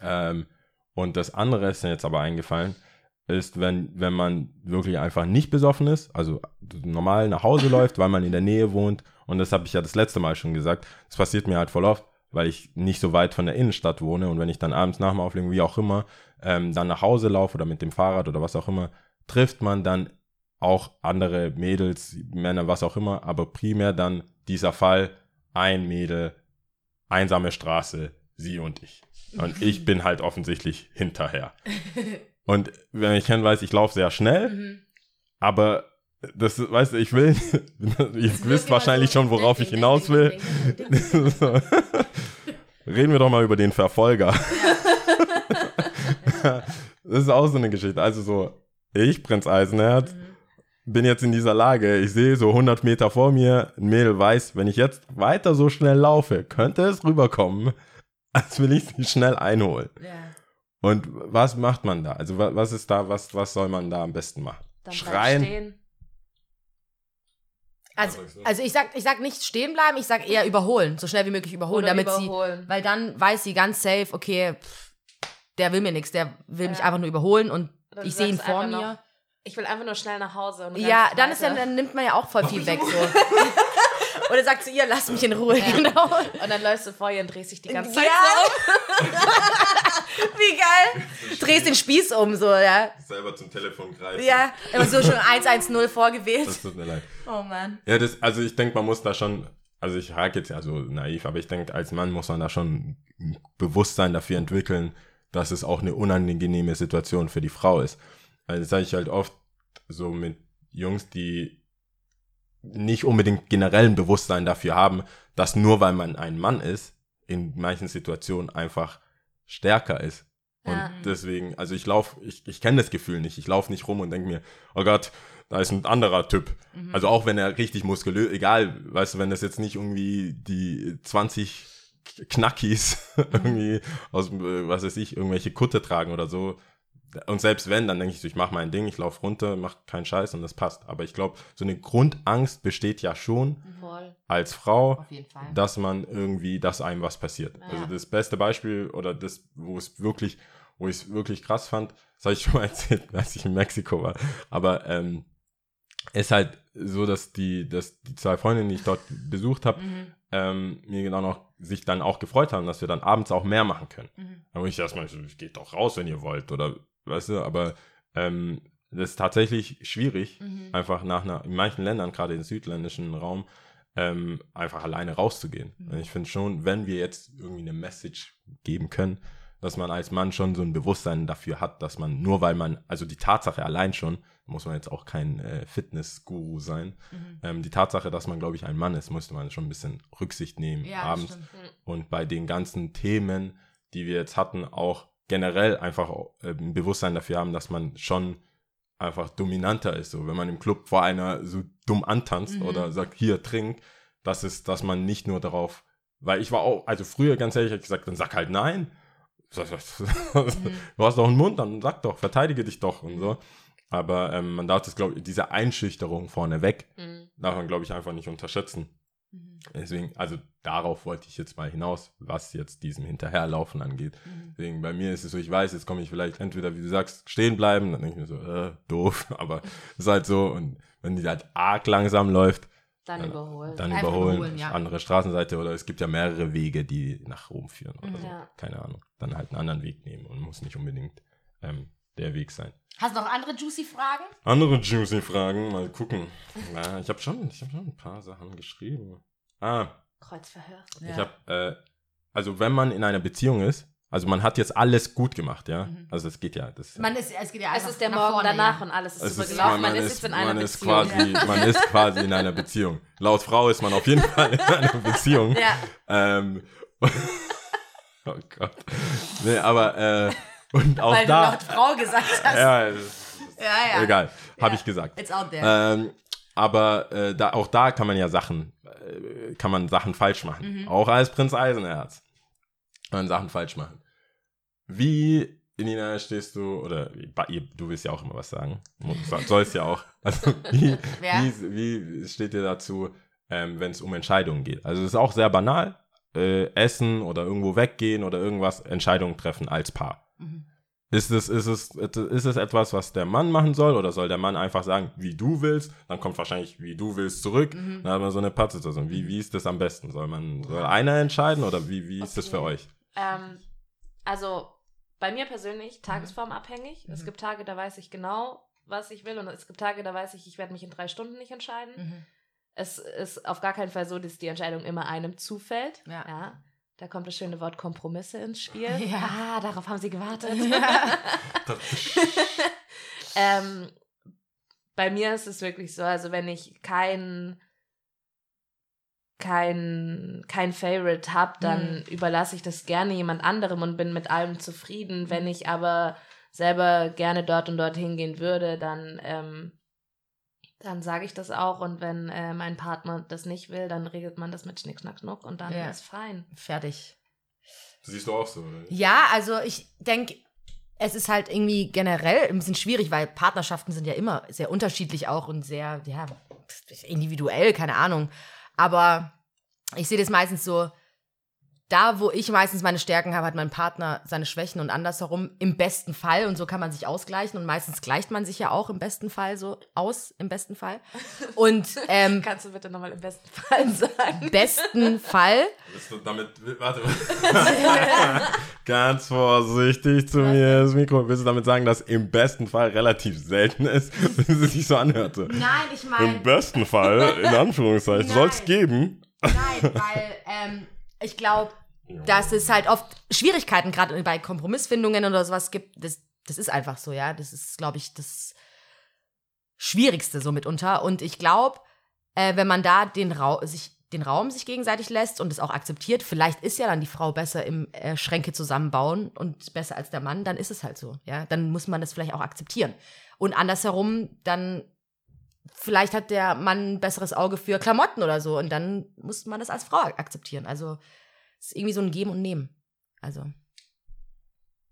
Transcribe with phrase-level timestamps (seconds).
[0.00, 0.46] Ähm,
[0.94, 2.76] und das andere ist mir jetzt aber eingefallen,
[3.26, 6.40] ist, wenn, wenn man wirklich einfach nicht besoffen ist, also
[6.84, 9.02] normal nach Hause läuft, weil man in der Nähe wohnt.
[9.26, 10.86] Und das habe ich ja das letzte Mal schon gesagt.
[11.08, 14.28] Das passiert mir halt voll oft, weil ich nicht so weit von der Innenstadt wohne.
[14.28, 16.06] Und wenn ich dann abends nach dem Auflegen, wie auch immer,
[16.42, 18.90] ähm, dann nach Hause laufe oder mit dem Fahrrad oder was auch immer,
[19.26, 20.10] trifft man dann
[20.58, 25.10] auch andere Mädels, Männer, was auch immer, aber primär dann dieser Fall,
[25.52, 26.34] ein Mädel,
[27.08, 29.02] einsame Straße, sie und ich.
[29.38, 31.52] Und ich bin halt offensichtlich hinterher.
[32.48, 34.78] Und wenn ich weiß, ich laufe sehr schnell, Mhm.
[35.40, 35.84] aber
[36.34, 37.36] das, weißt du, ich will,
[38.14, 40.36] ihr wisst wahrscheinlich schon, worauf ich hinaus will.
[42.86, 44.32] Reden wir doch mal über den Verfolger.
[46.42, 46.64] das
[47.04, 48.00] ist auch so eine Geschichte.
[48.00, 48.52] Also so,
[48.94, 50.14] ich, Prinz Eisenherz,
[50.84, 51.98] bin jetzt in dieser Lage.
[51.98, 55.68] Ich sehe so 100 Meter vor mir, ein Mädel weiß, wenn ich jetzt weiter so
[55.68, 57.72] schnell laufe, könnte es rüberkommen,
[58.32, 59.90] als will ich sie schnell einholen.
[60.00, 60.10] Ja.
[60.82, 62.12] Und was macht man da?
[62.12, 64.64] Also wa- was ist da, was, was soll man da am besten machen?
[64.84, 65.74] Dann Schreien?
[67.96, 68.42] Also, du?
[68.44, 71.30] also ich sag, ich sag nicht stehen bleiben, ich sag eher überholen, so schnell wie
[71.30, 72.62] möglich überholen, Oder damit überholen.
[72.62, 74.92] sie, weil dann weiß sie ganz safe, okay, pff,
[75.58, 76.84] der will mir nichts, der will mich Ja.
[76.84, 78.76] einfach nur überholen und Oder du ich sehe ihn vor mir.
[78.76, 78.98] noch,
[79.44, 80.66] Ich will einfach nur schnell nach Hause.
[80.66, 83.08] Und Ja, dann ist ja, dann nimmt man ja auch voll viel weg so.
[84.32, 86.04] Oder sagt zu ihr, lass mich in Ruhe, genau.
[86.42, 89.06] Und dann läufst du vor ihr und drehst dich die ganze Zeit Ja.
[90.38, 91.06] Wie geil.
[91.38, 92.90] Drehst den Spieß um, so, ja.
[93.06, 94.24] Selber zum Telefon greifen.
[94.24, 96.48] Ja, immer so schon 110 vorgewählt.
[96.48, 97.02] Das tut mir leid.
[97.26, 97.78] Oh Mann.
[97.86, 99.46] Ja, das, also ich denke, man muss da schon,
[99.80, 102.48] also ich hake jetzt ja so naiv, aber ich denke, als Mann muss man da
[102.48, 104.94] schon ein Bewusstsein dafür entwickeln,
[105.32, 107.98] dass es auch eine unangenehme Situation für die Frau ist.
[108.46, 109.32] Also das sage ich halt oft
[109.88, 110.38] so mit
[110.70, 111.62] Jungs, die
[112.62, 115.02] nicht unbedingt generell ein Bewusstsein dafür haben,
[115.34, 116.94] dass nur weil man ein Mann ist,
[117.26, 119.00] in manchen Situationen einfach
[119.46, 120.26] stärker ist.
[120.64, 120.90] Und Ja.
[121.04, 123.38] deswegen, also ich laufe, ich, ich kenne das Gefühl nicht.
[123.38, 124.42] Ich laufe nicht rum und denke mir,
[124.74, 125.12] oh Gott,
[125.48, 126.50] da ist ein anderer Typ.
[126.92, 130.98] Also auch wenn er richtig muskulös, egal, weißt du, wenn das jetzt nicht irgendwie die
[131.02, 131.66] 20
[132.28, 133.80] Knackis irgendwie
[134.10, 136.58] aus, äh, was weiß ich, irgendwelche Kutte tragen oder so.
[137.26, 139.76] Und selbst wenn, dann denke ich so, ich mache mein Ding, ich laufe runter, mach
[139.86, 140.88] keinen Scheiß und das passt.
[140.88, 144.14] Aber ich glaube, so eine Grundangst besteht ja schon Voll.
[144.28, 145.04] als Frau,
[145.54, 147.56] dass man irgendwie, dass einem was passiert.
[147.58, 147.66] Ja.
[147.68, 150.38] Also das beste Beispiel oder das, wo es wirklich,
[150.78, 153.54] wo ich es wirklich krass fand, das habe ich schon mal erzählt, als ich in
[153.54, 154.14] Mexiko war.
[154.50, 155.24] Aber ähm,
[156.12, 159.00] ist halt so, dass die, dass die zwei Freundinnen, die ich dort
[159.30, 160.06] besucht habe, Mhm.
[160.32, 163.64] ähm, mir genau noch sich dann auch gefreut haben, dass wir dann abends auch mehr
[163.64, 164.10] machen können.
[164.16, 164.42] Mhm.
[164.52, 166.74] Da wo ich erstmal so, geht doch raus, wenn ihr wollt, oder
[167.06, 167.74] weißt du, aber
[168.14, 170.68] ähm, das ist tatsächlich schwierig, Mhm.
[170.72, 173.44] einfach nach einer, in manchen Ländern, gerade im südländischen Raum,
[173.96, 175.72] ähm, einfach alleine rauszugehen.
[175.78, 175.90] Mhm.
[175.90, 179.18] Und ich finde schon, wenn wir jetzt irgendwie eine Message geben können,
[179.60, 182.78] dass man als Mann schon so ein Bewusstsein dafür hat, dass man nur weil man,
[182.88, 187.40] also die Tatsache allein schon, muss man jetzt auch kein äh, Fitness-Guru sein, Mhm.
[187.42, 190.02] ähm, die Tatsache, dass man, glaube ich, ein Mann ist, musste man schon ein bisschen
[190.20, 191.38] Rücksicht nehmen Ja, abends.
[191.84, 193.58] Und bei den ganzen Themen,
[193.94, 196.10] die wir jetzt hatten, auch generell einfach
[196.42, 198.36] äh, ein Bewusstsein dafür haben, dass man schon
[198.98, 200.10] einfach dominanter ist.
[200.12, 202.62] So, wenn man im Club vor einer so dumm antanzt Mhm.
[202.66, 203.80] oder sagt, hier, trink,
[204.22, 205.84] das ist, dass man nicht nur darauf,
[206.20, 208.90] weil ich war auch, also früher ganz ehrlich, gesagt, dann sag halt nein.
[209.50, 209.66] Sag,
[210.96, 213.38] Du hast doch einen Mund, dann sag doch, verteidige dich doch und so.
[213.88, 217.28] Aber ähm, man darf das, glaube ich, diese Einschüchterung vorneweg, Mhm.
[217.36, 218.88] darf man, glaube ich, einfach nicht unterschätzen.
[219.32, 219.58] Mhm.
[219.74, 224.16] Deswegen, also darauf wollte ich jetzt mal hinaus, was jetzt diesem Hinterherlaufen angeht.
[224.24, 224.50] Mhm.
[224.52, 226.88] Deswegen, bei mir ist es so, ich weiß, jetzt komme ich vielleicht entweder, wie du
[226.88, 229.62] sagst, stehen bleiben, dann denke ich mir so, äh, doof, aber
[229.98, 230.46] ist halt so.
[230.52, 232.68] Und wenn die halt arg langsam läuft,
[233.04, 233.76] Dann Dann- überholen.
[233.76, 234.72] dann überholen, überholen, ja.
[234.72, 238.16] andere Straßenseite oder es gibt ja mehrere Wege, die nach Rom führen oder Mhm.
[238.18, 238.26] so.
[238.26, 238.50] Ja.
[238.56, 239.04] Keine Ahnung.
[239.18, 241.22] Dann halt einen anderen Weg nehmen und muss nicht unbedingt
[241.62, 241.88] ähm,
[242.18, 242.72] der Weg sein.
[242.98, 244.24] Hast du noch andere juicy Fragen?
[244.44, 246.28] Andere juicy Fragen, mal gucken.
[246.74, 249.22] Ja, ich habe schon, ich habe schon ein paar Sachen geschrieben.
[249.60, 249.88] Ah,
[250.20, 250.82] Kreuzverhör.
[251.02, 251.84] Ich habe, äh,
[252.32, 255.86] also wenn man in einer Beziehung ist, also man hat jetzt alles gut gemacht, ja.
[255.86, 256.08] Mhm.
[256.10, 256.70] Also es geht ja.
[256.70, 258.86] Das, Man ist, es geht ja Es ist der nach Morgen vorne, danach ja.
[258.86, 259.80] und alles ist es super ist, gelaufen.
[259.80, 261.08] man, Man, ist jetzt in einer man ist Beziehung.
[261.08, 263.00] quasi, man ist quasi in einer Beziehung.
[263.18, 265.56] Laut Frau ist man auf jeden Fall in einer Beziehung.
[265.56, 265.76] Ja.
[266.08, 266.62] Ähm,
[267.00, 268.76] oh Gott.
[269.44, 270.32] Nee, aber äh,
[270.76, 271.46] und auch Weil da.
[271.46, 272.56] du laut Frau gesagt hast.
[272.58, 272.94] ja, ja.
[273.96, 274.02] ja.
[274.02, 275.18] egal, habe ich gesagt.
[275.20, 275.94] It's out there.
[275.94, 276.10] Ähm,
[276.54, 280.82] aber äh, da, auch da kann man ja Sachen, äh, kann man Sachen falsch machen.
[280.82, 280.88] Mhm.
[280.88, 282.22] Auch als Prinz Eisenherz.
[283.10, 284.02] Kann man Sachen falsch machen.
[284.86, 288.80] Wie, Nina, stehst du, oder du willst ja auch immer was sagen.
[289.28, 290.02] So- Sollst ja auch.
[290.26, 293.14] Also, wie, wie, wie steht ihr dazu,
[293.48, 294.84] ähm, wenn es um Entscheidungen geht?
[294.84, 296.00] Also, es ist auch sehr banal.
[296.34, 300.25] Äh, essen oder irgendwo weggehen oder irgendwas, Entscheidungen treffen als Paar.
[300.38, 300.64] Mhm.
[301.12, 304.38] Ist es, ist, es, ist es etwas, was der Mann machen soll oder soll der
[304.38, 305.92] Mann einfach sagen, wie du willst?
[306.08, 307.74] Dann kommt wahrscheinlich, wie du willst, zurück.
[307.74, 308.02] Mhm.
[308.02, 309.08] Dann hat man so eine Pattsituation.
[309.08, 310.10] Wie, wie ist das am besten?
[310.10, 312.66] Soll man, soll einer entscheiden oder wie, wie ist das für Okay.
[312.74, 312.88] euch?
[313.14, 313.60] Ähm,
[314.24, 314.68] also
[315.20, 317.08] bei mir persönlich tagesformabhängig.
[317.08, 317.24] Es Mhm.
[317.26, 319.38] gibt Tage, da weiß ich genau, was ich will.
[319.38, 321.94] Und es gibt Tage, da weiß ich, ich werde mich in drei Stunden nicht entscheiden.
[321.96, 322.26] Mhm.
[322.74, 326.02] Es ist auf gar keinen Fall so, dass die Entscheidung immer einem zufällt.
[326.06, 326.60] Ja.
[326.98, 328.88] Da kommt das schöne Wort Kompromisse ins Spiel.
[329.10, 329.56] Ja.
[329.56, 330.52] Ah, darauf haben sie gewartet.
[331.66, 332.14] Das-
[333.34, 333.90] ähm,
[334.94, 337.60] bei mir ist es wirklich so, also wenn ich kein
[339.38, 344.58] kein, kein Favorite habe, dann überlasse ich das gerne jemand anderem und bin mit allem
[344.58, 345.28] zufrieden.
[345.28, 346.16] Wenn ich aber
[346.52, 349.72] selber gerne dort und dort hingehen würde, dann, ähm,
[350.80, 351.80] dann sage ich das auch.
[351.80, 355.20] Und wenn äh, mein Partner das nicht will, dann regelt man das mit Schnick, Schnack,
[355.20, 355.90] Schnuck und dann Ja.
[355.90, 356.44] ist fein.
[356.54, 357.16] Fertig.
[358.02, 358.84] Siehst du auch so, oder?
[358.88, 360.36] Ja, also ich denke,
[360.98, 365.28] es ist halt irgendwie generell ein bisschen schwierig, weil Partnerschaften sind ja immer sehr unterschiedlich
[365.28, 366.26] auch und sehr, ja,
[367.02, 368.30] individuell, keine Ahnung.
[368.76, 369.32] Aber
[369.96, 370.90] ich sehe das meistens so,
[371.88, 375.76] da, wo ich meistens meine Stärken habe, hat mein Partner seine Schwächen und andersherum im
[375.76, 376.46] besten Fall.
[376.46, 377.58] Und so kann man sich ausgleichen.
[377.58, 381.00] Und meistens gleicht man sich ja auch im besten Fall so aus, im besten Fall.
[381.54, 384.50] Und ähm, Kannst du bitte nochmal im besten Fall sagen?
[384.50, 385.66] besten Fall
[386.24, 387.00] damit, warte.
[388.84, 391.28] Ganz vorsichtig zu mir das Mikro.
[391.28, 394.96] Willst du damit sagen, dass im besten Fall relativ selten ist, wenn es sich so
[394.96, 395.48] anhörte?
[395.50, 395.60] Nein,
[395.94, 396.38] ich Im meine.
[396.40, 399.22] besten Fall, in Anführungszeichen, soll es geben.
[399.42, 400.86] Nein, weil ähm,
[401.20, 401.72] ich glaube,
[402.08, 406.02] dass es halt oft Schwierigkeiten gerade bei Kompromissfindungen oder sowas gibt.
[406.02, 407.32] Das, das ist einfach so, ja.
[407.32, 408.54] Das ist, glaube ich, das
[409.76, 411.02] Schwierigste so mitunter.
[411.02, 411.80] Und ich glaube,
[412.34, 415.70] äh, wenn man da den, Ra sich, den Raum sich gegenseitig lässt und es auch
[415.70, 420.10] akzeptiert, vielleicht ist ja dann die Frau besser im äh, Schränke zusammenbauen und besser als
[420.10, 421.46] der Mann, dann ist es halt so, ja.
[421.46, 422.94] Dann muss man das vielleicht auch akzeptieren.
[423.38, 424.84] Und andersherum, dann
[425.74, 429.60] vielleicht hat der Mann ein besseres Auge für Klamotten oder so und dann muss man
[429.60, 430.66] das als Frau akzeptieren.
[430.66, 430.98] Also
[431.58, 432.74] es ist irgendwie so ein Geben und Nehmen.
[433.20, 433.44] Also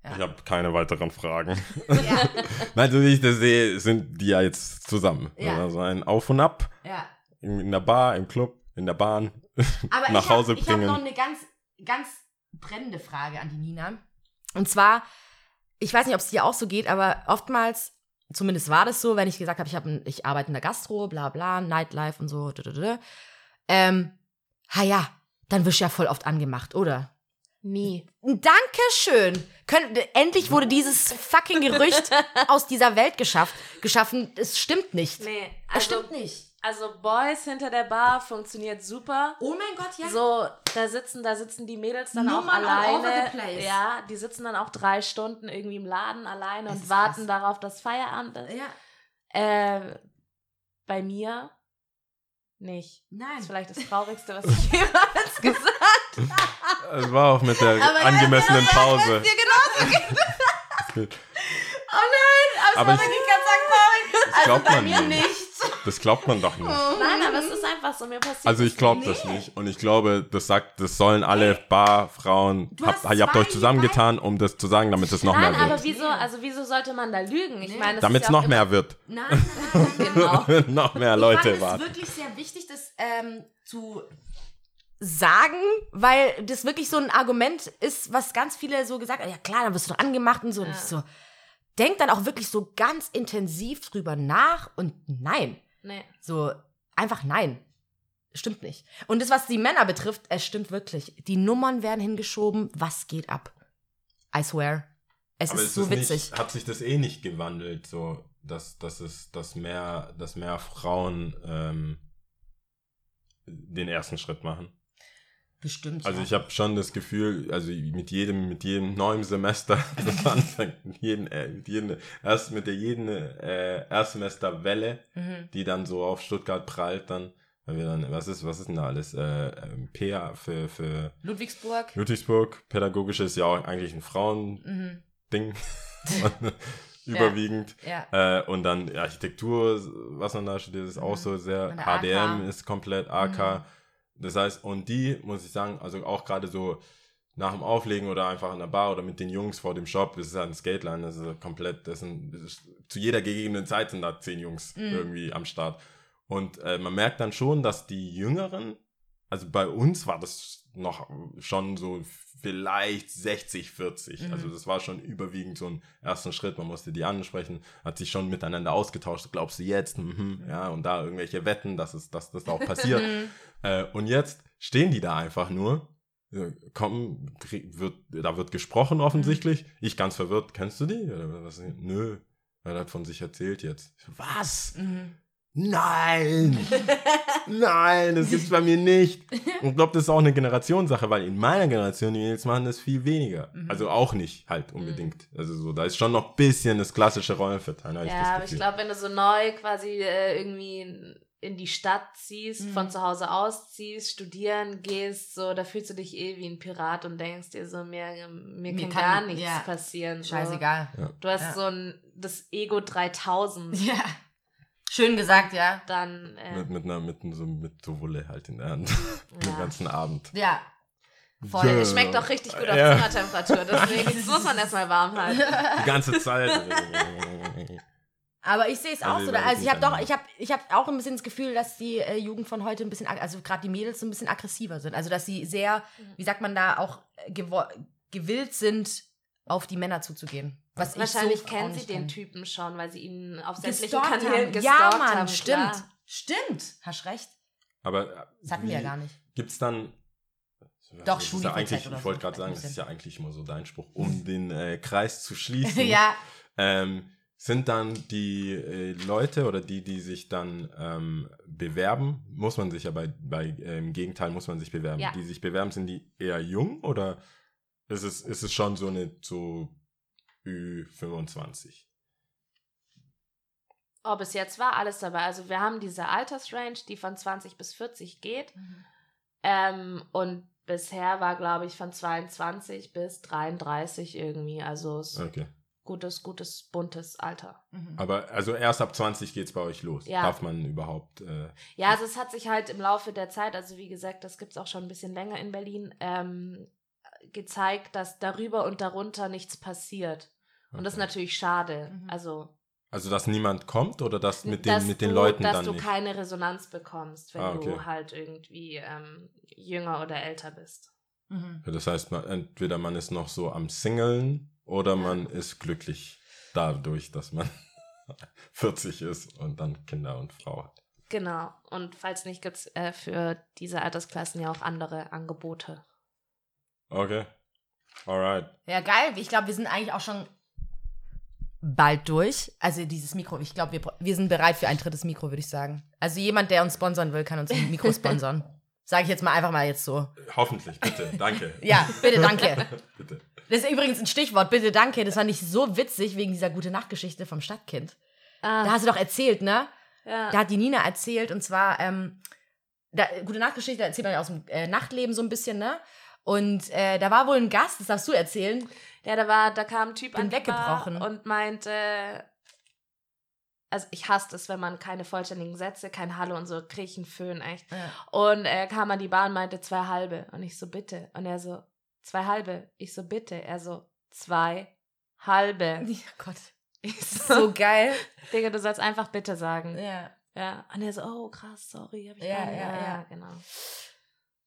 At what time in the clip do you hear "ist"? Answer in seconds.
48.38-48.54, 53.38-53.46, 67.52-67.64, 78.22-78.28, 87.80-88.12, 105.60-105.68, 105.68-105.74, 128.28-128.44, 128.60-128.68, 133.20-133.36, 140.88-140.98, 142.48-142.64, 150.28-150.34, 151.16-151.40, 152.42-152.62, 190.04-190.08, 195.84-195.96, 251.32-251.42, 252.64-252.76, 267.88-268.02, 268.22-268.42, 285.12-285.20, 300.94-300.98, 312.96-313.10, 315.26-315.58, 319.02-319.38, 343.60-343.70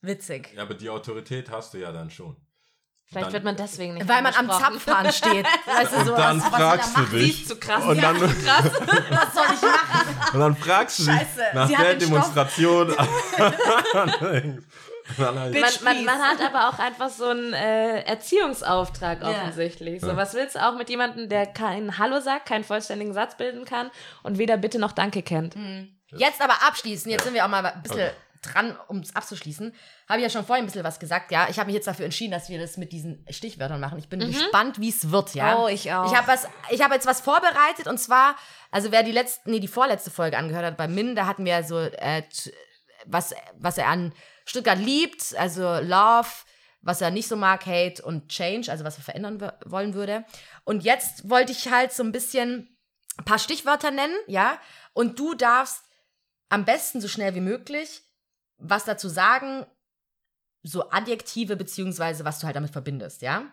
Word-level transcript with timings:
Witzig. 0.01 0.53
Ja, 0.53 0.61
aber 0.63 0.75
die 0.75 0.89
Autorität 0.89 1.49
hast 1.49 1.73
du 1.73 1.79
ja 1.79 1.91
dann 1.91 2.09
schon. 2.11 2.37
Vielleicht 3.09 3.27
Dann- 3.27 3.33
wird 3.33 3.43
man 3.45 3.55
deswegen 3.55 3.93
nicht 3.93 4.07
Weil 4.07 4.21
man 4.21 4.33
am. 4.35 4.49
Zapfhahn 4.49 5.11
steht. 5.13 5.45
Weißt 5.65 5.93
du, 5.93 6.05
so, 6.05 6.11
Und 6.13 6.19
dann 6.19 6.41
was, 6.41 6.51
was 6.51 6.59
fragst 6.59 6.89
sie 6.89 6.95
du 6.95 7.01
macht. 7.01 7.13
dich. 7.13 7.35
Siehst 7.37 7.51
du 7.51 7.55
krass. 7.55 7.83
Und 7.85 8.03
dann, 8.03 8.21
Was 8.21 9.33
soll 9.33 9.45
ich 9.53 9.61
machen? 9.61 10.17
und 10.33 10.39
dann 10.41 10.55
fragst 10.57 10.99
du 10.99 11.03
dich 11.05 11.21
nach 11.53 11.67
der 11.69 11.95
Demonstration. 11.95 12.93
Man, 15.17 15.35
man, 15.83 16.03
man 16.05 16.19
hat 16.21 16.41
aber 16.41 16.67
auch 16.67 16.79
einfach 16.79 17.07
so 17.09 17.29
einen 17.29 17.53
äh, 17.53 18.01
Erziehungsauftrag 18.01 19.21
Ja. 19.21 19.29
offensichtlich. 19.29 20.01
So, 20.01 20.07
Ja. 20.07 20.17
was 20.17 20.33
willst 20.33 20.55
du 20.55 20.59
auch 20.67 20.75
mit 20.75 20.89
jemandem, 20.89 21.29
der 21.29 21.45
kein 21.45 21.97
Hallo 21.97 22.19
sagt, 22.19 22.45
keinen 22.47 22.65
vollständigen 22.65 23.13
Satz 23.13 23.37
bilden 23.37 23.63
kann 23.63 23.89
und 24.23 24.37
weder 24.37 24.57
Bitte 24.57 24.79
noch 24.79 24.91
Danke 24.91 25.21
kennt? 25.23 25.55
Jetzt 26.11 26.41
aber 26.41 26.55
abschließen. 26.67 27.09
Jetzt 27.09 27.21
Ja. 27.21 27.25
sind 27.25 27.35
wir 27.35 27.45
auch 27.45 27.49
mal 27.49 27.65
ein 27.65 27.81
bisschen 27.83 28.01
Okay. 28.01 28.11
Dran, 28.41 28.77
um 28.87 28.99
es 28.99 29.15
abzuschließen. 29.15 29.73
Habe 30.07 30.19
ich 30.19 30.23
ja 30.23 30.29
schon 30.29 30.45
vorhin 30.45 30.63
ein 30.63 30.67
bisschen 30.67 30.83
was 30.83 30.99
gesagt. 30.99 31.31
Ja, 31.31 31.47
ich 31.49 31.59
habe 31.59 31.67
mich 31.67 31.75
jetzt 31.75 31.87
dafür 31.87 32.05
entschieden, 32.05 32.31
dass 32.31 32.49
wir 32.49 32.59
das 32.59 32.77
mit 32.77 32.91
diesen 32.91 33.25
Stichwörtern 33.29 33.79
machen. 33.79 33.99
Ich 33.99 34.09
bin 34.09 34.19
gespannt, 34.19 34.79
wie 34.79 34.89
es 34.89 35.11
wird. 35.11 35.33
Ja. 35.35 35.57
Oh, 35.57 35.67
ich 35.67 35.91
auch. 35.91 36.11
Ich 36.11 36.17
habe 36.17 36.27
was, 36.27 36.47
ich 36.69 36.83
habe 36.83 36.93
jetzt 36.93 37.07
was 37.07 37.21
vorbereitet 37.21 37.87
und 37.87 37.97
zwar, 37.99 38.35
also 38.71 38.91
wer 38.91 39.03
die 39.03 39.11
letzte, 39.11 39.49
nee, 39.49 39.59
die 39.59 39.67
vorletzte 39.67 40.11
Folge 40.11 40.37
angehört 40.37 40.65
hat 40.65 40.77
bei 40.77 40.87
Min, 40.87 41.15
da 41.15 41.25
hatten 41.25 41.45
wir 41.45 41.63
so 41.63 41.79
äh, 41.79 42.23
was, 43.05 43.33
was 43.55 43.77
er 43.77 43.87
an 43.87 44.13
Stuttgart 44.45 44.79
liebt, 44.79 45.35
also 45.37 45.61
Love, 45.79 46.29
was 46.81 47.01
er 47.01 47.11
nicht 47.11 47.27
so 47.27 47.35
mag, 47.35 47.65
Hate 47.65 48.03
und 48.03 48.29
Change, 48.29 48.71
also 48.71 48.83
was 48.83 48.97
er 48.97 49.03
verändern 49.03 49.51
wollen 49.65 49.93
würde. 49.93 50.25
Und 50.63 50.83
jetzt 50.83 51.29
wollte 51.29 51.51
ich 51.51 51.69
halt 51.69 51.91
so 51.91 52.03
ein 52.03 52.11
bisschen 52.11 52.77
ein 53.17 53.25
paar 53.25 53.39
Stichwörter 53.39 53.91
nennen, 53.91 54.15
ja, 54.27 54.59
und 54.93 55.19
du 55.19 55.33
darfst 55.33 55.83
am 56.49 56.65
besten 56.65 57.01
so 57.01 57.07
schnell 57.07 57.35
wie 57.35 57.41
möglich 57.41 58.03
was 58.57 58.85
dazu 58.85 59.07
sagen, 59.09 59.65
so 60.63 60.89
Adjektive 60.89 61.55
beziehungsweise 61.55 62.25
was 62.25 62.39
du 62.39 62.45
halt 62.45 62.55
damit 62.55 62.71
verbindest, 62.71 63.21
ja. 63.21 63.43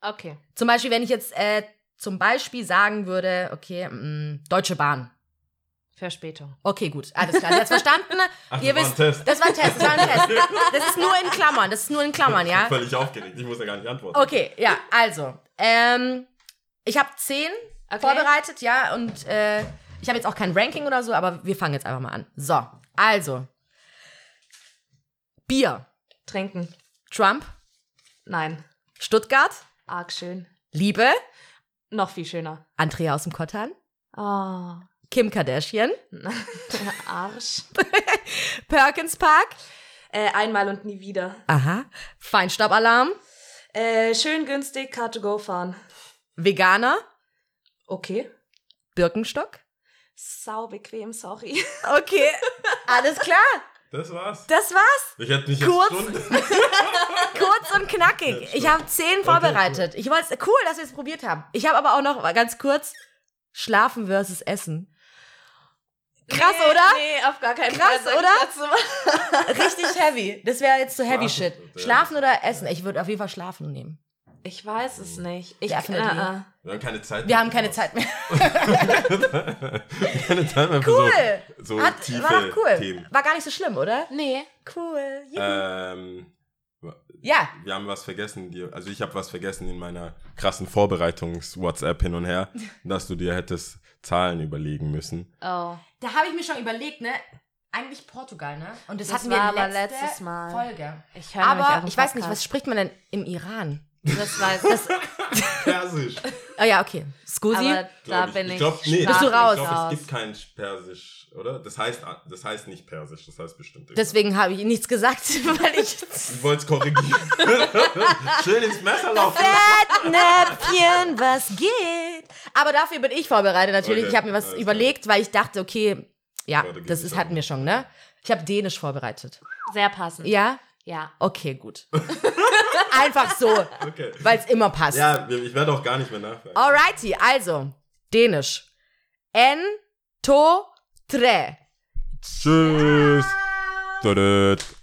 Okay. 0.00 0.36
Zum 0.54 0.68
Beispiel, 0.68 0.90
wenn 0.90 1.02
ich 1.02 1.08
jetzt 1.10 1.32
äh, 1.36 1.62
zum 1.96 2.18
Beispiel 2.18 2.64
sagen 2.64 3.06
würde, 3.06 3.50
okay, 3.52 3.88
mh, 3.88 4.40
Deutsche 4.48 4.76
Bahn. 4.76 5.10
Verspätung. 5.96 6.52
Okay, 6.64 6.88
gut, 6.90 7.12
alles 7.14 7.38
klar. 7.38 7.52
Jetzt 7.52 7.68
verstanden? 7.68 8.16
Ach, 8.50 8.60
Ihr 8.60 8.74
das 8.74 8.82
war 8.82 8.84
ein 8.84 8.86
wisst, 8.90 8.96
Test. 8.96 9.28
das 9.28 9.40
war 9.40 9.46
ein 9.48 9.54
Test, 9.54 9.76
das 9.76 9.82
war 9.84 9.92
ein 9.92 10.08
Test. 10.28 10.28
Das 10.72 10.86
ist 10.88 10.96
nur 10.98 11.12
in 11.22 11.30
Klammern, 11.30 11.70
das 11.70 11.80
ist 11.84 11.90
nur 11.90 12.02
in 12.02 12.10
Klammern, 12.12 12.46
ja. 12.48 12.66
Völlig 12.66 12.94
aufgeregt. 12.96 13.38
Ich 13.38 13.44
muss 13.46 13.58
ja 13.60 13.64
gar 13.64 13.76
nicht 13.76 13.86
antworten. 13.86 14.18
Okay, 14.18 14.50
ja, 14.56 14.76
also, 14.90 15.34
ähm, 15.58 16.26
ich 16.84 16.98
habe 16.98 17.08
zehn 17.16 17.50
Okay. 17.88 18.00
vorbereitet, 18.00 18.60
ja, 18.60 18.92
und 18.94 19.24
äh, 19.28 19.60
ich 20.00 20.08
habe 20.08 20.16
jetzt 20.16 20.26
auch 20.26 20.34
kein 20.34 20.50
Ranking 20.52 20.84
oder 20.86 21.02
so, 21.04 21.12
aber 21.14 21.44
wir 21.44 21.54
fangen 21.54 21.74
jetzt 21.74 21.86
einfach 21.86 22.00
mal 22.00 22.08
an. 22.08 22.26
So, 22.34 22.66
also, 22.96 23.46
Bier, 25.46 25.86
Trinken. 26.26 26.74
Trump, 27.10 27.44
Nein. 28.24 28.64
Stuttgart, 28.98 29.52
Arg 29.86 30.10
schön. 30.12 30.46
Liebe, 30.72 31.12
Noch 31.90 32.10
viel 32.10 32.24
schöner. 32.24 32.66
Andrea 32.76 33.14
aus 33.14 33.24
dem 33.24 33.32
Kottan, 33.32 33.72
Oh, 34.16 34.76
Kim 35.10 35.30
Kardashian, 35.30 35.90
Arsch. 37.06 37.62
Perkins 38.68 39.16
Park, 39.16 39.48
Äh, 40.10 40.30
einmal 40.32 40.68
und 40.68 40.84
nie 40.84 41.00
wieder. 41.00 41.36
aha, 41.46 41.84
Feinstaubalarm, 42.18 43.10
Äh, 43.74 44.14
schön 44.14 44.46
günstig, 44.46 44.92
Car 44.92 45.10
to 45.10 45.20
go 45.20 45.38
fahren. 45.38 45.76
Veganer, 46.36 46.98
Okay. 47.86 48.30
Birkenstock. 48.94 49.60
Sau 50.14 50.68
bequem, 50.68 51.12
sorry. 51.12 51.62
Okay, 51.98 52.30
alles 52.86 53.18
klar. 53.18 53.44
Das 53.94 54.12
war's. 54.12 54.44
Das 54.48 54.74
war's. 54.74 55.14
Ich 55.18 55.30
hätte 55.30 55.48
mich 55.48 55.60
Kurz. 55.60 55.88
Kurz 57.38 57.70
und 57.76 57.88
knackig. 57.88 58.52
Ich 58.52 58.68
habe 58.68 58.84
zehn 58.86 59.22
vorbereitet. 59.22 59.94
Ich 59.94 60.10
wollte 60.10 60.36
cool, 60.44 60.58
dass 60.64 60.78
wir 60.78 60.84
es 60.84 60.92
probiert 60.92 61.22
haben. 61.22 61.44
Ich 61.52 61.64
habe 61.68 61.78
aber 61.78 61.94
auch 61.94 62.02
noch 62.02 62.34
ganz 62.34 62.58
kurz 62.58 62.92
Schlafen 63.52 64.08
versus 64.08 64.40
Essen. 64.40 64.92
Krass, 66.28 66.54
nee, 66.58 66.70
oder? 66.72 66.80
Nee, 66.96 67.24
auf 67.28 67.38
gar 67.38 67.54
keinen 67.54 67.78
Krass, 67.78 68.00
Fall. 68.02 68.14
ich 68.14 68.18
oder? 68.18 68.28
dazu. 69.46 69.62
Richtig 69.62 70.00
heavy. 70.02 70.42
Das 70.44 70.60
wäre 70.60 70.78
jetzt 70.78 70.96
so 70.96 71.04
heavy 71.04 71.28
Schlafen. 71.28 71.62
shit. 71.70 71.80
Schlafen 71.80 72.16
oder 72.16 72.42
Essen? 72.42 72.66
Ich 72.66 72.82
würde 72.82 73.00
auf 73.00 73.06
jeden 73.06 73.18
Fall 73.18 73.28
schlafen 73.28 73.70
nehmen. 73.70 74.03
Ich 74.46 74.64
weiß 74.64 74.98
es 74.98 75.16
nicht. 75.16 75.56
Ich, 75.60 75.70
Definitely. 75.72 76.06
äh, 76.06 76.36
äh. 76.36 76.40
Wir 76.62 76.72
haben 76.74 76.80
keine 76.80 77.00
Zeit 77.02 77.22
Wir 77.26 77.28
mehr 77.28 77.38
haben 77.38 77.50
keine 77.50 77.68
für 77.68 77.74
Zeit 77.74 77.94
mehr. 77.94 78.04
keine 80.28 80.46
Zeit 80.46 80.70
mehr 80.70 80.82
für 80.82 80.90
Cool. 80.90 81.10
so, 81.58 81.78
so 81.78 81.82
Hat, 81.82 82.00
tiefe 82.02 82.22
war 82.22 82.42
doch 82.42 82.56
cool. 82.56 82.76
Themen. 82.78 83.06
War 83.10 83.22
gar 83.22 83.34
nicht 83.34 83.44
so 83.44 83.50
schlimm, 83.50 83.76
oder? 83.78 84.06
Nee. 84.10 84.42
Cool. 84.76 85.22
Juhu. 85.30 85.40
Ähm, 85.42 86.26
ja. 87.22 87.48
wir 87.64 87.74
haben 87.74 87.86
was 87.86 88.04
vergessen, 88.04 88.50
dir, 88.50 88.68
also 88.74 88.90
ich 88.90 89.00
habe 89.00 89.14
was 89.14 89.30
vergessen 89.30 89.66
in 89.68 89.78
meiner 89.78 90.14
krassen 90.36 90.66
Vorbereitungs-WhatsApp 90.66 92.02
hin 92.02 92.14
und 92.14 92.26
her, 92.26 92.50
dass 92.84 93.06
du 93.06 93.14
dir 93.14 93.34
hättest 93.34 93.78
Zahlen 94.02 94.40
überlegen 94.42 94.90
müssen. 94.90 95.32
Oh. 95.40 95.76
Da 96.00 96.08
habe 96.14 96.26
ich 96.28 96.34
mir 96.34 96.44
schon 96.44 96.58
überlegt, 96.58 97.00
ne? 97.00 97.08
Eigentlich 97.72 98.06
Portugal, 98.06 98.58
ne? 98.58 98.66
Und 98.88 99.00
das, 99.00 99.08
Das 99.08 99.20
hatten 99.20 99.30
war 99.30 99.54
wir 99.54 99.62
aber 99.62 99.72
letzte 99.72 99.94
letztes 100.04 100.20
Mal. 100.20 100.50
Folge. 100.50 101.02
Ich 101.14 101.34
Aber 101.34 101.82
ich 101.88 101.96
weiß 101.96 102.14
nicht, 102.14 102.28
was 102.28 102.44
spricht 102.44 102.66
man 102.66 102.76
denn 102.76 102.90
im 103.10 103.24
Iran? 103.24 103.80
Das 104.04 104.38
weiß 104.40 104.62
ich. 104.74 105.64
Persisch. 105.64 106.14
Oh 106.58 106.64
ja, 106.64 106.82
okay. 106.82 107.04
Scusi. 107.26 107.56
Aber 107.56 107.74
da 107.82 107.88
glaub 108.04 108.34
bin 108.34 108.50
ich. 108.50 108.58
glaub, 108.58 108.86
nee, 108.86 109.06
Bist 109.06 109.20
du 109.20 109.26
ich 109.26 109.32
raus? 109.32 109.56
glaub, 109.56 109.92
es 109.92 109.98
gibt 109.98 110.10
kein 110.10 110.36
Persisch, 110.54 111.26
oder? 111.34 111.58
Das 111.58 111.78
heißt, 111.78 112.02
das 112.30 112.44
heißt 112.44 112.68
nicht 112.68 112.86
Persisch, 112.86 113.24
das 113.26 113.38
heißt 113.38 113.56
bestimmt. 113.56 113.88
irgendwas. 113.90 114.06
Deswegen 114.06 114.36
habe 114.36 114.52
ich 114.52 114.62
nichts 114.64 114.86
gesagt, 114.86 115.20
weil 115.60 115.74
ich 115.80 115.96
Ich 116.02 116.42
wollte 116.42 116.62
es 116.62 116.66
korrigieren. 116.66 117.20
Schön 118.44 118.62
ins 118.62 118.82
Messer 118.82 119.12
laufen. 119.14 119.38
Fettnäpfchen, 119.38 121.18
was 121.18 121.48
geht? 121.56 122.28
Aber 122.52 122.72
dafür 122.72 122.98
bin 123.00 123.10
ich 123.10 123.26
vorbereitet 123.26 123.72
natürlich. 123.74 124.04
Okay, 124.04 124.10
ich 124.10 124.16
habe 124.16 124.28
mir 124.28 124.34
was 124.34 124.48
alles 124.50 124.60
überlegt, 124.60 125.08
weil 125.08 125.22
ich 125.22 125.30
dachte, 125.30 125.60
okay, 125.60 126.06
ja, 126.46 126.62
das 126.86 127.00
ich 127.00 127.06
ist, 127.06 127.16
hatten 127.16 127.34
wir 127.34 127.42
schon, 127.42 127.64
ne? 127.64 127.86
Ich 128.22 128.30
habe 128.30 128.44
Dänisch 128.44 128.78
vorbereitet. 128.78 129.40
Sehr 129.72 129.88
passend. 129.88 130.26
Ja? 130.28 130.58
Ja. 130.84 131.12
Okay, 131.18 131.54
gut. 131.54 131.86
Einfach 132.92 133.34
so, 133.36 133.48
Okay. 133.86 134.12
weil 134.20 134.38
es 134.38 134.46
immer 134.46 134.70
passt. 134.70 134.98
Ja, 134.98 135.26
ich 135.28 135.54
werde 135.54 135.72
auch 135.72 135.82
gar 135.82 135.98
nicht 135.98 136.10
mehr 136.10 136.20
nachfragen. 136.20 136.56
Alrighty, 136.56 137.14
also, 137.14 137.72
Dänisch. 138.12 138.70
En, 139.32 139.58
to, 140.22 140.64
tre. 141.08 141.56
Tschüss. 142.20 143.24
Tschüss. 144.02 144.73